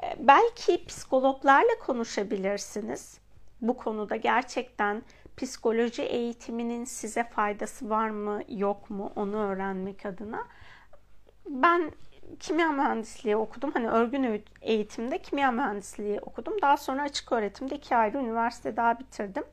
Ee, 0.02 0.16
belki 0.18 0.84
psikologlarla 0.86 1.78
konuşabilirsiniz. 1.86 3.18
Bu 3.60 3.76
konuda 3.76 4.16
gerçekten 4.16 5.02
psikoloji 5.36 6.02
eğitiminin 6.02 6.84
size 6.84 7.24
faydası 7.24 7.90
var 7.90 8.10
mı 8.10 8.42
yok 8.48 8.90
mu 8.90 9.12
onu 9.16 9.36
öğrenmek 9.36 10.06
adına. 10.06 10.46
Ben 11.46 11.92
kimya 12.40 12.72
mühendisliği 12.72 13.36
okudum. 13.36 13.70
Hani 13.74 13.88
örgün 13.88 14.44
eğitimde 14.62 15.18
kimya 15.18 15.50
mühendisliği 15.50 16.20
okudum. 16.20 16.54
Daha 16.62 16.76
sonra 16.76 17.02
açık 17.02 17.32
öğretimde 17.32 17.76
iki 17.76 17.96
ayrı 17.96 18.18
üniversite 18.18 18.76
daha 18.76 18.98
bitirdim. 18.98 19.44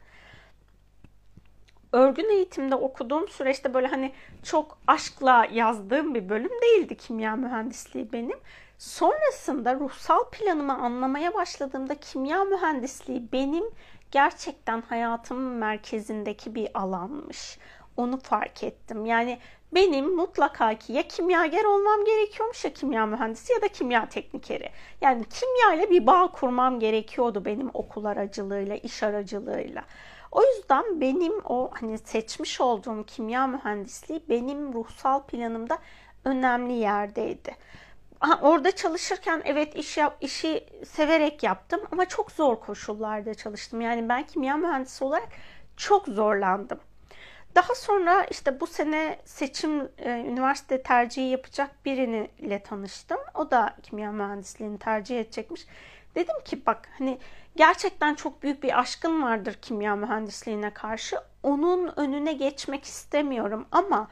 Örgün 1.93 2.29
eğitimde 2.29 2.75
okuduğum 2.75 3.27
süreçte 3.27 3.73
böyle 3.73 3.87
hani 3.87 4.13
çok 4.43 4.77
aşkla 4.87 5.47
yazdığım 5.51 6.15
bir 6.15 6.29
bölüm 6.29 6.61
değildi 6.61 6.97
kimya 6.97 7.35
mühendisliği 7.35 8.13
benim. 8.13 8.39
Sonrasında 8.77 9.75
ruhsal 9.75 10.29
planımı 10.31 10.77
anlamaya 10.77 11.33
başladığımda 11.33 11.95
kimya 11.95 12.43
mühendisliği 12.43 13.31
benim 13.31 13.63
gerçekten 14.11 14.81
hayatımın 14.81 15.53
merkezindeki 15.53 16.55
bir 16.55 16.69
alanmış. 16.73 17.57
Onu 17.97 18.19
fark 18.19 18.63
ettim. 18.63 19.05
Yani 19.05 19.39
benim 19.71 20.15
mutlaka 20.15 20.73
ki 20.73 20.93
ya 20.93 21.07
kimyager 21.07 21.63
olmam 21.63 22.05
gerekiyormuş 22.05 22.65
ya 22.65 22.73
kimya 22.73 23.05
mühendisi 23.05 23.53
ya 23.53 23.61
da 23.61 23.67
kimya 23.67 24.09
teknikeri. 24.09 24.69
Yani 25.01 25.23
kimya 25.23 25.73
ile 25.73 25.89
bir 25.89 26.07
bağ 26.07 26.31
kurmam 26.31 26.79
gerekiyordu 26.79 27.45
benim 27.45 27.69
okul 27.73 28.05
aracılığıyla, 28.05 28.75
iş 28.75 29.03
aracılığıyla. 29.03 29.83
O 30.31 30.43
yüzden 30.43 31.01
benim 31.01 31.33
o 31.45 31.71
hani 31.73 31.97
seçmiş 31.97 32.61
olduğum 32.61 33.03
kimya 33.03 33.47
mühendisliği 33.47 34.23
benim 34.29 34.73
ruhsal 34.73 35.23
planımda 35.23 35.77
önemli 36.25 36.73
yerdeydi. 36.73 37.55
orada 38.41 38.71
çalışırken 38.71 39.41
evet 39.45 39.75
iş 39.75 39.97
yap, 39.97 40.17
işi 40.21 40.65
severek 40.85 41.43
yaptım 41.43 41.81
ama 41.91 42.05
çok 42.05 42.31
zor 42.31 42.59
koşullarda 42.59 43.33
çalıştım. 43.33 43.81
Yani 43.81 44.09
ben 44.09 44.23
kimya 44.27 44.57
mühendisi 44.57 45.03
olarak 45.03 45.29
çok 45.77 46.07
zorlandım. 46.07 46.79
Daha 47.55 47.75
sonra 47.75 48.23
işte 48.23 48.59
bu 48.59 48.67
sene 48.67 49.19
seçim 49.25 49.89
e, 49.97 50.09
üniversite 50.09 50.83
tercihi 50.83 51.29
yapacak 51.29 51.85
biriyle 51.85 52.63
tanıştım. 52.63 53.17
O 53.35 53.51
da 53.51 53.75
kimya 53.83 54.11
mühendisliğini 54.11 54.79
tercih 54.79 55.19
edecekmiş. 55.19 55.65
Dedim 56.15 56.35
ki 56.45 56.65
bak 56.65 56.89
hani 56.97 57.17
gerçekten 57.55 58.15
çok 58.15 58.43
büyük 58.43 58.63
bir 58.63 58.79
aşkın 58.79 59.23
vardır 59.23 59.53
kimya 59.61 59.95
mühendisliğine 59.95 60.73
karşı. 60.73 61.17
Onun 61.43 61.93
önüne 61.99 62.33
geçmek 62.33 62.83
istemiyorum 62.83 63.65
ama 63.71 64.07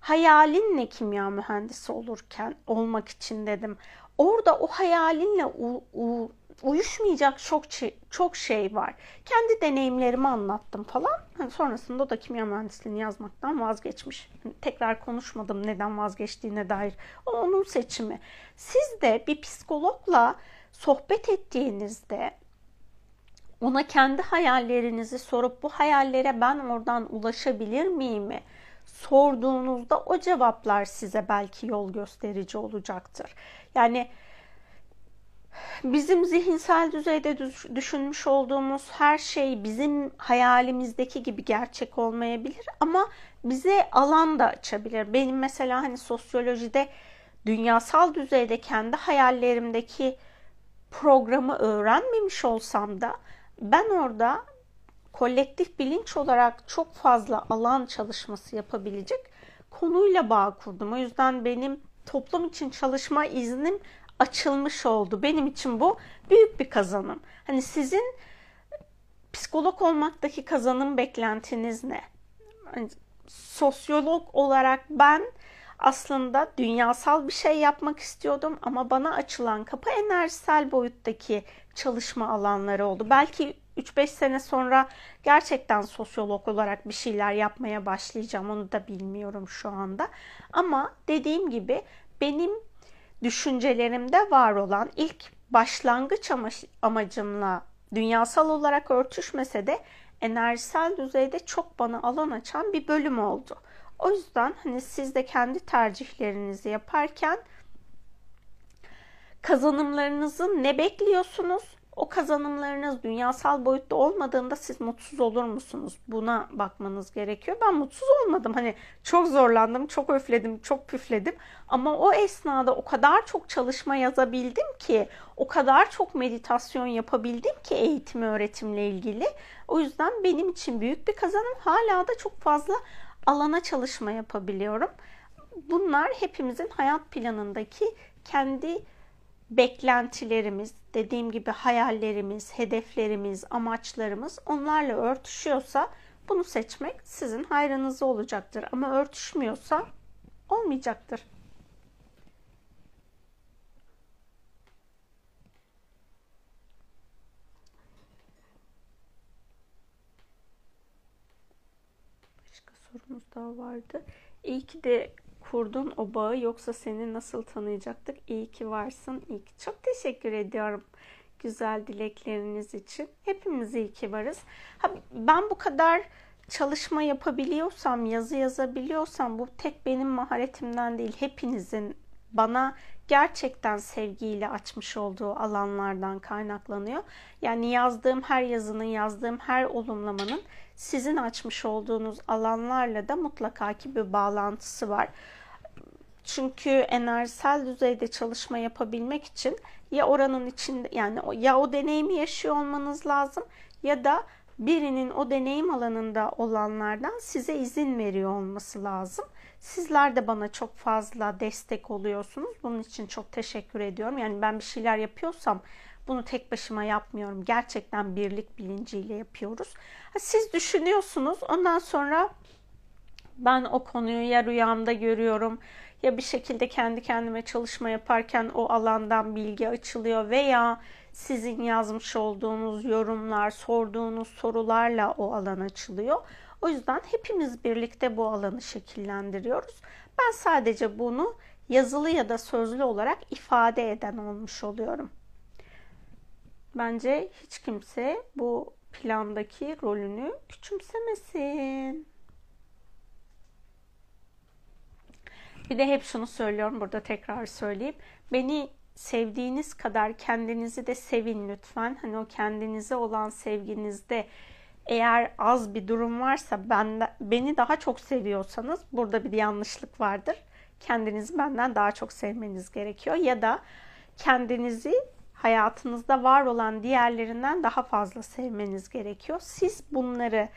hayalin 0.00 0.76
ne 0.76 0.88
kimya 0.88 1.30
mühendisi 1.30 1.92
olurken 1.92 2.54
olmak 2.66 3.08
için 3.08 3.46
dedim. 3.46 3.78
Orada 4.18 4.58
o 4.58 4.66
hayalinle 4.66 5.46
u, 5.46 5.84
u, 5.94 6.32
uyuşmayacak 6.62 7.38
çok 7.38 7.64
çok 8.10 8.36
şey 8.36 8.74
var. 8.74 8.94
Kendi 9.24 9.60
deneyimlerimi 9.60 10.28
anlattım 10.28 10.84
falan. 10.84 11.20
Yani 11.40 11.50
sonrasında 11.50 12.02
o 12.02 12.10
da 12.10 12.18
kimya 12.18 12.44
mühendisliğini 12.44 13.00
yazmaktan 13.00 13.60
vazgeçmiş. 13.60 14.30
Yani 14.44 14.54
tekrar 14.60 15.04
konuşmadım 15.04 15.66
neden 15.66 15.98
vazgeçtiğine 15.98 16.68
dair. 16.68 16.94
O 17.26 17.30
onun 17.30 17.62
seçimi. 17.62 18.20
Siz 18.56 19.02
de 19.02 19.24
bir 19.26 19.40
psikologla 19.40 20.36
sohbet 20.72 21.28
ettiğinizde 21.28 22.34
ona 23.60 23.86
kendi 23.86 24.22
hayallerinizi 24.22 25.18
sorup 25.18 25.62
bu 25.62 25.68
hayallere 25.68 26.40
ben 26.40 26.58
oradan 26.58 27.14
ulaşabilir 27.14 27.86
miyim 27.86 28.30
sorduğunuzda 28.84 30.00
o 30.00 30.18
cevaplar 30.18 30.84
size 30.84 31.28
belki 31.28 31.66
yol 31.66 31.92
gösterici 31.92 32.58
olacaktır. 32.58 33.34
Yani 33.74 34.08
bizim 35.84 36.24
zihinsel 36.24 36.92
düzeyde 36.92 37.38
düşünmüş 37.74 38.26
olduğumuz 38.26 38.90
her 38.90 39.18
şey 39.18 39.64
bizim 39.64 40.10
hayalimizdeki 40.16 41.22
gibi 41.22 41.44
gerçek 41.44 41.98
olmayabilir 41.98 42.66
ama 42.80 43.08
bize 43.44 43.90
alan 43.92 44.38
da 44.38 44.46
açabilir. 44.46 45.12
Benim 45.12 45.38
mesela 45.38 45.82
hani 45.82 45.98
sosyolojide 45.98 46.88
dünyasal 47.46 48.14
düzeyde 48.14 48.60
kendi 48.60 48.96
hayallerimdeki 48.96 50.16
programı 50.90 51.56
öğrenmemiş 51.56 52.44
olsam 52.44 53.00
da 53.00 53.16
ben 53.60 53.90
orada 53.90 54.44
kolektif 55.12 55.78
bilinç 55.78 56.16
olarak 56.16 56.68
çok 56.68 56.94
fazla 56.94 57.46
alan 57.50 57.86
çalışması 57.86 58.56
yapabilecek 58.56 59.20
konuyla 59.70 60.30
bağ 60.30 60.50
kurdum. 60.50 60.92
O 60.92 60.96
yüzden 60.96 61.44
benim 61.44 61.80
toplum 62.06 62.44
için 62.44 62.70
çalışma 62.70 63.26
iznim 63.26 63.78
açılmış 64.18 64.86
oldu. 64.86 65.22
Benim 65.22 65.46
için 65.46 65.80
bu 65.80 65.98
büyük 66.30 66.60
bir 66.60 66.70
kazanım. 66.70 67.20
Hani 67.46 67.62
sizin 67.62 68.14
psikolog 69.32 69.82
olmaktaki 69.82 70.44
kazanım 70.44 70.96
beklentiniz 70.96 71.84
ne? 71.84 72.00
Hani 72.74 72.88
sosyolog 73.28 74.22
olarak 74.32 74.84
ben 74.90 75.22
aslında 75.78 76.52
dünyasal 76.58 77.28
bir 77.28 77.32
şey 77.32 77.58
yapmak 77.58 77.98
istiyordum 77.98 78.58
ama 78.62 78.90
bana 78.90 79.14
açılan 79.14 79.64
kapı 79.64 79.90
enerjisel 79.90 80.72
boyuttaki 80.72 81.44
çalışma 81.74 82.28
alanları 82.28 82.86
oldu. 82.86 83.06
Belki 83.10 83.56
3-5 83.76 84.06
sene 84.06 84.40
sonra 84.40 84.88
gerçekten 85.22 85.82
sosyolog 85.82 86.48
olarak 86.48 86.88
bir 86.88 86.94
şeyler 86.94 87.32
yapmaya 87.32 87.86
başlayacağım. 87.86 88.50
Onu 88.50 88.72
da 88.72 88.86
bilmiyorum 88.86 89.48
şu 89.48 89.68
anda. 89.68 90.08
Ama 90.52 90.94
dediğim 91.08 91.50
gibi 91.50 91.82
benim 92.20 92.50
düşüncelerimde 93.22 94.30
var 94.30 94.52
olan 94.52 94.90
ilk 94.96 95.32
başlangıç 95.50 96.30
amacımla 96.82 97.62
dünyasal 97.94 98.50
olarak 98.50 98.90
örtüşmese 98.90 99.66
de 99.66 99.78
enerjisel 100.20 100.96
düzeyde 100.96 101.38
çok 101.38 101.78
bana 101.78 102.02
alan 102.02 102.30
açan 102.30 102.72
bir 102.72 102.88
bölüm 102.88 103.18
oldu. 103.18 103.56
O 103.98 104.10
yüzden 104.10 104.54
hani 104.62 104.80
siz 104.80 105.14
de 105.14 105.26
kendi 105.26 105.60
tercihlerinizi 105.60 106.68
yaparken 106.68 107.38
kazanımlarınızı 109.42 110.62
ne 110.62 110.78
bekliyorsunuz? 110.78 111.75
O 111.96 112.08
kazanımlarınız 112.08 113.02
dünyasal 113.02 113.64
boyutta 113.64 113.96
olmadığında 113.96 114.56
siz 114.56 114.80
mutsuz 114.80 115.20
olur 115.20 115.44
musunuz? 115.44 115.98
Buna 116.08 116.48
bakmanız 116.50 117.12
gerekiyor. 117.12 117.56
Ben 117.60 117.74
mutsuz 117.74 118.08
olmadım. 118.24 118.52
Hani 118.52 118.74
çok 119.02 119.28
zorlandım, 119.28 119.86
çok 119.86 120.10
öfledim, 120.10 120.58
çok 120.58 120.88
püfledim. 120.88 121.34
Ama 121.68 121.98
o 121.98 122.12
esnada 122.12 122.74
o 122.76 122.84
kadar 122.84 123.26
çok 123.26 123.48
çalışma 123.48 123.96
yazabildim 123.96 124.66
ki, 124.78 125.08
o 125.36 125.46
kadar 125.46 125.90
çok 125.90 126.14
meditasyon 126.14 126.86
yapabildim 126.86 127.54
ki 127.64 127.74
eğitim 127.74 128.22
öğretimle 128.22 128.88
ilgili. 128.88 129.26
O 129.68 129.80
yüzden 129.80 130.24
benim 130.24 130.48
için 130.48 130.80
büyük 130.80 131.08
bir 131.08 131.16
kazanım. 131.16 131.54
Hala 131.58 132.08
da 132.08 132.18
çok 132.18 132.40
fazla 132.40 132.74
alana 133.26 133.62
çalışma 133.62 134.10
yapabiliyorum. 134.10 134.90
Bunlar 135.70 136.12
hepimizin 136.20 136.68
hayat 136.68 137.10
planındaki 137.10 137.84
kendi 138.24 138.84
beklentilerimiz, 139.50 140.74
dediğim 140.94 141.30
gibi 141.30 141.50
hayallerimiz, 141.50 142.52
hedeflerimiz, 142.52 143.44
amaçlarımız 143.50 144.38
onlarla 144.46 144.94
örtüşüyorsa 144.96 145.90
bunu 146.28 146.44
seçmek 146.44 147.00
sizin 147.04 147.44
hayrınıza 147.44 148.06
olacaktır. 148.06 148.64
Ama 148.72 149.00
örtüşmüyorsa 149.00 149.86
olmayacaktır. 150.48 151.20
Başka 162.50 162.74
sorumuz 162.74 163.22
daha 163.34 163.58
vardı. 163.58 164.02
İyi 164.44 164.66
ki 164.66 164.84
de 164.84 165.12
kurdun 165.56 165.92
o 165.96 166.14
bağı 166.14 166.38
yoksa 166.38 166.72
seni 166.72 167.12
nasıl 167.12 167.42
tanıyacaktık? 167.42 168.16
İyi 168.28 168.50
ki 168.50 168.70
varsın. 168.70 169.22
İyi 169.28 169.44
ki. 169.44 169.52
Çok 169.58 169.82
teşekkür 169.82 170.32
ediyorum 170.32 170.84
güzel 171.38 171.86
dilekleriniz 171.86 172.74
için. 172.74 173.08
Hepimiz 173.22 173.74
iyi 173.74 173.92
ki 173.92 174.12
varız. 174.12 174.38
Ha, 174.78 174.90
ben 175.12 175.50
bu 175.50 175.58
kadar 175.58 176.02
çalışma 176.48 177.02
yapabiliyorsam, 177.02 178.06
yazı 178.06 178.36
yazabiliyorsam 178.36 179.38
bu 179.38 179.48
tek 179.58 179.86
benim 179.86 180.08
maharetimden 180.08 180.98
değil. 180.98 181.16
Hepinizin 181.20 181.96
bana 182.32 182.76
gerçekten 183.08 183.76
sevgiyle 183.76 184.48
açmış 184.48 184.96
olduğu 184.96 185.30
alanlardan 185.30 186.18
kaynaklanıyor. 186.18 187.02
Yani 187.42 187.70
yazdığım 187.70 188.22
her 188.22 188.42
yazının, 188.42 188.84
yazdığım 188.84 189.38
her 189.38 189.64
olumlamanın 189.64 190.42
sizin 190.74 191.16
açmış 191.16 191.64
olduğunuz 191.64 192.18
alanlarla 192.28 193.08
da 193.08 193.16
mutlaka 193.16 193.72
ki 193.72 193.94
bir 193.94 194.12
bağlantısı 194.12 194.88
var. 194.88 195.08
Çünkü 196.26 196.70
enerjisel 196.70 197.66
düzeyde 197.66 198.06
çalışma 198.06 198.58
yapabilmek 198.58 199.24
için 199.24 199.58
ya 199.90 200.06
oranın 200.06 200.46
içinde 200.46 200.88
yani 200.92 201.20
ya 201.44 201.58
o 201.58 201.72
deneyimi 201.72 202.14
yaşıyor 202.14 202.56
olmanız 202.56 203.06
lazım 203.06 203.44
ya 203.82 204.04
da 204.04 204.22
birinin 204.58 205.10
o 205.10 205.30
deneyim 205.30 205.74
alanında 205.74 206.32
olanlardan 206.38 207.18
size 207.20 207.54
izin 207.56 207.98
veriyor 207.98 208.30
olması 208.30 208.84
lazım. 208.84 209.24
Sizler 209.60 210.16
de 210.16 210.26
bana 210.26 210.52
çok 210.52 210.76
fazla 210.76 211.40
destek 211.40 211.90
oluyorsunuz. 211.90 212.56
Bunun 212.62 212.80
için 212.80 213.06
çok 213.06 213.32
teşekkür 213.32 213.80
ediyorum. 213.80 214.18
Yani 214.18 214.42
ben 214.42 214.58
bir 214.58 214.64
şeyler 214.64 214.98
yapıyorsam 214.98 215.62
bunu 216.08 216.24
tek 216.24 216.52
başıma 216.52 216.84
yapmıyorum. 216.84 217.44
Gerçekten 217.44 218.16
birlik 218.16 218.58
bilinciyle 218.58 219.14
yapıyoruz. 219.14 219.74
Siz 220.18 220.52
düşünüyorsunuz. 220.52 221.38
Ondan 221.48 221.78
sonra 221.78 222.30
ben 223.36 223.64
o 223.64 223.84
konuyu 223.84 224.30
ya 224.30 224.44
rüyamda 224.44 224.92
görüyorum 224.92 225.58
ya 226.02 226.16
bir 226.16 226.22
şekilde 226.22 226.68
kendi 226.68 227.02
kendime 227.02 227.42
çalışma 227.42 227.90
yaparken 227.90 228.50
o 228.54 228.72
alandan 228.72 229.36
bilgi 229.36 229.68
açılıyor 229.68 230.30
veya 230.30 230.80
sizin 231.12 231.62
yazmış 231.62 232.16
olduğunuz 232.16 232.84
yorumlar, 232.84 233.50
sorduğunuz 233.50 234.28
sorularla 234.28 235.10
o 235.18 235.34
alan 235.34 235.60
açılıyor. 235.60 236.22
O 236.62 236.68
yüzden 236.68 237.00
hepimiz 237.10 237.64
birlikte 237.64 238.16
bu 238.16 238.26
alanı 238.26 238.62
şekillendiriyoruz. 238.62 239.74
Ben 240.18 240.30
sadece 240.30 240.98
bunu 240.98 241.34
yazılı 241.68 242.10
ya 242.10 242.28
da 242.28 242.38
sözlü 242.38 242.84
olarak 242.84 243.18
ifade 243.32 243.92
eden 243.92 244.16
olmuş 244.16 244.64
oluyorum. 244.64 245.10
Bence 246.74 247.30
hiç 247.42 247.58
kimse 247.58 248.22
bu 248.36 248.74
plandaki 248.92 249.76
rolünü 249.82 250.32
küçümsemesin. 250.48 252.15
Bir 255.70 255.78
de 255.78 255.86
hep 255.86 256.02
şunu 256.02 256.26
söylüyorum 256.26 256.80
burada 256.80 257.00
tekrar 257.00 257.46
söyleyeyim. 257.46 257.94
Beni 258.32 258.70
sevdiğiniz 258.94 259.74
kadar 259.74 260.18
kendinizi 260.18 260.86
de 260.86 260.94
sevin 260.94 261.48
lütfen. 261.48 261.98
Hani 262.02 262.18
o 262.18 262.26
kendinize 262.26 262.96
olan 262.96 263.30
sevginizde 263.30 264.26
eğer 264.86 265.30
az 265.38 265.74
bir 265.74 265.88
durum 265.88 266.20
varsa 266.20 266.70
ben 266.70 267.00
de, 267.00 267.08
beni 267.20 267.56
daha 267.56 267.76
çok 267.76 268.00
seviyorsanız 268.00 268.80
burada 268.92 269.24
bir 269.24 269.32
yanlışlık 269.32 270.00
vardır. 270.00 270.36
Kendinizi 270.80 271.38
benden 271.38 271.74
daha 271.74 271.92
çok 271.92 272.12
sevmeniz 272.12 272.70
gerekiyor 272.70 273.16
ya 273.16 273.42
da 273.42 273.58
kendinizi 274.16 274.94
hayatınızda 275.34 276.22
var 276.22 276.46
olan 276.46 276.82
diğerlerinden 276.82 277.62
daha 277.62 277.82
fazla 277.82 278.22
sevmeniz 278.22 278.88
gerekiyor. 278.88 279.40
Siz 279.42 279.82
bunları 279.92 280.48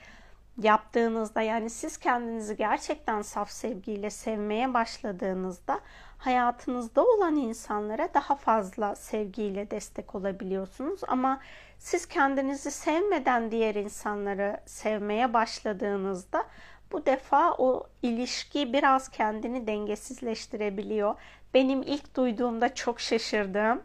yaptığınızda 0.63 1.41
yani 1.41 1.69
siz 1.69 1.97
kendinizi 1.97 2.57
gerçekten 2.57 3.21
saf 3.21 3.49
sevgiyle 3.49 4.09
sevmeye 4.09 4.73
başladığınızda 4.73 5.79
hayatınızda 6.17 7.03
olan 7.03 7.35
insanlara 7.35 8.13
daha 8.13 8.35
fazla 8.35 8.95
sevgiyle 8.95 9.71
destek 9.71 10.15
olabiliyorsunuz 10.15 11.01
ama 11.07 11.39
siz 11.77 12.05
kendinizi 12.05 12.71
sevmeden 12.71 13.51
diğer 13.51 13.75
insanları 13.75 14.59
sevmeye 14.65 15.33
başladığınızda 15.33 16.45
bu 16.91 17.05
defa 17.05 17.53
o 17.53 17.87
ilişki 18.01 18.73
biraz 18.73 19.09
kendini 19.09 19.67
dengesizleştirebiliyor. 19.67 21.15
Benim 21.53 21.81
ilk 21.81 22.15
duyduğumda 22.15 22.75
çok 22.75 22.99
şaşırdım. 22.99 23.81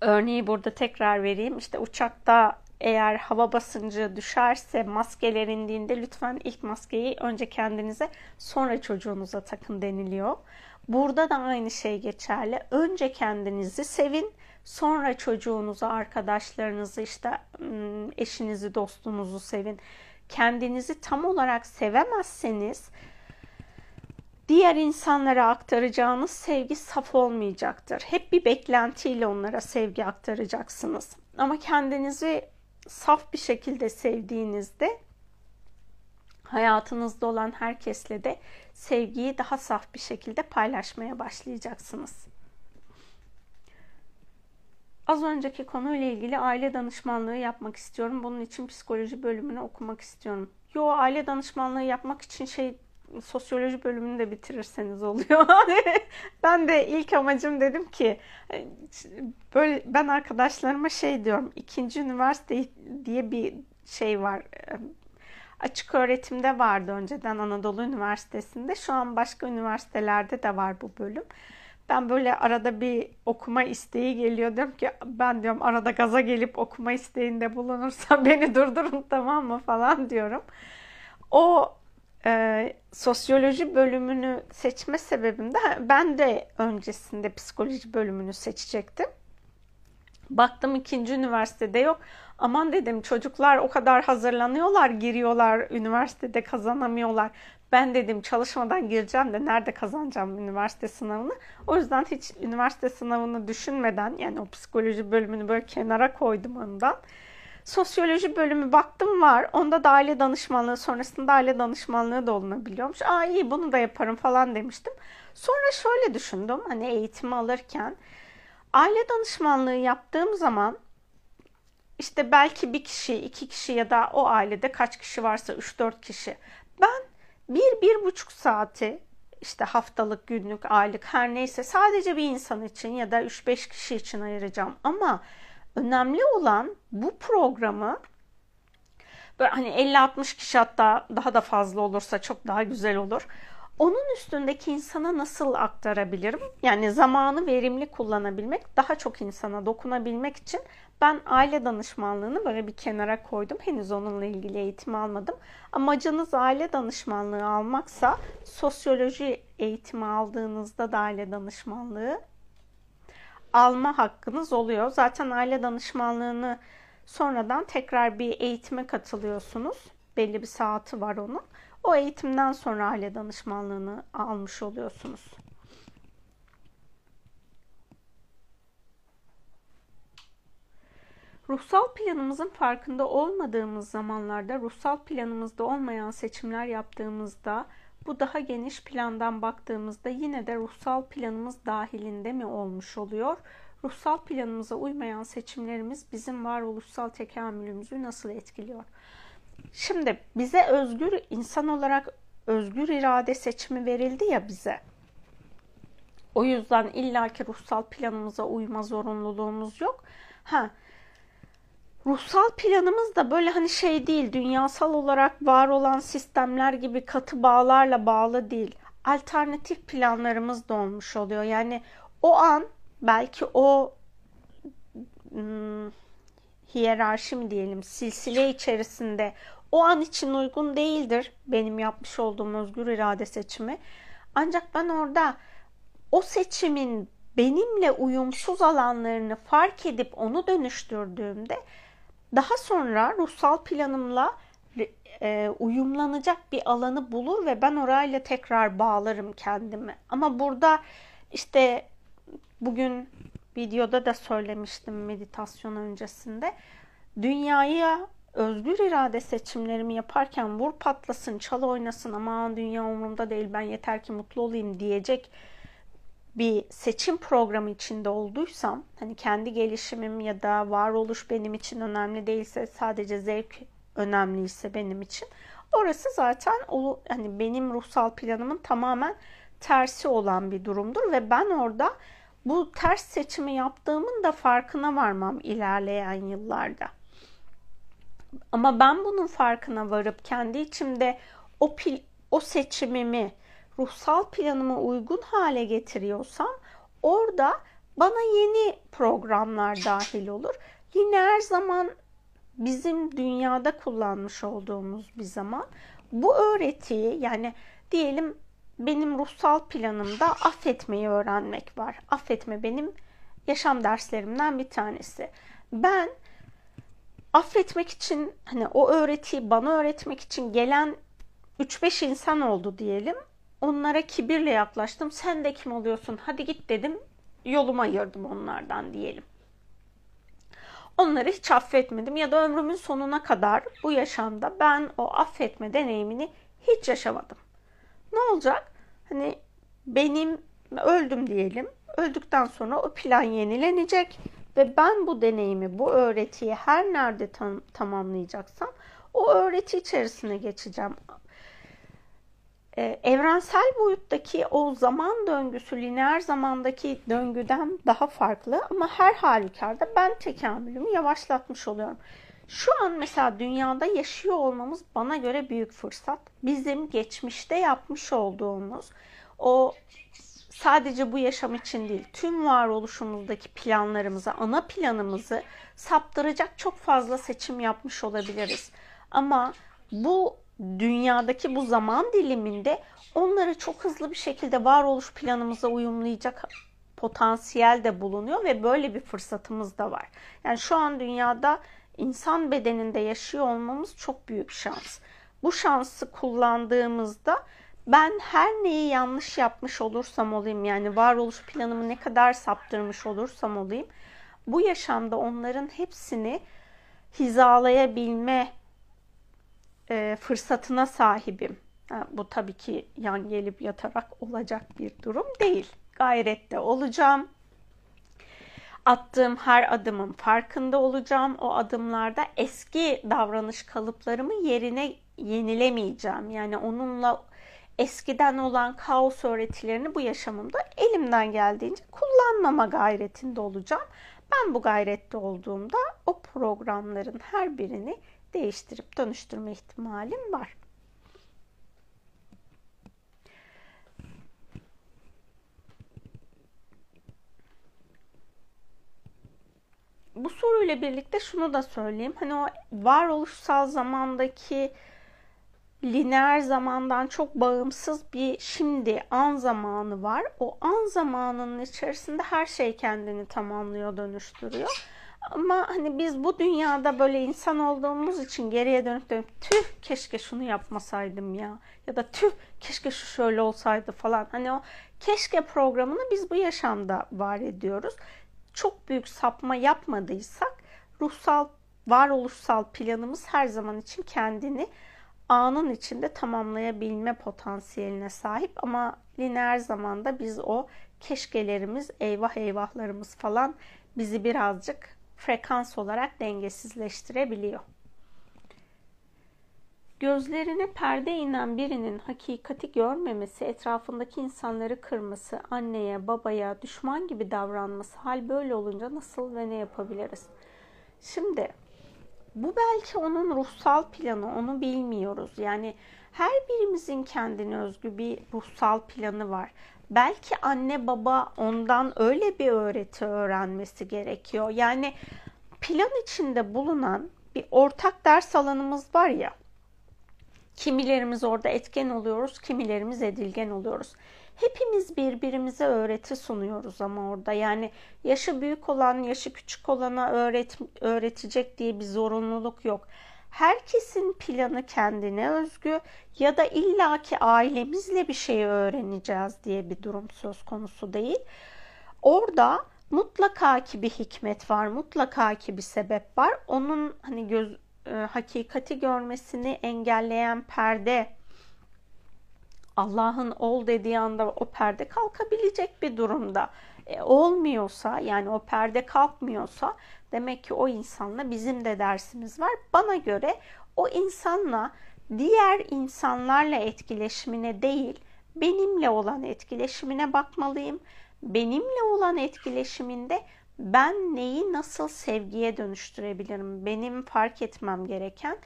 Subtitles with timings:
[0.00, 1.58] Örneği burada tekrar vereyim.
[1.58, 8.08] İşte uçakta eğer hava basıncı düşerse maskeler indiğinde lütfen ilk maskeyi önce kendinize
[8.38, 10.36] sonra çocuğunuza takın deniliyor.
[10.88, 12.60] Burada da aynı şey geçerli.
[12.70, 14.32] Önce kendinizi sevin,
[14.64, 17.30] sonra çocuğunuzu, arkadaşlarınızı, işte
[18.16, 19.80] eşinizi, dostunuzu sevin.
[20.28, 22.90] Kendinizi tam olarak sevemezseniz
[24.48, 28.00] diğer insanlara aktaracağınız sevgi saf olmayacaktır.
[28.00, 31.16] Hep bir beklentiyle onlara sevgi aktaracaksınız.
[31.38, 32.44] Ama kendinizi
[32.88, 34.98] saf bir şekilde sevdiğinizde
[36.44, 38.38] hayatınızda olan herkesle de
[38.74, 42.26] sevgiyi daha saf bir şekilde paylaşmaya başlayacaksınız.
[45.06, 48.22] Az önceki konuyla ilgili aile danışmanlığı yapmak istiyorum.
[48.22, 50.50] Bunun için psikoloji bölümünü okumak istiyorum.
[50.74, 52.78] Yo aile danışmanlığı yapmak için şey
[53.24, 55.46] sosyoloji bölümünü de bitirirseniz oluyor.
[56.42, 58.20] ben de ilk amacım dedim ki
[59.54, 62.64] böyle ben arkadaşlarıma şey diyorum ikinci üniversite
[63.04, 63.54] diye bir
[63.86, 64.42] şey var.
[65.60, 68.74] Açık öğretimde vardı önceden Anadolu Üniversitesi'nde.
[68.74, 71.24] Şu an başka üniversitelerde de var bu bölüm.
[71.88, 74.56] Ben böyle arada bir okuma isteği geliyor.
[74.56, 80.10] Diyorum ki ben diyorum arada gaza gelip okuma isteğinde bulunursam beni durdurun tamam mı falan
[80.10, 80.42] diyorum.
[81.30, 81.75] O
[82.26, 89.06] e, sosyoloji bölümünü seçme sebebim de ben de öncesinde psikoloji bölümünü seçecektim.
[90.30, 92.00] Baktım ikinci üniversitede yok.
[92.38, 97.30] Aman dedim çocuklar o kadar hazırlanıyorlar, giriyorlar, üniversitede kazanamıyorlar.
[97.72, 101.32] ben dedim çalışmadan gireceğim de nerede kazanacağım üniversite sınavını.
[101.66, 106.96] O yüzden hiç üniversite sınavını düşünmeden yani o psikoloji bölümünü böyle kenara koydum ondan.
[107.66, 109.50] Sosyoloji bölümü baktım var.
[109.52, 113.02] Onda da aile danışmanlığı sonrasında aile danışmanlığı da olunabiliyormuş.
[113.02, 114.92] Aa iyi bunu da yaparım falan demiştim.
[115.34, 117.96] Sonra şöyle düşündüm hani eğitimi alırken
[118.72, 120.78] aile danışmanlığı yaptığım zaman
[121.98, 126.00] işte belki bir kişi, iki kişi ya da o ailede kaç kişi varsa üç dört
[126.00, 126.36] kişi.
[126.80, 127.02] Ben
[127.48, 128.98] bir, bir buçuk saati
[129.40, 133.96] işte haftalık, günlük, aylık her neyse sadece bir insan için ya da üç beş kişi
[133.96, 134.76] için ayıracağım.
[134.84, 135.22] Ama
[135.76, 138.00] önemli olan bu programı
[139.38, 143.26] böyle hani 50-60 kişi hatta daha da fazla olursa çok daha güzel olur.
[143.78, 146.40] Onun üstündeki insana nasıl aktarabilirim?
[146.62, 150.60] Yani zamanı verimli kullanabilmek, daha çok insana dokunabilmek için
[151.00, 153.58] ben aile danışmanlığını böyle bir kenara koydum.
[153.60, 155.36] Henüz onunla ilgili eğitim almadım.
[155.72, 162.20] Amacınız aile danışmanlığı almaksa sosyoloji eğitimi aldığınızda da aile danışmanlığı
[163.52, 164.90] alma hakkınız oluyor.
[164.90, 166.58] Zaten aile danışmanlığını
[167.06, 169.84] sonradan tekrar bir eğitime katılıyorsunuz.
[170.16, 171.42] Belli bir saati var onun.
[171.84, 175.24] O eğitimden sonra aile danışmanlığını almış oluyorsunuz.
[181.48, 187.66] Ruhsal planımızın farkında olmadığımız zamanlarda, ruhsal planımızda olmayan seçimler yaptığımızda,
[188.06, 193.36] bu daha geniş plandan baktığımızda yine de ruhsal planımız dahilinde mi olmuş oluyor?
[193.84, 198.84] Ruhsal planımıza uymayan seçimlerimiz bizim varoluşsal tekamülümüzü nasıl etkiliyor?
[199.72, 202.08] Şimdi bize özgür insan olarak
[202.46, 204.80] özgür irade seçimi verildi ya bize.
[206.34, 210.04] O yüzden illaki ruhsal planımıza uyma zorunluluğumuz yok.
[210.44, 210.70] Ha,
[212.06, 218.06] ruhsal planımız da böyle hani şey değil, dünyasal olarak var olan sistemler gibi katı bağlarla
[218.06, 218.74] bağlı değil.
[219.04, 221.42] Alternatif planlarımız da olmuş oluyor.
[221.42, 221.82] Yani
[222.22, 222.66] o an
[223.02, 223.94] belki o
[225.30, 225.90] hmm,
[226.74, 229.34] hiyerarşi mi diyelim, silsile içerisinde
[229.72, 233.78] o an için uygun değildir benim yapmış olduğum özgür irade seçimi.
[234.34, 235.36] Ancak ben orada
[236.12, 241.56] o seçimin benimle uyumsuz alanlarını fark edip onu dönüştürdüğümde
[242.36, 244.36] daha sonra ruhsal planımla
[245.22, 249.96] e, uyumlanacak bir alanı bulur ve ben orayla tekrar bağlarım kendimi.
[250.08, 250.78] Ama burada
[251.32, 251.88] işte
[252.60, 253.08] bugün
[253.56, 256.52] videoda da söylemiştim meditasyon öncesinde.
[257.22, 264.02] Dünyaya özgür irade seçimlerimi yaparken vur patlasın, çal oynasın aman dünya umurumda değil ben yeter
[264.02, 265.30] ki mutlu olayım diyecek
[266.36, 272.66] bir seçim programı içinde olduysam hani kendi gelişimim ya da varoluş benim için önemli değilse
[272.66, 273.58] sadece zevk
[273.96, 275.28] önemliyse benim için
[275.72, 279.16] orası zaten o hani benim ruhsal planımın tamamen
[279.60, 281.92] tersi olan bir durumdur ve ben orada
[282.44, 286.88] bu ters seçimi yaptığımın da farkına varmam ilerleyen yıllarda.
[288.52, 291.18] Ama ben bunun farkına varıp kendi içimde
[291.60, 291.98] o pil,
[292.30, 293.32] o seçimimi
[293.78, 296.50] ruhsal planıma uygun hale getiriyorsam
[297.02, 297.60] orada
[297.96, 300.54] bana yeni programlar dahil olur.
[300.96, 301.90] Lineer zaman
[302.58, 305.66] bizim dünyada kullanmış olduğumuz bir zaman.
[306.12, 307.54] Bu öğretiyi yani
[307.90, 308.38] diyelim
[308.78, 311.98] benim ruhsal planımda affetmeyi öğrenmek var.
[312.08, 312.92] Affetme benim
[313.46, 315.30] yaşam derslerimden bir tanesi.
[315.72, 316.10] Ben
[317.32, 320.96] affetmek için hani o öğretiyi bana öğretmek için gelen
[321.60, 323.16] 3-5 insan oldu diyelim.
[323.60, 325.12] Onlara kibirle yaklaştım.
[325.12, 326.18] Sen de kim oluyorsun?
[326.22, 326.98] Hadi git dedim.
[327.44, 329.24] Yolumu ayırdım onlardan diyelim.
[330.98, 336.30] Onları hiç affetmedim ya da ömrümün sonuna kadar bu yaşamda ben o affetme deneyimini
[336.68, 337.36] hiç yaşamadım.
[338.12, 338.72] Ne olacak?
[339.08, 339.38] Hani
[339.86, 340.38] benim
[340.70, 341.68] öldüm diyelim.
[341.96, 344.18] Öldükten sonra o plan yenilenecek
[344.56, 348.72] ve ben bu deneyimi, bu öğretiyi her nerede tam, tamamlayacaksam
[349.14, 350.96] o öğreti içerisine geçeceğim.
[352.78, 360.18] Ee, evrensel boyuttaki o zaman döngüsü lineer zamandaki döngüden daha farklı ama her halükarda ben
[360.18, 361.96] tekamülümü yavaşlatmış oluyorum.
[362.48, 366.18] Şu an mesela dünyada yaşıyor olmamız bana göre büyük fırsat.
[366.42, 368.90] Bizim geçmişte yapmış olduğumuz
[369.38, 369.74] o
[370.50, 375.42] sadece bu yaşam için değil, tüm varoluşumuzdaki planlarımızı, ana planımızı
[375.76, 378.70] saptıracak çok fazla seçim yapmış olabiliriz.
[379.10, 379.52] Ama
[379.92, 382.82] bu dünyadaki bu zaman diliminde
[383.14, 386.48] onları çok hızlı bir şekilde varoluş planımıza uyumlayacak
[386.96, 390.08] potansiyel de bulunuyor ve böyle bir fırsatımız da var.
[390.44, 391.60] Yani şu an dünyada
[391.96, 394.98] insan bedeninde yaşıyor olmamız çok büyük şans.
[395.42, 397.42] Bu şansı kullandığımızda
[397.86, 403.86] ben her neyi yanlış yapmış olursam olayım yani varoluş planımı ne kadar saptırmış olursam olayım
[404.46, 406.40] bu yaşamda onların hepsini
[407.18, 408.52] hizalayabilme
[409.90, 411.56] e, fırsatına sahibim.
[411.88, 415.72] Ha, bu tabii ki yan gelip yatarak olacak bir durum değil.
[415.92, 417.28] Gayrette olacağım.
[418.84, 421.36] Attığım her adımın farkında olacağım.
[421.40, 426.30] O adımlarda eski davranış kalıplarımı yerine yenilemeyeceğim.
[426.30, 427.22] Yani onunla
[427.78, 433.86] eskiden olan kaos öğretilerini bu yaşamımda elimden geldiğince kullanmama gayretinde olacağım.
[434.32, 437.96] Ben bu gayrette olduğumda o programların her birini
[438.36, 440.56] değiştirip dönüştürme ihtimalim var.
[450.14, 452.14] Bu soruyla birlikte şunu da söyleyeyim.
[452.20, 454.72] Hani o varoluşsal zamandaki
[455.84, 460.22] lineer zamandan çok bağımsız bir şimdi an zamanı var.
[460.40, 464.88] O an zamanının içerisinde her şey kendini tamamlıyor, dönüştürüyor.
[465.30, 470.42] Ama hani biz bu dünyada böyle insan olduğumuz için geriye dönüp dönüp tüh keşke şunu
[470.42, 472.30] yapmasaydım ya ya da tüh
[472.60, 474.26] keşke şu şöyle olsaydı falan.
[474.32, 474.62] Hani o
[475.00, 477.96] keşke programını biz bu yaşamda var ediyoruz.
[478.54, 480.56] Çok büyük sapma yapmadıysak
[481.00, 481.48] ruhsal
[481.86, 484.68] varoluşsal planımız her zaman için kendini
[485.28, 490.66] anın içinde tamamlayabilme potansiyeline sahip ama lineer zamanda biz o
[491.00, 493.54] keşkelerimiz, eyvah eyvahlarımız falan
[493.96, 497.60] bizi birazcık frekans olarak dengesizleştirebiliyor.
[500.00, 508.28] Gözlerine perde inen birinin hakikati görmemesi, etrafındaki insanları kırması, anneye, babaya, düşman gibi davranması, hal
[508.28, 510.26] böyle olunca nasıl ve ne yapabiliriz?
[511.00, 511.48] Şimdi
[512.34, 515.38] bu belki onun ruhsal planı, onu bilmiyoruz.
[515.38, 515.74] Yani
[516.12, 519.50] her birimizin kendine özgü bir ruhsal planı var.
[519.90, 524.50] Belki anne baba ondan öyle bir öğreti öğrenmesi gerekiyor.
[524.50, 524.94] Yani
[525.60, 529.34] plan içinde bulunan bir ortak ders alanımız var ya.
[530.56, 533.92] Kimilerimiz orada etken oluyoruz, kimilerimiz edilgen oluyoruz.
[534.36, 537.70] Hepimiz birbirimize öğreti sunuyoruz ama orada yani
[538.04, 542.88] yaşı büyük olan, yaşı küçük olana öğret öğretecek diye bir zorunluluk yok.
[543.30, 545.80] Herkesin planı kendine özgü
[546.18, 551.18] ya da illaki ailemizle bir şey öğreneceğiz diye bir durum söz konusu değil.
[552.02, 556.38] Orada mutlaka ki bir hikmet var, mutlaka ki bir sebep var.
[556.46, 561.16] Onun hani göz e, hakikati görmesini engelleyen perde
[562.76, 566.50] Allah'ın ol dediği anda o perde kalkabilecek bir durumda.
[566.86, 569.76] E, olmuyorsa yani o perde kalkmıyorsa
[570.12, 572.50] demek ki o insanla bizim de dersimiz var.
[572.72, 573.34] Bana göre
[573.76, 574.72] o insanla
[575.18, 578.00] diğer insanlarla etkileşimine değil
[578.36, 580.80] benimle olan etkileşimine bakmalıyım.
[581.22, 583.22] Benimle olan etkileşiminde
[583.58, 586.66] ben neyi nasıl sevgiye dönüştürebilirim?
[586.66, 588.38] Benim fark etmem gereken,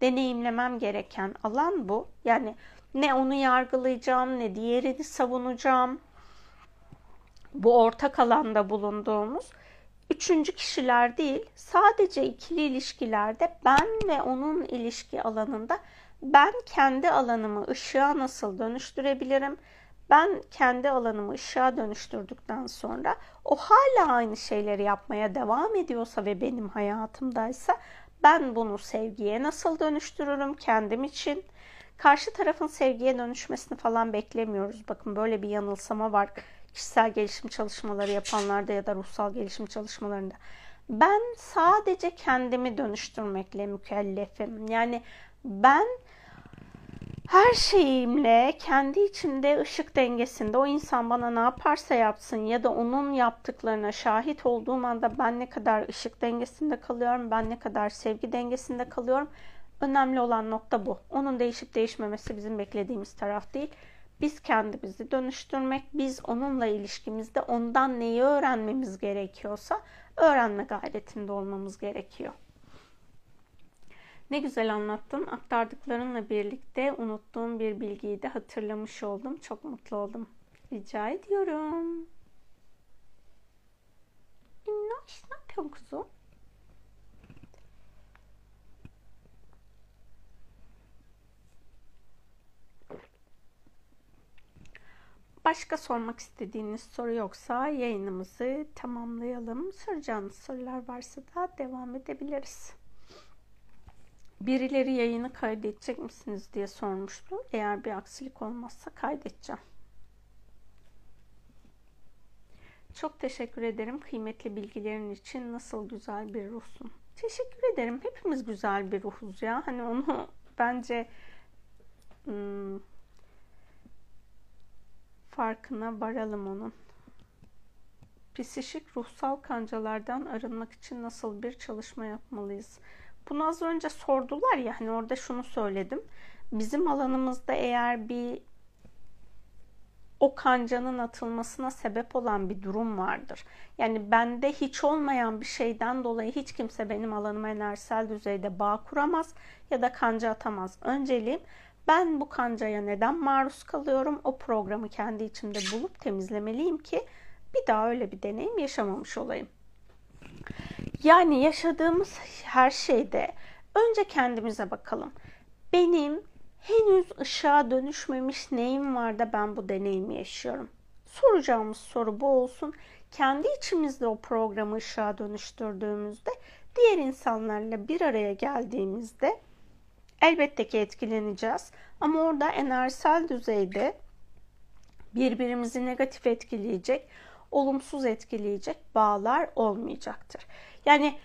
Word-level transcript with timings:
deneyimlemem 0.00 0.78
gereken 0.78 1.34
alan 1.44 1.88
bu. 1.88 2.08
Yani 2.24 2.54
ne 2.94 3.14
onu 3.14 3.34
yargılayacağım 3.34 4.38
ne 4.38 4.54
diğerini 4.54 5.04
savunacağım. 5.04 6.00
Bu 7.56 7.82
ortak 7.82 8.18
alanda 8.18 8.70
bulunduğumuz 8.70 9.50
üçüncü 10.10 10.52
kişiler 10.52 11.16
değil 11.16 11.46
sadece 11.54 12.24
ikili 12.24 12.60
ilişkilerde 12.60 13.58
ben 13.64 13.86
ve 14.08 14.22
onun 14.22 14.64
ilişki 14.64 15.22
alanında 15.22 15.78
ben 16.22 16.52
kendi 16.66 17.10
alanımı 17.10 17.66
ışığa 17.68 18.18
nasıl 18.18 18.58
dönüştürebilirim? 18.58 19.56
Ben 20.10 20.42
kendi 20.50 20.90
alanımı 20.90 21.32
ışığa 21.32 21.76
dönüştürdükten 21.76 22.66
sonra 22.66 23.16
o 23.44 23.56
hala 23.56 24.12
aynı 24.12 24.36
şeyleri 24.36 24.82
yapmaya 24.82 25.34
devam 25.34 25.76
ediyorsa 25.76 26.24
ve 26.24 26.40
benim 26.40 26.68
hayatımdaysa 26.68 27.76
ben 28.22 28.56
bunu 28.56 28.78
sevgiye 28.78 29.42
nasıl 29.42 29.78
dönüştürürüm 29.78 30.54
kendim 30.54 31.04
için? 31.04 31.44
Karşı 31.96 32.32
tarafın 32.32 32.66
sevgiye 32.66 33.18
dönüşmesini 33.18 33.78
falan 33.78 34.12
beklemiyoruz. 34.12 34.88
Bakın 34.88 35.16
böyle 35.16 35.42
bir 35.42 35.48
yanılsama 35.48 36.12
var 36.12 36.28
kişisel 36.76 37.12
gelişim 37.12 37.50
çalışmaları 37.50 38.10
yapanlarda 38.10 38.72
ya 38.72 38.86
da 38.86 38.94
ruhsal 38.94 39.32
gelişim 39.32 39.66
çalışmalarında. 39.66 40.34
Ben 40.88 41.20
sadece 41.38 42.10
kendimi 42.10 42.78
dönüştürmekle 42.78 43.66
mükellefim. 43.66 44.68
Yani 44.68 45.02
ben 45.44 45.86
her 47.28 47.52
şeyimle 47.52 48.58
kendi 48.58 49.00
içinde 49.00 49.60
ışık 49.60 49.96
dengesinde 49.96 50.58
o 50.58 50.66
insan 50.66 51.10
bana 51.10 51.30
ne 51.30 51.40
yaparsa 51.40 51.94
yapsın 51.94 52.36
ya 52.36 52.62
da 52.62 52.72
onun 52.72 53.12
yaptıklarına 53.12 53.92
şahit 53.92 54.46
olduğum 54.46 54.86
anda 54.86 55.18
ben 55.18 55.40
ne 55.40 55.48
kadar 55.48 55.88
ışık 55.88 56.22
dengesinde 56.22 56.80
kalıyorum, 56.80 57.30
ben 57.30 57.50
ne 57.50 57.58
kadar 57.58 57.90
sevgi 57.90 58.32
dengesinde 58.32 58.88
kalıyorum. 58.88 59.28
Önemli 59.80 60.20
olan 60.20 60.50
nokta 60.50 60.86
bu. 60.86 60.98
Onun 61.10 61.40
değişip 61.40 61.74
değişmemesi 61.74 62.36
bizim 62.36 62.58
beklediğimiz 62.58 63.12
taraf 63.12 63.54
değil. 63.54 63.70
Biz 64.20 64.40
kendimizi 64.40 65.10
dönüştürmek, 65.10 65.84
biz 65.94 66.20
onunla 66.24 66.66
ilişkimizde 66.66 67.40
ondan 67.40 68.00
neyi 68.00 68.22
öğrenmemiz 68.22 68.98
gerekiyorsa 68.98 69.82
öğrenme 70.16 70.64
gayretinde 70.64 71.32
olmamız 71.32 71.78
gerekiyor. 71.78 72.32
Ne 74.30 74.38
güzel 74.38 74.74
anlattın. 74.74 75.26
Aktardıklarınla 75.26 76.30
birlikte 76.30 76.92
unuttuğum 76.92 77.58
bir 77.58 77.80
bilgiyi 77.80 78.22
de 78.22 78.28
hatırlamış 78.28 79.02
oldum. 79.02 79.36
Çok 79.36 79.64
mutlu 79.64 79.96
oldum. 79.96 80.28
Rica 80.72 81.08
ediyorum. 81.08 82.06
Minnoş 84.66 85.22
ne 85.30 85.36
yapıyorsun 85.36 85.68
kuzum? 85.70 86.06
Başka 95.46 95.76
sormak 95.76 96.18
istediğiniz 96.18 96.80
soru 96.80 97.12
yoksa 97.12 97.68
yayınımızı 97.68 98.66
tamamlayalım. 98.74 99.72
Soracağınız 99.72 100.34
sorular 100.34 100.88
varsa 100.88 101.20
da 101.20 101.48
devam 101.58 101.94
edebiliriz. 101.94 102.72
Birileri 104.40 104.92
yayını 104.92 105.32
kaydedecek 105.32 105.98
misiniz 105.98 106.48
diye 106.52 106.66
sormuştu. 106.66 107.36
Eğer 107.52 107.84
bir 107.84 107.90
aksilik 107.90 108.42
olmazsa 108.42 108.90
kaydedeceğim. 108.90 109.60
Çok 112.94 113.20
teşekkür 113.20 113.62
ederim 113.62 114.00
kıymetli 114.00 114.56
bilgilerin 114.56 115.10
için. 115.10 115.52
Nasıl 115.52 115.88
güzel 115.88 116.34
bir 116.34 116.50
ruhsun. 116.50 116.92
Teşekkür 117.16 117.72
ederim. 117.72 118.00
Hepimiz 118.02 118.44
güzel 118.44 118.92
bir 118.92 119.02
ruhuz 119.02 119.42
ya. 119.42 119.62
Hani 119.66 119.82
onu 119.82 120.28
bence 120.58 121.08
hmm, 122.24 122.78
farkına 125.36 126.00
varalım 126.00 126.46
onun. 126.46 126.72
Psişik 128.34 128.96
ruhsal 128.96 129.36
kancalardan 129.36 130.26
arınmak 130.26 130.72
için 130.72 131.02
nasıl 131.02 131.42
bir 131.42 131.52
çalışma 131.52 132.06
yapmalıyız? 132.06 132.78
Bunu 133.28 133.48
az 133.48 133.62
önce 133.62 133.88
sordular 133.88 134.56
ya 134.56 134.80
hani 134.80 134.90
orada 134.90 135.16
şunu 135.16 135.44
söyledim. 135.44 136.02
Bizim 136.52 136.88
alanımızda 136.88 137.52
eğer 137.52 138.08
bir 138.08 138.42
o 140.20 140.34
kancanın 140.34 140.98
atılmasına 140.98 141.70
sebep 141.70 142.16
olan 142.16 142.50
bir 142.50 142.62
durum 142.62 142.98
vardır. 142.98 143.44
Yani 143.78 144.10
bende 144.10 144.52
hiç 144.52 144.84
olmayan 144.84 145.40
bir 145.40 145.46
şeyden 145.46 146.04
dolayı 146.04 146.32
hiç 146.32 146.52
kimse 146.52 146.88
benim 146.88 147.12
alanıma 147.12 147.48
enerjisel 147.48 148.08
düzeyde 148.08 148.58
bağ 148.58 148.84
kuramaz 148.90 149.34
ya 149.70 149.82
da 149.82 149.92
kanca 149.92 150.30
atamaz. 150.30 150.78
Önceliğim 150.82 151.40
ben 151.88 152.20
bu 152.20 152.28
kancaya 152.28 152.82
neden 152.82 153.18
maruz 153.18 153.62
kalıyorum? 153.62 154.20
O 154.24 154.38
programı 154.38 154.88
kendi 154.88 155.24
içimde 155.24 155.58
bulup 155.72 156.00
temizlemeliyim 156.00 156.78
ki 156.78 157.06
bir 157.54 157.66
daha 157.66 157.90
öyle 157.90 158.12
bir 158.12 158.22
deneyim 158.22 158.58
yaşamamış 158.58 159.18
olayım. 159.18 159.48
Yani 161.02 161.42
yaşadığımız 161.42 162.18
her 162.44 162.70
şeyde 162.70 163.32
önce 163.74 164.04
kendimize 164.04 164.70
bakalım. 164.70 165.12
Benim 165.72 166.22
henüz 166.60 167.06
ışığa 167.20 167.70
dönüşmemiş 167.70 168.52
neyim 168.52 168.96
var 168.96 169.18
da 169.18 169.32
ben 169.32 169.56
bu 169.56 169.68
deneyimi 169.68 170.14
yaşıyorum? 170.14 170.68
Soracağımız 171.06 171.76
soru 171.76 172.20
bu 172.20 172.28
olsun. 172.28 172.74
Kendi 173.10 173.48
içimizde 173.58 174.06
o 174.06 174.18
programı 174.18 174.76
ışığa 174.76 175.18
dönüştürdüğümüzde 175.18 176.30
diğer 176.76 176.98
insanlarla 176.98 177.88
bir 177.88 178.00
araya 178.00 178.32
geldiğimizde 178.32 179.40
elbette 180.22 180.68
ki 180.68 180.78
etkileneceğiz. 180.78 181.70
Ama 182.00 182.20
orada 182.20 182.48
enerjisel 182.48 183.28
düzeyde 183.28 183.96
birbirimizi 185.14 185.86
negatif 185.86 186.26
etkileyecek, 186.26 187.08
olumsuz 187.50 188.04
etkileyecek 188.04 188.76
bağlar 188.94 189.50
olmayacaktır. 189.56 190.46
Yani 190.86 191.18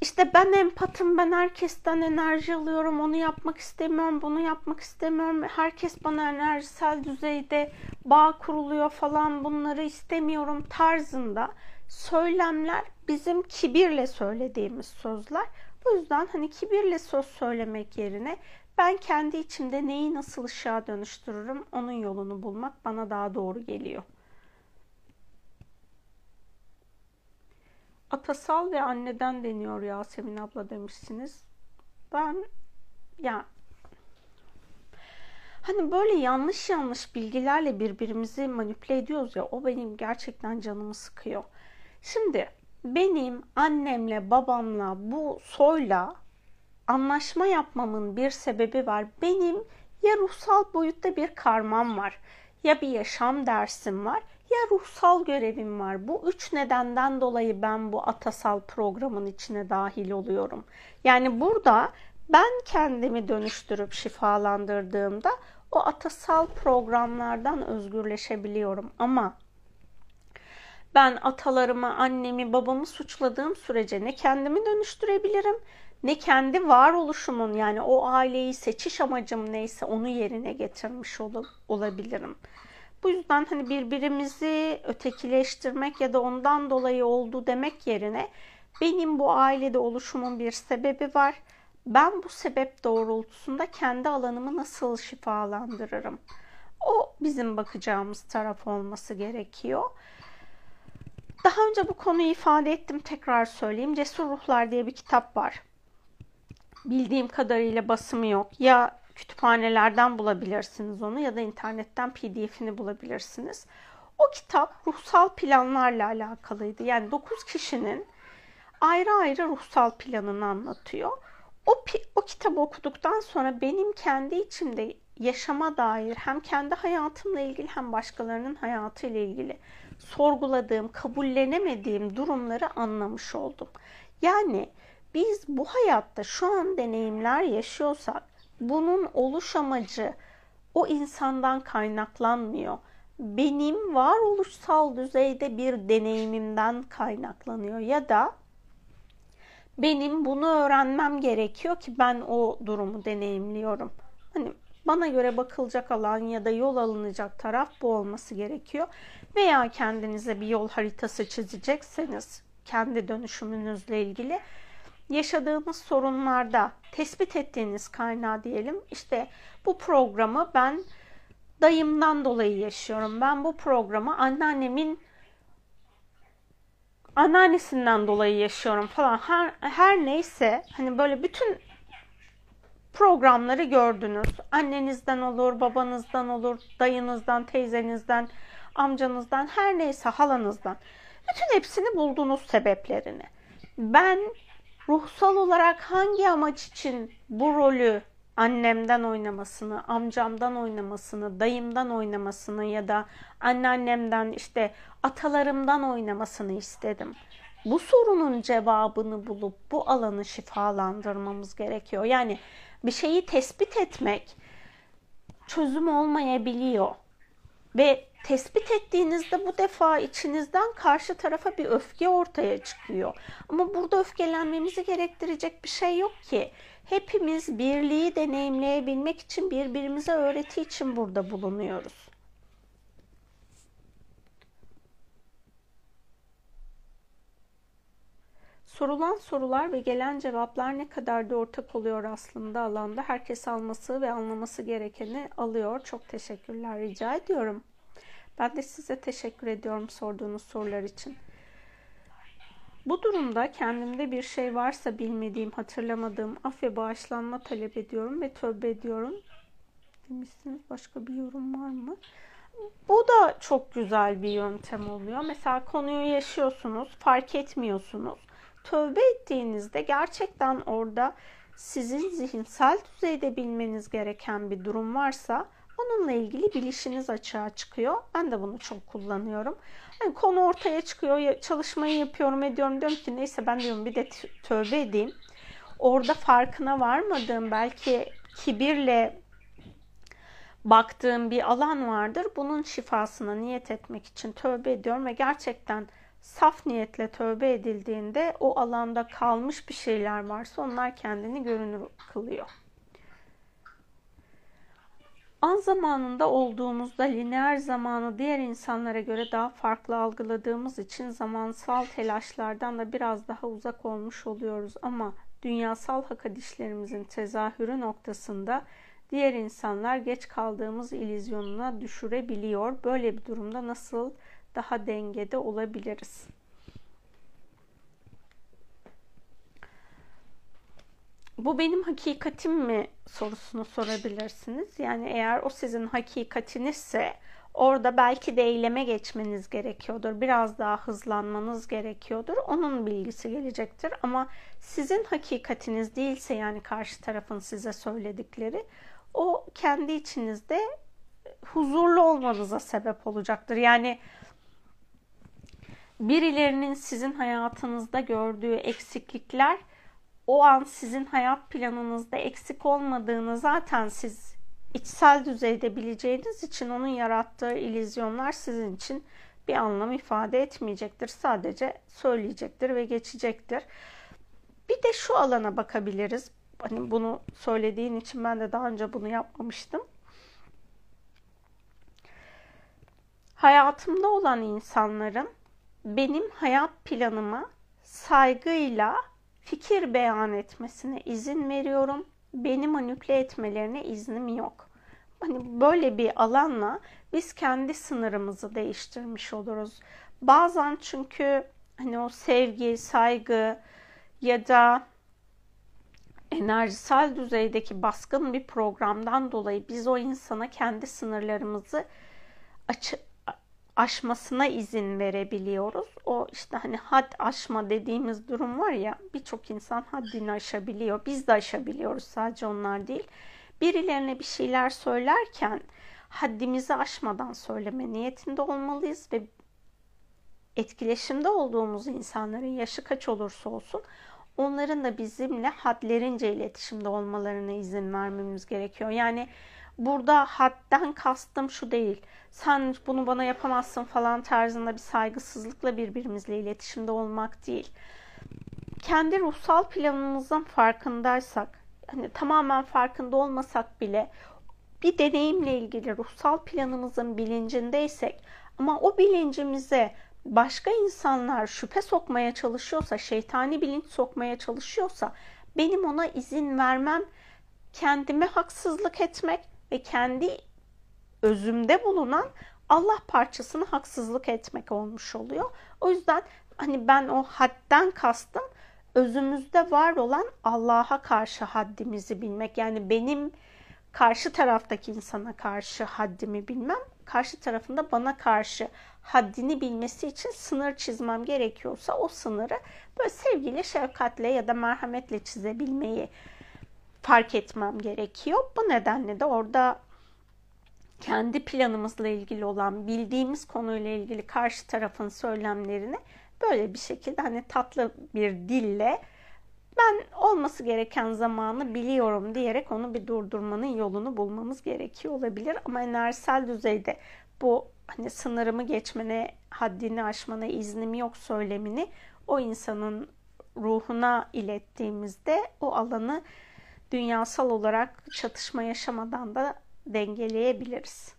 işte 0.00 0.30
ben 0.34 0.52
empatım, 0.52 1.18
ben 1.18 1.32
herkesten 1.32 2.00
enerji 2.00 2.54
alıyorum, 2.54 3.00
onu 3.00 3.16
yapmak 3.16 3.58
istemiyorum, 3.58 4.22
bunu 4.22 4.40
yapmak 4.40 4.80
istemiyorum. 4.80 5.42
Herkes 5.42 6.04
bana 6.04 6.30
enerjisel 6.30 7.04
düzeyde 7.04 7.72
bağ 8.04 8.38
kuruluyor 8.38 8.90
falan 8.90 9.44
bunları 9.44 9.82
istemiyorum 9.82 10.64
tarzında 10.70 11.50
söylemler 11.88 12.84
bizim 13.08 13.42
kibirle 13.42 14.06
söylediğimiz 14.06 14.86
sözler. 14.86 15.46
Bu 15.84 15.96
yüzden 15.96 16.26
hani 16.32 16.50
kibirle 16.50 16.98
söz 16.98 17.26
söylemek 17.26 17.98
yerine 17.98 18.38
ben 18.78 18.96
kendi 18.96 19.36
içimde 19.36 19.86
neyi 19.86 20.14
nasıl 20.14 20.44
ışığa 20.44 20.86
dönüştürürüm 20.86 21.64
onun 21.72 21.92
yolunu 21.92 22.42
bulmak 22.42 22.84
bana 22.84 23.10
daha 23.10 23.34
doğru 23.34 23.60
geliyor. 23.60 24.02
Atasal 28.10 28.70
ve 28.72 28.82
anneden 28.82 29.44
deniyor 29.44 29.82
Yasemin 29.82 30.36
abla 30.36 30.70
demişsiniz. 30.70 31.44
Ben 32.12 32.44
ya 33.18 33.44
hani 35.62 35.90
böyle 35.90 36.14
yanlış 36.14 36.70
yanlış 36.70 37.14
bilgilerle 37.14 37.80
birbirimizi 37.80 38.48
manipüle 38.48 38.98
ediyoruz 38.98 39.36
ya 39.36 39.44
o 39.44 39.64
benim 39.64 39.96
gerçekten 39.96 40.60
canımı 40.60 40.94
sıkıyor. 40.94 41.44
Şimdi 42.02 42.48
benim 42.84 43.42
annemle 43.56 44.30
babamla 44.30 44.94
bu 44.98 45.38
soyla 45.42 46.14
anlaşma 46.86 47.46
yapmamın 47.46 48.16
bir 48.16 48.30
sebebi 48.30 48.86
var. 48.86 49.06
Benim 49.22 49.56
ya 50.02 50.16
ruhsal 50.18 50.64
boyutta 50.74 51.16
bir 51.16 51.34
karmam 51.34 51.98
var 51.98 52.20
ya 52.64 52.80
bir 52.80 52.88
yaşam 52.88 53.46
dersim 53.46 54.06
var 54.06 54.22
ya 54.50 54.58
ruhsal 54.70 55.24
görevim 55.24 55.80
var. 55.80 56.08
Bu 56.08 56.22
üç 56.26 56.52
nedenden 56.52 57.20
dolayı 57.20 57.62
ben 57.62 57.92
bu 57.92 58.08
atasal 58.08 58.60
programın 58.60 59.26
içine 59.26 59.70
dahil 59.70 60.10
oluyorum. 60.10 60.64
Yani 61.04 61.40
burada 61.40 61.88
ben 62.28 62.50
kendimi 62.64 63.28
dönüştürüp 63.28 63.92
şifalandırdığımda 63.92 65.30
o 65.72 65.78
atasal 65.78 66.46
programlardan 66.46 67.66
özgürleşebiliyorum. 67.66 68.90
Ama 68.98 69.34
ben 70.94 71.18
atalarımı, 71.22 71.96
annemi, 71.96 72.52
babamı 72.52 72.86
suçladığım 72.86 73.56
sürece 73.56 74.04
ne 74.04 74.14
kendimi 74.14 74.66
dönüştürebilirim 74.66 75.56
ne 76.02 76.18
kendi 76.18 76.68
varoluşumun 76.68 77.52
yani 77.52 77.80
o 77.82 78.06
aileyi 78.06 78.54
seçiş 78.54 79.00
amacım 79.00 79.52
neyse 79.52 79.84
onu 79.84 80.08
yerine 80.08 80.52
getirmiş 80.52 81.20
ol 81.20 81.44
olabilirim. 81.68 82.36
Bu 83.02 83.10
yüzden 83.10 83.46
hani 83.50 83.68
birbirimizi 83.68 84.80
ötekileştirmek 84.84 86.00
ya 86.00 86.12
da 86.12 86.20
ondan 86.20 86.70
dolayı 86.70 87.06
oldu 87.06 87.46
demek 87.46 87.86
yerine 87.86 88.28
benim 88.80 89.18
bu 89.18 89.32
ailede 89.32 89.78
oluşumun 89.78 90.38
bir 90.38 90.52
sebebi 90.52 91.14
var. 91.14 91.34
Ben 91.86 92.22
bu 92.22 92.28
sebep 92.28 92.84
doğrultusunda 92.84 93.70
kendi 93.70 94.08
alanımı 94.08 94.56
nasıl 94.56 94.96
şifalandırırım? 94.96 96.18
O 96.80 97.12
bizim 97.20 97.56
bakacağımız 97.56 98.22
taraf 98.22 98.66
olması 98.66 99.14
gerekiyor. 99.14 99.90
Daha 101.44 101.62
önce 101.68 101.88
bu 101.88 101.94
konuyu 101.94 102.30
ifade 102.30 102.72
ettim 102.72 102.98
tekrar 102.98 103.44
söyleyeyim. 103.44 103.94
Cesur 103.94 104.24
Ruhlar 104.24 104.70
diye 104.70 104.86
bir 104.86 104.92
kitap 104.92 105.36
var. 105.36 105.62
Bildiğim 106.84 107.28
kadarıyla 107.28 107.88
basımı 107.88 108.26
yok. 108.26 108.60
Ya 108.60 109.00
kütüphanelerden 109.14 110.18
bulabilirsiniz 110.18 111.02
onu 111.02 111.20
ya 111.20 111.36
da 111.36 111.40
internetten 111.40 112.14
pdf'ini 112.14 112.78
bulabilirsiniz. 112.78 113.66
O 114.18 114.24
kitap 114.34 114.86
ruhsal 114.86 115.28
planlarla 115.28 116.06
alakalıydı. 116.06 116.82
Yani 116.82 117.10
9 117.10 117.44
kişinin 117.44 118.06
ayrı 118.80 119.10
ayrı 119.10 119.48
ruhsal 119.48 119.90
planını 119.90 120.44
anlatıyor. 120.44 121.10
O, 121.66 121.84
o 122.14 122.20
kitabı 122.20 122.60
okuduktan 122.60 123.20
sonra 123.20 123.60
benim 123.60 123.92
kendi 123.92 124.34
içimde 124.34 124.96
yaşama 125.16 125.76
dair 125.76 126.14
hem 126.14 126.40
kendi 126.40 126.74
hayatımla 126.74 127.40
ilgili 127.40 127.66
hem 127.66 127.92
başkalarının 127.92 128.54
hayatıyla 128.54 129.20
ilgili 129.20 129.58
sorguladığım, 130.00 130.92
kabullenemediğim 130.92 132.16
durumları 132.16 132.78
anlamış 132.80 133.34
oldum. 133.34 133.68
Yani 134.22 134.68
biz 135.14 135.44
bu 135.48 135.64
hayatta 135.64 136.24
şu 136.24 136.46
an 136.46 136.76
deneyimler 136.76 137.42
yaşıyorsak 137.42 138.22
bunun 138.60 139.08
oluş 139.14 139.56
amacı 139.56 140.14
o 140.74 140.86
insandan 140.86 141.60
kaynaklanmıyor. 141.60 142.78
Benim 143.18 143.94
varoluşsal 143.94 144.96
düzeyde 144.96 145.56
bir 145.56 145.88
deneyimimden 145.88 146.82
kaynaklanıyor 146.82 147.78
ya 147.78 148.08
da 148.08 148.32
benim 149.78 150.24
bunu 150.24 150.46
öğrenmem 150.46 151.20
gerekiyor 151.20 151.80
ki 151.80 151.98
ben 151.98 152.20
o 152.28 152.58
durumu 152.66 153.04
deneyimliyorum. 153.04 153.92
Hani 154.34 154.52
bana 154.86 155.06
göre 155.06 155.36
bakılacak 155.36 155.90
alan 155.90 156.18
ya 156.18 156.44
da 156.44 156.50
yol 156.50 156.76
alınacak 156.76 157.38
taraf 157.38 157.68
bu 157.82 157.94
olması 157.94 158.34
gerekiyor. 158.34 158.88
Veya 159.36 159.70
kendinize 159.70 160.40
bir 160.40 160.46
yol 160.46 160.68
haritası 160.68 161.28
çizecekseniz 161.28 162.42
kendi 162.64 163.08
dönüşümünüzle 163.08 164.02
ilgili 164.02 164.40
yaşadığımız 165.08 165.76
sorunlarda 165.76 166.72
tespit 166.92 167.36
ettiğiniz 167.36 167.88
kaynağı 167.88 168.44
diyelim. 168.44 168.76
İşte 168.90 169.28
bu 169.66 169.78
programı 169.78 170.50
ben 170.54 170.80
dayımdan 171.60 172.24
dolayı 172.24 172.58
yaşıyorum. 172.58 173.20
Ben 173.20 173.44
bu 173.44 173.56
programı 173.56 174.18
anneannemin 174.18 175.00
anneannesinden 177.16 178.06
dolayı 178.06 178.36
yaşıyorum 178.36 178.86
falan. 178.86 179.18
Her, 179.18 179.52
her 179.60 179.96
neyse 179.96 180.62
hani 180.72 180.98
böyle 180.98 181.22
bütün 181.22 181.58
programları 182.92 183.62
gördünüz. 183.62 184.28
Annenizden 184.52 185.18
olur, 185.18 185.60
babanızdan 185.60 186.28
olur, 186.28 186.58
dayınızdan, 186.80 187.44
teyzenizden, 187.44 188.28
amcanızdan, 188.74 189.46
her 189.46 189.78
neyse 189.78 190.08
halanızdan. 190.08 190.76
Bütün 191.28 191.56
hepsini 191.56 191.96
buldunuz 191.96 192.40
sebeplerini. 192.46 193.24
Ben 193.78 194.18
ruhsal 194.88 195.36
olarak 195.36 195.80
hangi 195.80 196.28
amaç 196.28 196.66
için 196.66 197.12
bu 197.28 197.54
rolü 197.54 198.02
annemden 198.36 199.02
oynamasını, 199.02 199.84
amcamdan 199.88 200.56
oynamasını, 200.56 201.40
dayımdan 201.40 201.90
oynamasını 201.90 202.64
ya 202.64 202.88
da 202.88 203.06
anneannemden 203.40 204.32
işte 204.32 204.74
atalarımdan 205.02 205.82
oynamasını 205.82 206.52
istedim. 206.52 207.14
bu 207.64 207.78
sorunun 207.78 208.42
cevabını 208.42 209.26
bulup 209.26 209.54
bu 209.72 209.90
alanı 209.90 210.24
şifalandırmamız 210.24 211.54
gerekiyor. 211.54 212.04
Yani 212.04 212.38
bir 212.84 212.92
şeyi 212.92 213.26
tespit 213.26 213.76
etmek 213.76 214.36
çözüm 215.46 215.88
olmayabiliyor. 215.88 216.94
Ve 217.76 218.09
tespit 218.24 218.70
ettiğinizde 218.70 219.46
bu 219.46 219.58
defa 219.58 219.98
içinizden 219.98 220.72
karşı 220.74 221.14
tarafa 221.14 221.56
bir 221.56 221.64
öfke 221.66 222.08
ortaya 222.08 222.58
çıkıyor. 222.58 223.16
Ama 223.48 223.74
burada 223.74 224.00
öfkelenmemizi 224.00 224.84
gerektirecek 224.84 225.64
bir 225.64 225.68
şey 225.68 225.98
yok 225.98 226.12
ki. 226.22 226.52
Hepimiz 226.84 227.58
birliği 227.58 228.16
deneyimleyebilmek 228.16 229.20
için 229.20 229.50
birbirimize 229.50 230.12
öğreti 230.12 230.60
için 230.60 230.96
burada 230.96 231.30
bulunuyoruz. 231.30 232.10
Sorulan 238.80 239.16
sorular 239.16 239.72
ve 239.72 239.80
gelen 239.80 240.18
cevaplar 240.18 240.78
ne 240.78 240.88
kadar 240.88 241.30
da 241.30 241.36
ortak 241.36 241.74
oluyor 241.74 242.04
aslında 242.04 242.60
alanda. 242.60 243.02
Herkes 243.02 243.48
alması 243.48 244.00
ve 244.00 244.12
anlaması 244.12 244.62
gerekeni 244.62 245.28
alıyor. 245.36 245.80
Çok 245.84 246.08
teşekkürler 246.08 246.78
rica 246.78 247.14
ediyorum. 247.14 247.64
Ben 248.40 248.56
de 248.56 248.62
size 248.62 249.00
teşekkür 249.00 249.46
ediyorum 249.46 249.88
sorduğunuz 249.88 250.42
sorular 250.42 250.82
için. 250.82 251.16
Bu 252.86 253.02
durumda 253.02 253.52
kendimde 253.52 254.10
bir 254.10 254.22
şey 254.22 254.54
varsa 254.54 254.98
bilmediğim, 254.98 255.50
hatırlamadığım 255.50 256.36
af 256.44 256.62
ve 256.62 256.76
bağışlanma 256.76 257.38
talep 257.38 257.76
ediyorum 257.76 258.20
ve 258.20 258.34
tövbe 258.34 258.70
ediyorum. 258.70 259.14
Demişsiniz 260.10 260.60
başka 260.70 261.06
bir 261.06 261.14
yorum 261.14 261.62
var 261.62 261.70
mı? 261.70 261.96
Bu 262.88 263.04
da 263.08 263.38
çok 263.40 263.74
güzel 263.74 264.22
bir 264.22 264.30
yöntem 264.30 264.90
oluyor. 264.90 265.20
Mesela 265.20 265.64
konuyu 265.64 266.12
yaşıyorsunuz, 266.12 266.96
fark 266.98 267.34
etmiyorsunuz. 267.34 268.20
Tövbe 268.64 269.00
ettiğinizde 269.14 269.82
gerçekten 269.82 270.60
orada 270.60 271.14
sizin 271.56 272.08
zihinsel 272.08 272.78
düzeyde 272.94 273.36
bilmeniz 273.36 273.90
gereken 273.90 274.50
bir 274.50 274.64
durum 274.64 274.94
varsa 274.94 275.48
onunla 275.80 276.12
ilgili 276.12 276.54
bilişiniz 276.54 277.10
açığa 277.10 277.50
çıkıyor. 277.50 278.02
Ben 278.14 278.30
de 278.30 278.40
bunu 278.40 278.58
çok 278.58 278.86
kullanıyorum. 278.86 279.58
Yani 280.02 280.14
konu 280.14 280.40
ortaya 280.40 280.80
çıkıyor, 280.80 281.40
çalışmayı 281.40 281.98
yapıyorum, 281.98 282.42
ediyorum. 282.42 282.80
Diyorum 282.80 282.96
ki 282.96 283.16
neyse 283.16 283.46
ben 283.46 283.60
diyorum 283.60 283.84
bir 283.84 283.94
de 283.94 284.08
tövbe 284.42 284.80
edeyim. 284.80 285.12
Orada 285.78 286.14
farkına 286.14 286.80
varmadığım 286.80 287.50
belki 287.50 288.08
kibirle 288.36 289.20
baktığım 290.64 291.30
bir 291.30 291.50
alan 291.50 291.88
vardır. 291.88 292.26
Bunun 292.36 292.62
şifasına 292.62 293.34
niyet 293.34 293.70
etmek 293.70 294.06
için 294.06 294.32
tövbe 294.32 294.72
ediyorum 294.72 295.06
ve 295.06 295.12
gerçekten 295.12 295.88
saf 296.20 296.66
niyetle 296.66 297.08
tövbe 297.08 297.52
edildiğinde 297.52 298.36
o 298.40 298.60
alanda 298.60 299.06
kalmış 299.06 299.68
bir 299.68 299.74
şeyler 299.74 300.26
varsa 300.26 300.62
onlar 300.62 300.96
kendini 300.96 301.42
görünür 301.42 301.82
kılıyor. 302.12 302.46
An 305.42 305.56
zamanında 305.56 306.30
olduğumuzda 306.30 307.02
lineer 307.04 307.56
zamanı 307.56 308.18
diğer 308.18 308.38
insanlara 308.38 309.00
göre 309.00 309.32
daha 309.32 309.48
farklı 309.48 309.96
algıladığımız 309.96 310.78
için 310.78 311.10
zamansal 311.10 311.84
telaşlardan 311.86 312.78
da 312.78 312.92
biraz 312.92 313.28
daha 313.28 313.46
uzak 313.46 313.84
olmuş 313.84 314.26
oluyoruz 314.26 314.74
ama 314.82 315.14
dünyasal 315.42 316.04
hak 316.04 316.26
edişlerimizin 316.26 317.04
tezahürü 317.04 317.80
noktasında 317.80 318.64
diğer 319.10 319.34
insanlar 319.34 319.96
geç 319.96 320.28
kaldığımız 320.28 320.92
ilizyonuna 320.92 321.80
düşürebiliyor. 321.80 322.84
Böyle 322.84 323.16
bir 323.18 323.24
durumda 323.24 323.66
nasıl 323.66 324.10
daha 324.54 324.86
dengede 324.86 325.38
olabiliriz? 325.38 326.26
Bu 331.44 331.58
benim 331.58 331.82
hakikatim 331.82 332.52
mi 332.52 332.86
sorusunu 333.06 333.64
sorabilirsiniz. 333.64 334.78
Yani 334.78 335.08
eğer 335.08 335.42
o 335.42 335.50
sizin 335.50 335.86
hakikatinizse 335.86 337.14
orada 337.54 337.96
belki 337.96 338.36
de 338.36 338.42
eyleme 338.42 338.84
geçmeniz 338.84 339.50
gerekiyordur. 339.50 340.20
Biraz 340.20 340.58
daha 340.58 340.76
hızlanmanız 340.76 341.66
gerekiyordur. 341.66 342.36
Onun 342.46 342.86
bilgisi 342.86 343.30
gelecektir. 343.30 343.92
Ama 344.02 344.28
sizin 344.60 345.04
hakikatiniz 345.04 345.96
değilse 345.96 346.34
yani 346.34 346.60
karşı 346.60 347.00
tarafın 347.00 347.38
size 347.38 347.72
söyledikleri 347.72 348.66
o 349.14 349.46
kendi 349.54 349.92
içinizde 349.92 350.60
huzurlu 351.46 352.02
olmanıza 352.02 352.60
sebep 352.60 353.06
olacaktır. 353.06 353.56
Yani 353.56 353.98
birilerinin 356.00 356.74
sizin 356.74 357.12
hayatınızda 357.12 358.00
gördüğü 358.00 358.54
eksiklikler 358.54 359.58
o 360.30 360.42
an 360.42 360.64
sizin 360.64 361.04
hayat 361.04 361.50
planınızda 361.50 362.16
eksik 362.16 362.66
olmadığını 362.66 363.36
zaten 363.36 363.88
siz 363.88 364.34
içsel 364.74 365.24
düzeyde 365.24 365.76
bileceğiniz 365.76 366.42
için 366.42 366.70
onun 366.70 366.86
yarattığı 366.86 367.54
ilizyonlar 367.54 368.32
sizin 368.32 368.76
için 368.76 369.04
bir 369.48 369.54
anlam 369.54 369.92
ifade 369.92 370.42
etmeyecektir. 370.42 371.08
Sadece 371.08 371.80
söyleyecektir 371.88 372.74
ve 372.74 372.84
geçecektir. 372.84 373.62
Bir 374.68 374.82
de 374.82 374.92
şu 374.92 375.16
alana 375.16 375.56
bakabiliriz. 375.56 376.30
Hani 376.58 376.90
bunu 376.90 377.20
söylediğin 377.34 377.96
için 377.96 378.24
ben 378.24 378.40
de 378.40 378.52
daha 378.52 378.68
önce 378.68 378.92
bunu 378.92 379.08
yapmamıştım. 379.08 379.82
Hayatımda 383.34 384.08
olan 384.08 384.42
insanların 384.42 385.28
benim 385.84 386.30
hayat 386.30 386.70
planıma 386.84 387.50
saygıyla 387.82 389.10
fikir 389.40 389.94
beyan 389.94 390.32
etmesine 390.32 391.00
izin 391.00 391.50
veriyorum. 391.50 392.06
Beni 392.34 392.68
manipüle 392.68 393.18
etmelerine 393.18 393.84
iznim 393.84 394.28
yok. 394.28 394.70
Hani 395.20 395.60
böyle 395.60 395.98
bir 395.98 396.22
alanla 396.22 396.80
biz 397.12 397.32
kendi 397.32 397.74
sınırımızı 397.74 398.54
değiştirmiş 398.54 399.32
oluruz. 399.32 399.80
Bazen 400.22 400.78
çünkü 400.80 401.44
hani 401.76 401.98
o 401.98 402.08
sevgi, 402.08 402.78
saygı 402.78 403.58
ya 404.20 404.48
da 404.48 404.86
enerjisel 406.32 407.16
düzeydeki 407.16 407.82
baskın 407.82 408.32
bir 408.32 408.46
programdan 408.46 409.32
dolayı 409.32 409.64
biz 409.68 409.86
o 409.86 409.98
insana 409.98 410.50
kendi 410.50 410.86
sınırlarımızı 410.86 411.84
açı, 412.68 412.96
aşmasına 413.80 414.46
izin 414.46 414.98
verebiliyoruz. 414.98 415.88
O 416.04 416.26
işte 416.32 416.56
hani 416.56 416.76
had 416.76 417.12
aşma 417.18 417.70
dediğimiz 417.70 418.28
durum 418.28 418.58
var 418.58 418.72
ya 418.72 418.98
birçok 419.14 419.50
insan 419.50 419.84
haddini 419.90 420.32
aşabiliyor. 420.32 421.06
Biz 421.06 421.26
de 421.26 421.32
aşabiliyoruz 421.32 422.04
sadece 422.04 422.46
onlar 422.46 422.86
değil. 422.86 423.06
Birilerine 423.60 424.18
bir 424.18 424.24
şeyler 424.24 424.70
söylerken 424.70 425.60
haddimizi 426.08 426.74
aşmadan 426.74 427.32
söyleme 427.32 427.92
niyetinde 427.92 428.42
olmalıyız 428.42 429.08
ve 429.12 429.26
etkileşimde 430.56 431.28
olduğumuz 431.28 431.86
insanların 431.86 432.56
yaşı 432.56 432.84
kaç 432.84 433.08
olursa 433.08 433.50
olsun 433.50 433.82
onların 434.36 434.84
da 434.84 434.98
bizimle 434.98 435.48
hadlerince 435.48 436.32
iletişimde 436.32 436.88
olmalarına 436.88 437.52
izin 437.52 437.92
vermemiz 437.92 438.46
gerekiyor. 438.46 438.90
Yani 438.90 439.28
burada 439.78 440.24
hadden 440.24 440.92
kastım 440.92 441.50
şu 441.50 441.70
değil. 441.70 442.02
Sen 442.30 442.74
bunu 442.86 443.06
bana 443.06 443.24
yapamazsın 443.24 443.84
falan 443.84 444.22
tarzında 444.22 444.72
bir 444.72 444.78
saygısızlıkla 444.78 445.76
birbirimizle 445.76 446.40
iletişimde 446.40 446.92
olmak 446.92 447.46
değil. 447.46 447.70
Kendi 448.82 449.20
ruhsal 449.20 449.64
planımızın 449.64 450.44
farkındaysak, 450.44 451.48
hani 451.86 452.08
tamamen 452.08 452.64
farkında 452.64 453.16
olmasak 453.16 453.80
bile 453.80 454.10
bir 454.82 454.98
deneyimle 454.98 455.58
ilgili 455.58 455.96
ruhsal 455.96 456.38
planımızın 456.38 457.18
bilincindeysek 457.18 458.22
ama 458.58 458.80
o 458.80 458.98
bilincimize 458.98 459.94
başka 460.24 460.70
insanlar 460.70 461.46
şüphe 461.46 461.82
sokmaya 461.82 462.34
çalışıyorsa, 462.34 462.98
şeytani 462.98 463.60
bilinç 463.60 463.84
sokmaya 463.84 464.38
çalışıyorsa 464.38 465.12
benim 465.56 465.84
ona 465.84 466.06
izin 466.06 466.58
vermem 466.58 467.02
kendime 467.72 468.26
haksızlık 468.26 469.00
etmek 469.00 469.40
ve 469.72 469.82
kendi 469.82 470.38
özümde 471.22 471.84
bulunan 471.84 472.26
Allah 472.68 472.98
parçasını 473.08 473.64
haksızlık 473.64 474.28
etmek 474.28 474.72
olmuş 474.72 475.16
oluyor. 475.16 475.50
O 475.80 475.90
yüzden 475.90 476.22
hani 476.56 476.88
ben 476.88 477.08
o 477.08 477.22
hadden 477.22 477.90
kastım 477.90 478.42
özümüzde 478.94 479.70
var 479.70 479.96
olan 479.96 480.26
Allah'a 480.44 481.02
karşı 481.02 481.44
haddimizi 481.44 482.22
bilmek. 482.22 482.58
Yani 482.58 482.90
benim 482.90 483.32
karşı 483.92 484.32
taraftaki 484.32 484.92
insana 484.92 485.32
karşı 485.32 485.84
haddimi 485.84 486.48
bilmem, 486.48 486.78
karşı 487.04 487.40
tarafında 487.40 487.92
bana 487.92 488.16
karşı 488.16 488.68
haddini 489.02 489.60
bilmesi 489.60 490.06
için 490.06 490.30
sınır 490.30 490.76
çizmem 490.76 491.24
gerekiyorsa 491.24 491.98
o 491.98 492.08
sınırı 492.08 492.60
böyle 492.98 493.10
sevgiyle, 493.10 493.62
şefkatle 493.62 494.28
ya 494.28 494.48
da 494.48 494.54
merhametle 494.54 495.18
çizebilmeyi 495.24 496.08
fark 497.02 497.34
etmem 497.34 497.78
gerekiyor. 497.78 498.44
Bu 498.56 498.60
nedenle 498.60 499.20
de 499.20 499.24
orada 499.24 499.80
kendi 501.00 501.44
planımızla 501.44 502.08
ilgili 502.08 502.44
olan 502.44 502.86
bildiğimiz 502.86 503.44
konuyla 503.44 503.90
ilgili 503.90 504.26
karşı 504.26 504.66
tarafın 504.66 505.08
söylemlerini 505.08 505.96
böyle 506.42 506.74
bir 506.74 506.78
şekilde 506.78 507.22
hani 507.22 507.44
tatlı 507.48 507.92
bir 508.14 508.32
dille 508.32 509.02
ben 509.78 510.18
olması 510.18 510.62
gereken 510.62 511.12
zamanı 511.12 511.74
biliyorum 511.74 512.34
diyerek 512.34 512.72
onu 512.72 512.94
bir 512.94 513.06
durdurmanın 513.06 513.76
yolunu 513.76 514.16
bulmamız 514.16 514.62
gerekiyor 514.62 515.14
olabilir. 515.14 515.56
Ama 515.64 515.82
enerjisel 515.82 516.48
düzeyde 516.48 516.96
bu 517.42 517.66
hani 517.86 518.10
sınırımı 518.10 518.62
geçmene, 518.62 519.34
haddini 519.50 520.04
aşmana 520.04 520.46
iznim 520.46 520.94
yok 520.94 521.16
söylemini 521.16 521.88
o 522.26 522.40
insanın 522.40 523.08
ruhuna 523.56 524.28
ilettiğimizde 524.32 525.40
o 525.60 525.74
alanı 525.74 526.22
dünyasal 526.92 527.50
olarak 527.50 528.04
çatışma 528.12 528.62
yaşamadan 528.62 529.34
da 529.34 529.54
dengeleyebiliriz. 529.86 531.14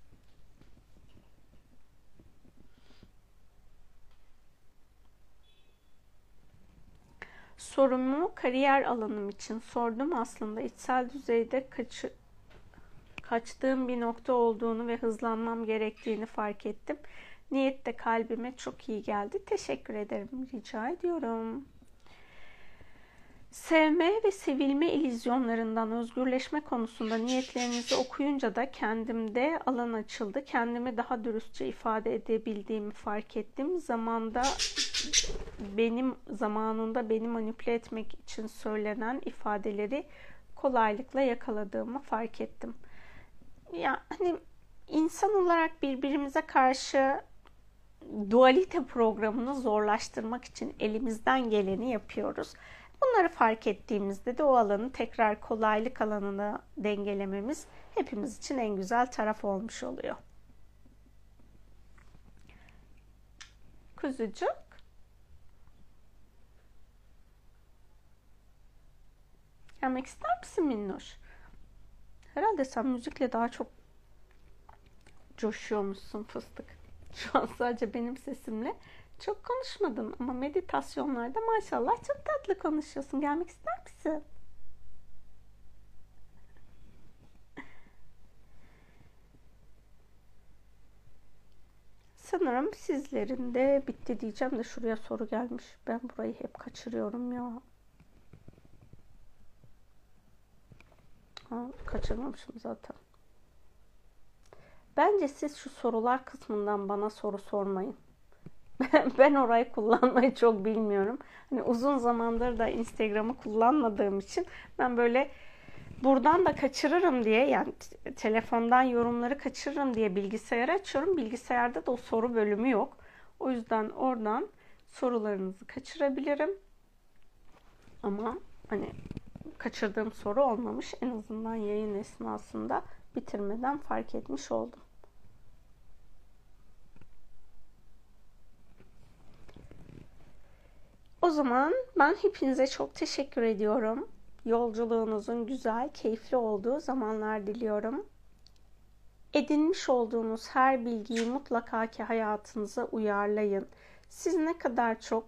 Sorumu 7.58 8.32
kariyer 8.36 8.84
alanım 8.84 9.30
için 9.30 9.60
sordum 9.60 10.14
aslında. 10.16 10.62
içsel 10.62 11.10
düzeyde 11.10 11.70
kaçı, 11.70 12.14
kaçtığım 13.22 13.88
bir 13.88 14.00
nokta 14.00 14.34
olduğunu 14.34 14.88
ve 14.88 14.98
hızlanmam 14.98 15.66
gerektiğini 15.66 16.26
fark 16.26 16.66
ettim. 16.66 16.98
Niyet 17.52 17.86
de 17.86 17.96
kalbime 17.96 18.54
çok 18.58 18.90
iyi 18.90 19.04
geldi. 19.04 19.46
Teşekkür 19.46 19.94
ederim. 19.94 20.48
Rica 20.54 20.90
ediyorum. 20.90 21.66
Sevme 23.52 24.12
ve 24.24 24.32
sevilme 24.32 24.92
ilizyonlarından 24.92 25.92
özgürleşme 25.92 26.62
konusunda 26.62 27.18
niyetlerinizi 27.18 27.96
okuyunca 27.96 28.56
da 28.56 28.72
kendimde 28.72 29.60
alan 29.66 29.94
açıldı. 29.94 30.46
Kendimi 30.46 30.98
daha 30.98 31.24
dürüstçe 31.24 31.68
ifade 31.68 32.16
edebildiğimi 32.16 32.92
fark 32.92 33.38
ettim. 33.38 33.80
Zamanda 33.80 34.44
benim 35.78 36.16
zamanında 36.30 37.10
beni 37.10 37.28
manipüle 37.28 37.74
etmek 37.74 38.14
için 38.14 38.48
söylenen 38.48 39.22
ifadeleri 39.26 40.06
kolaylıkla 40.56 41.22
yakaladığımı 41.22 42.00
fark 42.00 42.42
ettim. 42.42 42.74
Ya 43.74 44.04
hani 44.20 44.36
insan 44.88 45.34
olarak 45.34 45.82
birbirimize 45.82 46.42
karşı 46.42 47.22
dualite 48.30 48.84
programını 48.84 49.56
zorlaştırmak 49.56 50.46
için 50.46 50.76
elimizden 50.80 51.50
geleni 51.50 51.92
yapıyoruz. 51.92 52.54
Bunları 53.04 53.30
fark 53.30 53.68
ettiğimizde 53.68 54.38
de 54.38 54.44
o 54.44 54.56
alanı 54.56 54.92
tekrar 54.92 55.42
kolaylık 55.42 56.02
alanına 56.02 56.64
dengelememiz 56.78 57.66
hepimiz 57.96 58.38
için 58.38 58.58
en 58.58 58.76
güzel 58.76 59.12
taraf 59.12 59.44
olmuş 59.46 59.84
oluyor. 59.84 60.16
Kuzucuk. 63.96 64.72
Gelmek 69.82 70.06
ister 70.06 70.40
misin 70.40 70.66
Minnoş? 70.66 71.18
Herhalde 72.34 72.66
sen 72.66 72.88
müzikle 72.88 73.32
daha 73.32 73.50
çok 73.50 73.68
coşuyormuşsun 75.38 76.24
fıstık. 76.24 76.66
Şu 77.16 77.40
an 77.40 77.50
sadece 77.58 77.94
benim 77.94 78.18
sesimle 78.18 78.76
çok 79.22 79.44
konuşmadın 79.44 80.16
ama 80.20 80.34
meditasyonlarda 80.34 81.40
maşallah 81.56 82.04
çok 82.04 82.26
tatlı 82.26 82.60
konuşuyorsun. 82.60 83.22
Gelmek 83.22 83.50
ister 83.50 83.74
misin? 83.84 84.24
Sanırım 92.16 92.74
sizlerin 92.74 93.54
de 93.54 93.84
bitti 93.88 94.20
diyeceğim 94.20 94.58
de 94.58 94.64
şuraya 94.64 94.96
soru 94.96 95.28
gelmiş. 95.28 95.66
Ben 95.88 96.02
burayı 96.04 96.34
hep 96.34 96.54
kaçırıyorum 96.54 97.32
ya. 97.32 97.62
Ha, 101.50 101.68
kaçırmamışım 101.86 102.60
zaten. 102.60 102.96
Bence 104.98 105.28
siz 105.28 105.58
şu 105.58 105.70
sorular 105.70 106.26
kısmından 106.26 106.90
bana 106.90 107.10
soru 107.10 107.38
sormayın. 107.38 107.98
Ben 109.18 109.36
orayı 109.36 109.72
kullanmayı 109.72 110.36
çok 110.36 110.66
bilmiyorum. 110.66 111.18
Hani 111.50 111.64
uzun 111.64 111.98
zamandır 111.98 112.58
da 112.60 112.68
Instagram'ı 112.68 113.38
kullanmadığım 113.38 114.20
için 114.20 114.46
ben 114.80 114.98
böyle 114.98 115.32
buradan 116.04 116.46
da 116.46 116.56
kaçırırım 116.56 117.24
diye 117.24 117.48
yani 117.48 117.74
telefondan 118.16 118.82
yorumları 118.82 119.38
kaçırırım 119.38 119.94
diye 119.94 120.16
bilgisayar 120.16 120.70
açıyorum. 120.70 121.18
Bilgisayarda 121.18 121.86
da 121.86 121.92
o 121.92 121.98
soru 121.98 122.36
bölümü 122.36 122.70
yok. 122.70 122.98
O 123.40 123.52
yüzden 123.52 123.90
oradan 123.90 124.48
sorularınızı 124.90 125.66
kaçırabilirim. 125.68 126.50
Ama 128.04 128.38
hani 128.70 128.90
kaçırdığım 129.58 130.12
soru 130.12 130.44
olmamış. 130.44 130.94
En 131.02 131.10
azından 131.10 131.56
yayın 131.56 131.96
esnasında 131.96 132.82
bitirmeden 133.16 133.78
fark 133.78 134.16
etmiş 134.16 134.52
oldum. 134.52 134.80
O 141.22 141.30
zaman 141.30 141.74
ben 142.00 142.16
hepinize 142.22 142.68
çok 142.68 142.96
teşekkür 142.96 143.42
ediyorum. 143.42 144.08
Yolculuğunuzun 144.46 145.46
güzel, 145.46 145.90
keyifli 145.94 146.38
olduğu 146.38 146.80
zamanlar 146.80 147.48
diliyorum. 147.48 148.06
Edinmiş 149.34 149.90
olduğunuz 149.90 150.48
her 150.50 150.86
bilgiyi 150.86 151.26
mutlaka 151.26 151.88
ki 151.88 152.04
hayatınıza 152.04 152.86
uyarlayın. 152.86 153.68
Siz 154.10 154.36
ne 154.36 154.58
kadar 154.58 155.02
çok 155.02 155.26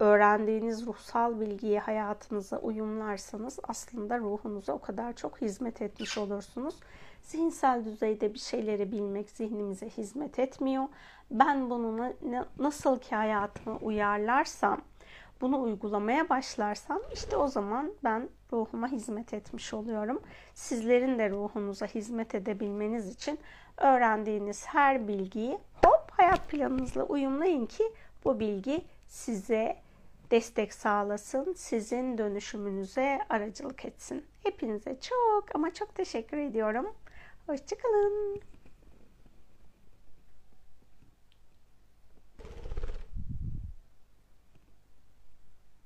öğrendiğiniz 0.00 0.86
ruhsal 0.86 1.40
bilgiyi 1.40 1.78
hayatınıza 1.78 2.58
uyumlarsanız 2.58 3.58
aslında 3.62 4.18
ruhunuza 4.18 4.72
o 4.72 4.80
kadar 4.80 5.12
çok 5.16 5.40
hizmet 5.40 5.82
etmiş 5.82 6.18
olursunuz. 6.18 6.74
Zihinsel 7.22 7.84
düzeyde 7.84 8.34
bir 8.34 8.38
şeyleri 8.38 8.92
bilmek 8.92 9.30
zihnimize 9.30 9.88
hizmet 9.88 10.38
etmiyor. 10.38 10.84
Ben 11.30 11.70
bunu 11.70 12.12
nasıl 12.58 12.98
ki 12.98 13.14
hayatıma 13.16 13.76
uyarlarsam, 13.76 14.80
bunu 15.40 15.62
uygulamaya 15.62 16.28
başlarsam 16.28 17.00
işte 17.14 17.36
o 17.36 17.48
zaman 17.48 17.92
ben 18.04 18.28
ruhuma 18.52 18.88
hizmet 18.88 19.34
etmiş 19.34 19.74
oluyorum. 19.74 20.22
Sizlerin 20.54 21.18
de 21.18 21.30
ruhunuza 21.30 21.86
hizmet 21.86 22.34
edebilmeniz 22.34 23.14
için 23.14 23.38
öğrendiğiniz 23.76 24.66
her 24.66 25.08
bilgiyi 25.08 25.58
hop 25.84 26.10
hayat 26.10 26.48
planınızla 26.48 27.02
uyumlayın 27.04 27.66
ki 27.66 27.84
bu 28.24 28.40
bilgi 28.40 28.84
size 29.08 29.76
destek 30.30 30.74
sağlasın, 30.74 31.52
sizin 31.52 32.18
dönüşümünüze 32.18 33.18
aracılık 33.30 33.84
etsin. 33.84 34.24
Hepinize 34.42 34.96
çok 35.00 35.44
ama 35.54 35.74
çok 35.74 35.94
teşekkür 35.94 36.36
ediyorum. 36.36 36.94
Hoşçakalın. 37.46 38.40